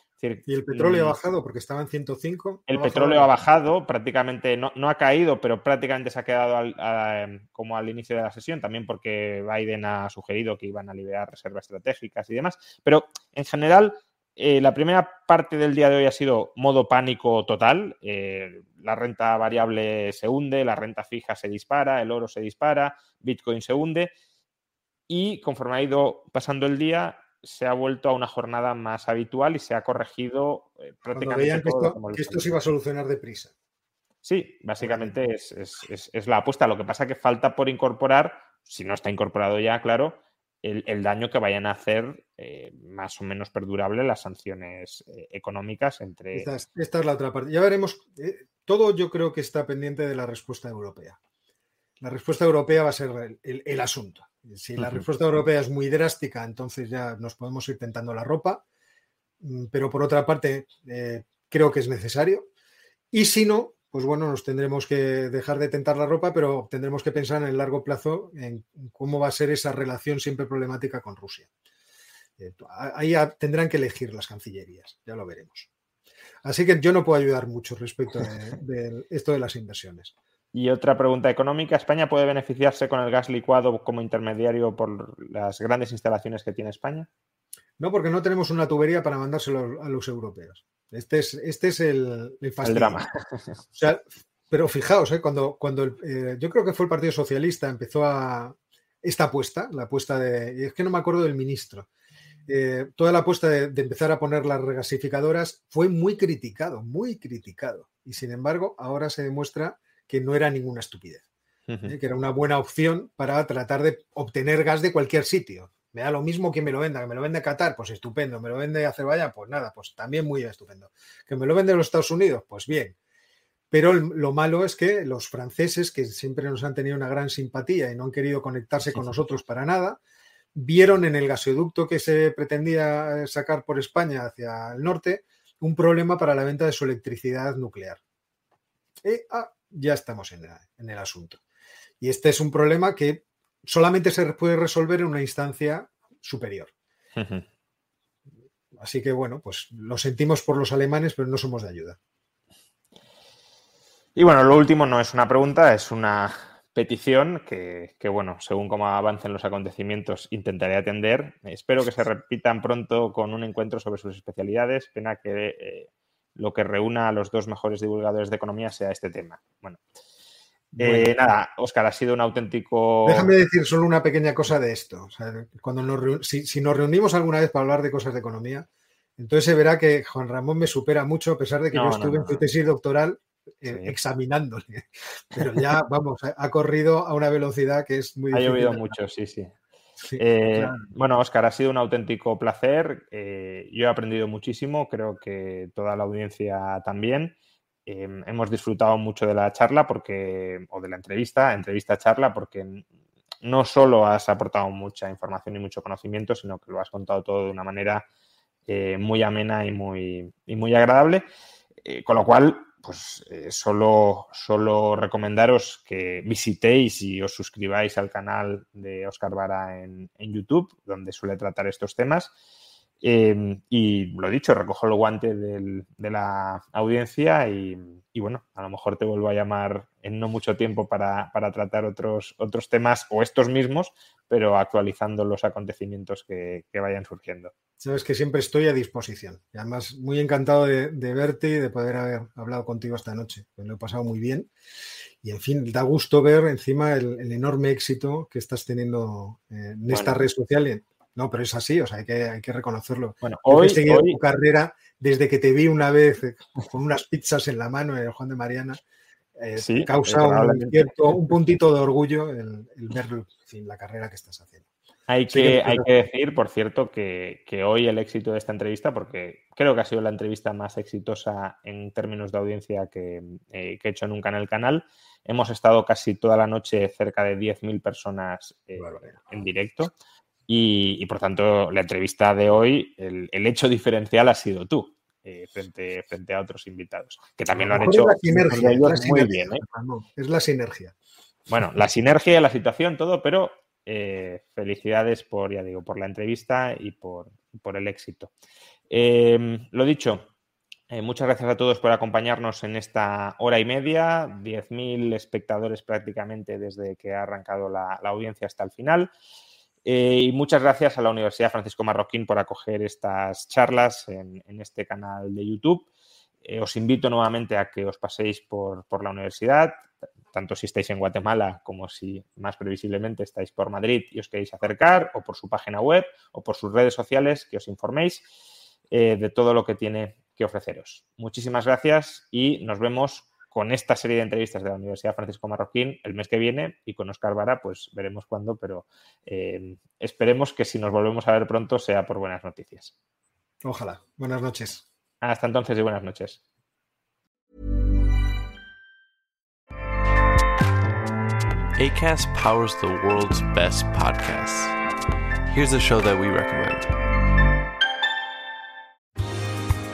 y 0.46 0.54
el 0.54 0.64
petróleo 0.64 1.04
ha 1.04 1.08
bajado 1.08 1.42
porque 1.42 1.58
estaba 1.58 1.80
en 1.80 1.88
105. 1.88 2.64
El 2.66 2.80
petróleo 2.80 3.20
ha 3.22 3.26
bajado, 3.26 3.86
prácticamente 3.86 4.56
no, 4.56 4.72
ha 4.88 4.94
caído, 4.96 5.40
pero 5.40 5.62
prácticamente 5.62 6.10
se 6.10 6.18
ha 6.18 6.24
quedado 6.24 6.72
como 7.52 7.76
al 7.76 7.88
inicio 7.88 8.16
de 8.16 8.22
la 8.22 8.30
sesión, 8.30 8.60
también 8.60 8.86
porque 8.86 9.44
Biden 9.48 9.84
ha 9.84 10.08
sugerido 10.10 10.56
que 10.56 10.66
iban 10.66 10.88
a 10.88 10.94
liberar 10.94 11.30
reservas 11.30 11.64
estratégicas 11.64 12.28
y 12.30 12.34
demás. 12.34 12.58
Pero 12.82 13.06
en 13.32 13.44
general, 13.44 13.94
eh, 14.36 14.60
la 14.60 14.74
primera 14.74 15.08
parte 15.26 15.56
del 15.56 15.74
día 15.74 15.88
de 15.88 15.96
hoy 15.96 16.06
ha 16.06 16.12
sido 16.12 16.52
modo 16.56 16.88
pánico 16.88 17.44
total. 17.46 17.96
Eh, 18.00 18.62
la 18.80 18.94
renta 18.96 19.36
variable 19.36 20.12
se 20.12 20.28
hunde, 20.28 20.64
la 20.64 20.74
renta 20.74 21.04
fija 21.04 21.36
se 21.36 21.48
dispara, 21.48 22.02
el 22.02 22.10
oro 22.10 22.26
se 22.26 22.40
dispara, 22.40 22.96
Bitcoin 23.20 23.62
se 23.62 23.74
hunde. 23.74 24.10
Y 25.06 25.40
conforme 25.40 25.76
ha 25.76 25.82
ido 25.82 26.24
pasando 26.32 26.66
el 26.66 26.78
día, 26.78 27.18
se 27.44 27.66
ha 27.66 27.72
vuelto 27.72 28.08
a 28.08 28.12
una 28.12 28.26
jornada 28.26 28.74
más 28.74 29.08
habitual 29.08 29.56
y 29.56 29.58
se 29.58 29.74
ha 29.74 29.82
corregido 29.82 30.72
eh, 30.78 30.92
prácticamente 31.02 31.62
que, 31.62 31.68
esto, 31.68 32.02
que 32.14 32.22
esto 32.22 32.40
se 32.40 32.48
iba 32.48 32.58
a 32.58 32.62
solucionar 32.62 33.06
deprisa. 33.06 33.50
Sí, 34.20 34.56
básicamente 34.62 35.26
es, 35.34 35.52
es, 36.12 36.26
la 36.26 36.38
apuesta. 36.38 36.66
Lo 36.66 36.78
que 36.78 36.84
pasa 36.84 37.04
es 37.04 37.08
que 37.08 37.14
falta 37.14 37.54
por 37.54 37.68
incorporar, 37.68 38.32
si 38.62 38.82
no 38.82 38.94
está 38.94 39.10
incorporado 39.10 39.60
ya, 39.60 39.82
claro, 39.82 40.18
el, 40.64 41.02
daño 41.02 41.28
que 41.28 41.38
vayan 41.38 41.66
a 41.66 41.72
hacer 41.72 42.24
eh, 42.38 42.72
más 42.84 43.20
o 43.20 43.24
menos 43.24 43.50
perdurable 43.50 44.02
las 44.02 44.22
sanciones 44.22 45.04
eh, 45.06 45.28
económicas 45.30 46.00
entre... 46.00 46.36
Esta 46.36 46.56
es, 46.56 47.04
la 47.04 47.12
otra 47.12 47.32
parte. 47.32 47.52
Ya 47.52 47.60
veremos. 47.60 48.00
Eh, 48.16 48.46
todo 48.64 48.96
yo 48.96 49.10
creo 49.10 49.32
que 49.32 49.42
está 49.42 49.66
pendiente 49.66 50.08
de 50.08 50.14
la 50.14 50.24
respuesta 50.24 50.70
europea. 50.70 51.20
La 52.00 52.08
respuesta 52.08 52.46
europea 52.46 52.82
va 52.82 52.88
a 52.88 52.92
ser 52.92 53.38
el, 53.42 53.80
asunto. 53.80 54.26
Si 54.54 54.76
la 54.76 54.90
respuesta 54.90 55.24
europea 55.24 55.60
es 55.60 55.70
muy 55.70 55.88
drástica, 55.88 56.44
entonces 56.44 56.90
ya 56.90 57.16
nos 57.16 57.34
podemos 57.34 57.68
ir 57.68 57.78
tentando 57.78 58.12
la 58.12 58.24
ropa. 58.24 58.64
Mm, 59.40 59.66
pero 59.66 59.90
por 59.90 60.02
otra 60.02 60.24
parte, 60.26 60.66
creo 61.48 61.70
que 61.70 61.80
es 61.80 61.88
necesario. 61.88 62.48
Y 63.10 63.24
si 63.26 63.46
no, 63.46 63.74
pues 63.94 64.04
bueno, 64.04 64.28
nos 64.28 64.42
tendremos 64.42 64.88
que 64.88 64.96
dejar 64.96 65.60
de 65.60 65.68
tentar 65.68 65.96
la 65.96 66.06
ropa, 66.06 66.34
pero 66.34 66.66
tendremos 66.68 67.04
que 67.04 67.12
pensar 67.12 67.42
en 67.42 67.48
el 67.48 67.56
largo 67.56 67.84
plazo 67.84 68.32
en 68.34 68.64
cómo 68.92 69.20
va 69.20 69.28
a 69.28 69.30
ser 69.30 69.50
esa 69.50 69.70
relación 69.70 70.18
siempre 70.18 70.46
problemática 70.46 71.00
con 71.00 71.14
Rusia. 71.14 71.48
Eh, 72.38 72.52
ahí 72.68 73.14
tendrán 73.38 73.68
que 73.68 73.76
elegir 73.76 74.12
las 74.12 74.26
cancillerías, 74.26 74.98
ya 75.06 75.14
lo 75.14 75.24
veremos. 75.24 75.70
Así 76.42 76.66
que 76.66 76.80
yo 76.80 76.92
no 76.92 77.04
puedo 77.04 77.20
ayudar 77.20 77.46
mucho 77.46 77.76
respecto 77.76 78.18
de, 78.18 79.04
esto 79.10 79.30
de 79.30 79.38
las 79.38 79.54
inversiones. 79.54 80.16
Y 80.56 80.70
otra 80.70 80.96
pregunta 80.96 81.28
económica, 81.28 81.74
¿España 81.74 82.08
puede 82.08 82.26
beneficiarse 82.26 82.88
con 82.88 83.00
el 83.00 83.10
gas 83.10 83.28
licuado 83.28 83.82
como 83.82 84.00
intermediario 84.00 84.76
por 84.76 85.20
las 85.28 85.58
grandes 85.58 85.90
instalaciones 85.90 86.44
que 86.44 86.52
tiene 86.52 86.70
España? 86.70 87.10
No, 87.76 87.90
porque 87.90 88.08
no 88.08 88.22
tenemos 88.22 88.50
una 88.50 88.68
tubería 88.68 89.02
para 89.02 89.18
mandárselo 89.18 89.82
a 89.82 89.88
los 89.88 90.06
europeos. 90.06 90.64
Este 90.92 91.18
es, 91.18 91.34
este 91.34 91.68
es 91.68 91.80
el, 91.80 92.38
el, 92.40 92.74
drama. 92.74 93.04
pero 94.48 94.68
fijaos, 94.68 95.10
¿eh? 95.10 95.20
cuando, 95.20 95.56
cuando 95.56 95.86
eh, 95.86 96.36
yo 96.38 96.48
creo 96.50 96.64
que 96.64 96.72
fue 96.72 96.84
el 96.84 96.90
Partido 96.90 97.10
Socialista, 97.10 97.68
empezó 97.68 98.04
a 98.04 98.54
esta 99.02 99.24
apuesta, 99.24 99.68
la 99.72 99.82
apuesta 99.82 100.20
de. 100.20 100.66
Es 100.66 100.72
que 100.72 100.84
no 100.84 100.90
me 100.90 100.98
acuerdo 100.98 101.24
del 101.24 101.34
ministro. 101.34 101.88
Eh, 102.46 102.90
toda 102.94 103.10
la 103.10 103.18
apuesta 103.18 103.48
de, 103.48 103.82
empezar 103.82 104.12
a 104.12 104.20
poner 104.20 104.46
las 104.46 104.60
regasificadoras 104.60 105.64
fue 105.68 105.88
muy 105.88 106.16
criticado, 106.16 106.80
muy 106.80 107.18
criticado. 107.18 107.88
Y 108.04 108.12
sin 108.12 108.30
embargo, 108.30 108.76
ahora 108.78 109.10
se 109.10 109.24
demuestra 109.24 109.80
que 110.06 110.20
no 110.20 110.34
era 110.34 110.50
ninguna 110.50 110.80
estupidez, 110.80 111.22
que 111.66 111.98
era 112.00 112.16
una 112.16 112.30
buena 112.30 112.58
opción 112.58 113.10
para 113.16 113.46
tratar 113.46 113.82
de 113.82 114.04
obtener 114.14 114.64
gas 114.64 114.82
de 114.82 114.92
cualquier 114.92 115.24
sitio. 115.24 115.72
Me 115.92 116.02
da 116.02 116.10
lo 116.10 116.22
mismo 116.22 116.50
que 116.50 116.60
me 116.60 116.72
lo 116.72 116.80
venda, 116.80 117.00
que 117.00 117.06
me 117.06 117.14
lo 117.14 117.20
vende 117.20 117.40
Qatar, 117.40 117.76
pues 117.76 117.90
estupendo, 117.90 118.40
me 118.40 118.48
lo 118.48 118.56
vende 118.56 118.84
Azerbaiyán, 118.84 119.32
pues 119.32 119.48
nada, 119.48 119.72
pues 119.72 119.94
también 119.94 120.26
muy 120.26 120.42
estupendo. 120.42 120.90
Que 121.26 121.36
me 121.36 121.46
lo 121.46 121.54
vende 121.54 121.74
los 121.74 121.86
Estados 121.86 122.10
Unidos, 122.10 122.42
pues 122.48 122.66
bien. 122.66 122.96
Pero 123.70 123.92
lo 123.92 124.32
malo 124.32 124.64
es 124.64 124.76
que 124.76 125.04
los 125.04 125.28
franceses, 125.28 125.90
que 125.92 126.04
siempre 126.06 126.48
nos 126.50 126.64
han 126.64 126.74
tenido 126.74 126.96
una 126.96 127.08
gran 127.08 127.30
simpatía 127.30 127.90
y 127.90 127.96
no 127.96 128.04
han 128.04 128.12
querido 128.12 128.42
conectarse 128.42 128.92
con 128.92 129.06
nosotros 129.06 129.44
para 129.44 129.64
nada, 129.64 130.00
vieron 130.52 131.04
en 131.04 131.16
el 131.16 131.28
gasoducto 131.28 131.86
que 131.88 131.98
se 131.98 132.30
pretendía 132.30 133.26
sacar 133.26 133.64
por 133.64 133.78
España 133.78 134.26
hacia 134.26 134.72
el 134.72 134.82
norte 134.82 135.24
un 135.60 135.74
problema 135.74 136.18
para 136.18 136.34
la 136.34 136.44
venta 136.44 136.66
de 136.66 136.72
su 136.72 136.84
electricidad 136.84 137.56
nuclear. 137.56 137.98
Y, 139.02 139.20
ah, 139.30 139.52
ya 139.74 139.94
estamos 139.94 140.32
en 140.32 140.90
el 140.90 140.98
asunto. 140.98 141.38
Y 142.00 142.08
este 142.08 142.28
es 142.28 142.40
un 142.40 142.50
problema 142.50 142.94
que 142.94 143.26
solamente 143.64 144.10
se 144.10 144.32
puede 144.34 144.56
resolver 144.56 145.00
en 145.00 145.06
una 145.06 145.20
instancia 145.20 145.90
superior. 146.20 146.68
Así 148.80 149.02
que 149.02 149.12
bueno, 149.12 149.40
pues 149.40 149.68
lo 149.72 149.96
sentimos 149.96 150.42
por 150.42 150.56
los 150.56 150.72
alemanes, 150.72 151.14
pero 151.14 151.28
no 151.28 151.38
somos 151.38 151.62
de 151.62 151.70
ayuda. 151.70 152.00
Y 154.14 154.22
bueno, 154.22 154.44
lo 154.44 154.56
último 154.56 154.86
no 154.86 155.00
es 155.00 155.14
una 155.14 155.26
pregunta, 155.26 155.74
es 155.74 155.90
una 155.90 156.32
petición 156.72 157.42
que, 157.46 157.96
bueno, 158.08 158.36
según 158.40 158.68
cómo 158.68 158.88
avancen 158.88 159.32
los 159.32 159.44
acontecimientos, 159.44 160.28
intentaré 160.30 160.76
atender. 160.76 161.34
Espero 161.44 161.84
que 161.84 161.92
se 161.92 162.04
repitan 162.04 162.60
pronto 162.60 163.12
con 163.12 163.32
un 163.32 163.44
encuentro 163.44 163.80
sobre 163.80 164.00
sus 164.00 164.16
especialidades. 164.16 164.90
Pena 164.92 165.16
que 165.16 165.48
eh, 165.48 165.88
lo 166.34 166.52
que 166.52 166.64
reúna 166.64 167.08
a 167.08 167.12
los 167.12 167.30
dos 167.30 167.48
mejores 167.48 167.80
divulgadores 167.80 168.30
de 168.30 168.36
economía 168.36 168.70
sea 168.70 168.90
este 168.90 169.10
tema. 169.10 169.40
Bueno, 169.60 169.78
eh, 170.78 171.14
nada, 171.16 171.50
Oscar, 171.56 171.86
ha 171.86 171.92
sido 171.92 172.14
un 172.14 172.20
auténtico. 172.20 173.06
Déjame 173.08 173.34
decir 173.36 173.64
solo 173.64 173.86
una 173.86 174.02
pequeña 174.02 174.34
cosa 174.34 174.58
de 174.58 174.72
esto. 174.72 175.08
cuando 175.60 175.82
nos 175.82 176.26
si, 176.26 176.60
nos 176.60 176.76
reunimos 176.76 177.14
alguna 177.14 177.40
vez 177.40 177.50
para 177.50 177.62
hablar 177.62 177.82
de 177.82 177.90
cosas 177.90 178.12
de 178.12 178.20
economía, 178.20 178.68
entonces 179.16 179.44
se 179.44 179.54
verá 179.54 179.78
que 179.78 180.02
Juan 180.02 180.28
Ramón 180.28 180.58
me 180.58 180.66
supera 180.66 181.04
mucho, 181.04 181.32
a 181.32 181.38
pesar 181.38 181.62
de 181.62 181.70
que 181.70 181.76
yo 181.76 181.88
estuve 181.88 182.18
en 182.18 182.26
su 182.26 182.36
tesis 182.36 182.66
doctoral 182.66 183.18
eh, 183.60 183.82
examinándole. 183.84 184.88
Pero 185.34 185.54
ya, 185.54 185.84
vamos, 185.88 186.20
ha 186.24 186.50
corrido 186.50 187.06
a 187.06 187.14
una 187.14 187.30
velocidad 187.30 187.84
que 187.86 187.98
es 187.98 188.16
muy 188.16 188.32
Ha 188.32 188.40
llovido 188.40 188.72
mucho, 188.72 189.06
sí, 189.06 189.26
sí. 189.26 189.46
Eh, 190.12 190.66
bueno, 190.90 191.18
Oscar, 191.18 191.44
ha 191.44 191.50
sido 191.50 191.70
un 191.70 191.76
auténtico 191.76 192.38
placer. 192.38 193.06
yo 193.10 193.84
he 193.84 193.86
aprendido 193.86 194.28
muchísimo, 194.28 194.88
creo 194.88 195.16
que 195.16 195.70
toda 195.74 195.96
la 195.96 196.04
audiencia 196.04 196.82
también. 196.84 197.36
Em, 197.86 198.24
hemos 198.26 198.50
disfrutado 198.50 198.96
mucho 198.96 199.26
de 199.26 199.34
la 199.34 199.52
charla 199.52 199.86
porque, 199.86 200.66
o 200.70 200.80
de 200.80 200.88
la 200.88 200.96
entrevista, 200.96 201.52
entrevista 201.52 201.98
charla, 201.98 202.32
porque 202.32 202.84
no 203.42 203.64
solo 203.64 204.06
has 204.06 204.28
aportado 204.30 204.70
mucha 204.70 205.10
información 205.10 205.56
y 205.56 205.58
mucho 205.58 205.82
conocimiento, 205.82 206.34
sino 206.34 206.58
que 206.58 206.72
lo 206.72 206.80
has 206.80 206.88
contado 206.88 207.22
todo 207.22 207.44
de 207.44 207.50
una 207.50 207.62
manera 207.62 208.06
eh, 208.66 208.96
muy 208.98 209.22
amena 209.22 209.66
y 209.66 209.70
muy, 209.70 210.32
y 210.46 210.56
muy 210.56 210.74
agradable. 210.74 211.24
Eh, 211.84 212.02
con 212.02 212.16
lo 212.16 212.24
cual, 212.24 212.58
pues 212.84 213.24
eh, 213.30 213.50
solo, 213.50 214.26
solo 214.32 214.96
recomendaros 214.96 215.82
que 215.86 216.22
visitéis 216.24 217.02
y 217.02 217.22
os 217.22 217.34
suscribáis 217.34 217.96
al 217.98 218.10
canal 218.10 218.66
de 218.72 219.06
Oscar 219.06 219.34
Vara 219.34 219.82
en, 219.82 220.10
en 220.18 220.32
YouTube, 220.32 220.76
donde 220.84 221.12
suele 221.12 221.36
tratar 221.36 221.66
estos 221.66 221.96
temas. 221.96 222.30
Em, 223.00 223.60
y 223.68 224.06
lo 224.18 224.30
dicho, 224.30 224.54
recojo 224.54 224.86
el 224.86 224.94
guante 224.94 225.34
de 225.34 226.10
la 226.10 226.64
audiencia 226.72 227.48
y, 227.48 227.76
bueno, 228.18 228.46
a 228.54 228.62
lo 228.62 228.70
mejor 228.70 228.96
te 228.96 229.04
vuelvo 229.04 229.28
a 229.28 229.34
llamar 229.34 229.88
en 230.00 230.18
no 230.18 230.28
mucho 230.28 230.56
tiempo 230.56 230.88
para, 230.88 231.30
tratar 231.52 231.84
otros, 231.84 232.34
otros 232.38 232.68
temas 232.68 233.06
o 233.10 233.22
estos 233.22 233.48
mismos, 233.48 233.92
pero 234.28 234.56
actualizando 234.56 235.24
los 235.24 235.44
acontecimientos 235.44 236.24
que, 236.24 236.64
vayan 236.72 237.04
surgiendo. 237.04 237.52
Sabes 237.76 238.04
que 238.04 238.14
siempre 238.14 238.40
estoy 238.40 238.68
a 238.68 238.72
disposición. 238.72 239.42
Y 239.52 239.58
además, 239.58 239.96
muy 239.96 240.18
encantado 240.18 240.64
de, 240.64 240.88
verte 241.14 241.48
y 241.48 241.54
de 241.54 241.70
poder 241.70 241.96
haber 241.96 242.22
hablado 242.36 242.64
contigo 242.64 242.96
esta 242.96 243.14
noche. 243.14 243.46
Me 243.56 243.64
lo 243.64 243.74
he 243.74 243.78
pasado 243.78 244.04
muy 244.04 244.18
bien. 244.18 244.50
Y 245.22 245.30
en 245.30 245.40
fin, 245.40 245.70
da 245.72 245.82
gusto 245.82 246.22
ver 246.22 246.44
encima 246.46 246.94
el, 246.94 247.32
enorme 247.32 247.70
éxito 247.70 248.28
que 248.30 248.38
estás 248.38 248.64
teniendo 248.64 249.40
en 249.50 249.90
esta 249.90 250.14
red 250.14 250.28
social 250.28 250.84
no, 251.14 251.30
pero 251.30 251.42
es 251.42 251.54
así, 251.54 251.80
o 251.80 251.86
sea, 251.86 251.98
hay 251.98 252.04
que, 252.04 252.24
hay 252.24 252.40
que 252.40 252.52
reconocerlo. 252.52 253.16
Bueno, 253.20 253.38
hoy, 253.44 253.66
he 253.66 253.70
seguido 253.70 254.00
tu 254.00 254.18
carrera 254.18 254.74
desde 254.98 255.28
que 255.28 255.38
te 255.38 255.52
vi 255.52 255.68
una 255.68 255.90
vez 255.90 256.24
eh, 256.24 256.36
con 256.70 256.82
unas 256.82 257.04
pizzas 257.04 257.46
en 257.48 257.58
la 257.58 257.68
mano 257.68 257.96
en 257.96 258.04
el 258.04 258.12
Juan 258.12 258.28
de 258.28 258.36
Mariana. 258.36 258.74
Eh, 259.40 259.84
causa 259.84 260.26
un, 260.26 260.70
cierto, 260.70 261.10
un 261.10 261.26
puntito 261.26 261.74
de 261.74 261.80
orgullo 261.80 262.30
el, 262.30 262.68
ver 262.76 263.06
la 263.64 263.76
carrera 263.76 264.08
que 264.08 264.14
estás 264.14 264.40
haciendo. 264.40 264.68
Hay 265.06 265.26
que, 265.26 265.60
hay 265.62 265.76
que 265.84 265.92
decir, 265.92 266.34
por 266.34 266.48
cierto, 266.48 266.90
que, 266.90 267.44
hoy 267.64 267.86
el 267.86 267.98
éxito 267.98 268.32
de 268.32 268.38
esta 268.38 268.52
entrevista, 268.52 268.94
porque 268.94 269.44
creo 269.54 269.74
que 269.74 269.82
ha 269.82 269.84
sido 269.84 270.00
la 270.00 270.08
entrevista 270.08 270.54
más 270.54 270.78
exitosa 270.78 271.58
en 271.62 271.92
términos 271.92 272.32
de 272.32 272.38
audiencia 272.38 272.86
que, 272.86 273.18
eh, 273.50 273.78
he 273.82 273.88
hecho 273.88 274.06
nunca 274.06 274.30
en 274.30 274.36
el 274.36 274.48
canal, 274.48 274.86
hemos 275.24 275.50
estado 275.50 275.84
casi 275.84 276.14
toda 276.14 276.38
la 276.38 276.46
noche 276.46 276.88
cerca 276.88 277.22
de 277.22 277.36
10.000 277.36 277.82
personas 277.82 278.56
en 278.66 279.44
directo. 279.44 279.92
Y, 280.46 281.04
por 281.06 281.18
tanto, 281.18 281.70
la 281.70 281.80
entrevista 281.80 282.34
de 282.34 282.50
hoy, 282.50 282.94
el, 282.98 283.46
hecho 283.46 283.68
diferencial 283.68 284.28
ha 284.28 284.34
sido 284.34 284.66
tú. 284.66 284.94
Eh, 285.26 285.46
frente, 285.50 286.02
frente 286.02 286.34
a 286.34 286.40
otros 286.42 286.66
invitados, 286.66 287.18
que 287.34 287.46
también 287.46 287.70
lo 287.70 287.76
han 287.76 287.84
hecho 287.84 288.04
muy 289.08 289.24
bien. 289.24 289.50
¿eh? 289.54 289.58
Es 290.16 290.28
la 290.28 290.38
sinergia. 290.38 290.94
Bueno, 291.48 291.72
la 291.74 291.88
sinergia, 291.88 292.42
la 292.42 292.50
situación, 292.50 292.98
todo, 292.98 293.22
pero 293.22 293.50
eh, 293.86 294.42
felicidades 294.54 295.24
por, 295.24 295.54
ya 295.54 295.62
digo, 295.62 295.82
por 295.82 295.98
la 295.98 296.04
entrevista 296.04 296.74
y 296.78 296.90
por, 296.90 297.30
por 297.62 297.78
el 297.78 297.88
éxito. 297.88 298.32
lo 298.90 299.84
dicho, 299.86 300.28
muchas 300.90 301.26
gracias 301.26 301.48
a 301.48 301.56
todos 301.56 301.80
por 301.80 301.92
acompañarnos 301.92 302.62
en 302.62 302.76
esta 302.76 303.34
hora 303.38 303.58
y 303.58 303.64
media, 303.64 304.26
10.000 304.26 305.14
espectadores 305.14 305.80
prácticamente 305.80 306.58
desde 306.58 306.96
que 306.96 307.14
ha 307.14 307.22
arrancado 307.22 307.70
la, 307.70 307.98
la 308.02 308.10
audiencia 308.10 308.46
hasta 308.46 308.64
el 308.64 308.72
final. 308.72 309.10
Eh, 309.84 310.20
y 310.22 310.32
muchas 310.32 310.62
gracias 310.62 310.96
a 310.96 311.02
la 311.02 311.10
Universidad 311.10 311.52
Francisco 311.52 311.84
Marroquín 311.84 312.24
por 312.24 312.38
acoger 312.38 312.82
estas 312.82 313.48
charlas 313.48 314.08
en, 314.08 314.42
este 314.60 314.86
canal 314.86 315.34
de 315.34 315.46
YouTube. 315.46 315.86
Eh, 316.42 316.60
os 316.60 316.74
invito 316.76 317.10
nuevamente 317.10 317.56
a 317.58 317.70
que 317.70 317.84
os 317.84 317.98
paséis 317.98 318.40
por, 318.40 318.84
la 319.02 319.10
universidad, 319.10 319.74
tanto 320.32 320.56
si 320.56 320.66
estáis 320.66 320.88
en 320.90 320.98
Guatemala 320.98 321.60
como 321.64 321.88
si 321.88 322.24
más 322.36 322.56
previsiblemente 322.56 323.22
estáis 323.22 323.52
por 323.52 323.68
Madrid 323.68 324.04
y 324.10 324.20
os 324.20 324.28
queréis 324.28 324.54
acercar, 324.54 325.10
o 325.14 325.22
por 325.22 325.36
su 325.36 325.48
página 325.48 325.80
web, 325.80 326.04
o 326.32 326.42
por 326.42 326.56
sus 326.56 326.72
redes 326.72 326.94
sociales, 326.94 327.46
que 327.50 327.58
os 327.58 327.68
informéis 327.68 328.22
eh, 328.90 329.16
de 329.16 329.30
todo 329.30 329.52
lo 329.52 329.64
que 329.64 329.74
tiene 329.74 330.16
que 330.34 330.44
ofreceros. 330.44 331.06
Muchísimas 331.18 331.66
gracias 331.66 332.26
y 332.30 332.64
nos 332.64 332.78
vemos 332.78 333.24
con 333.54 333.70
esta 333.70 333.94
serie 333.94 334.16
de 334.16 334.24
entrevistas 334.24 334.64
de 334.64 334.68
la 334.68 334.74
Universidad 334.74 335.14
Francisco 335.14 335.46
Marroquín 335.46 336.00
el 336.02 336.12
mes 336.12 336.26
que 336.26 336.38
viene 336.38 336.78
y 336.84 336.94
con 336.94 337.08
Oscar 337.08 337.34
Vara, 337.34 337.62
pues 337.62 337.88
veremos 337.92 338.26
cuándo, 338.26 338.56
pero 338.56 338.88
eh, 339.24 339.76
esperemos 340.00 340.52
que 340.52 340.64
si 340.64 340.80
nos 340.80 340.90
volvemos 340.90 341.28
a 341.28 341.32
ver 341.32 341.46
pronto 341.46 341.78
sea 341.78 342.04
por 342.04 342.18
buenas 342.18 342.42
noticias. 342.42 342.98
Ojalá. 343.62 344.02
Buenas 344.16 344.42
noches. 344.42 344.92
Hasta 345.20 345.46
entonces 345.46 345.78
y 345.78 345.82
buenas 345.82 346.02
noches. 346.02 346.42
ACAST 351.78 352.28
powers 352.34 352.74
the 352.80 352.88
world's 353.04 353.40
best 353.54 353.86
podcasts. 353.92 354.66
Here's 355.54 355.72
a 355.72 355.80
show 355.80 356.00
that 356.00 356.18
we 356.18 356.26
recommend. 356.26 357.03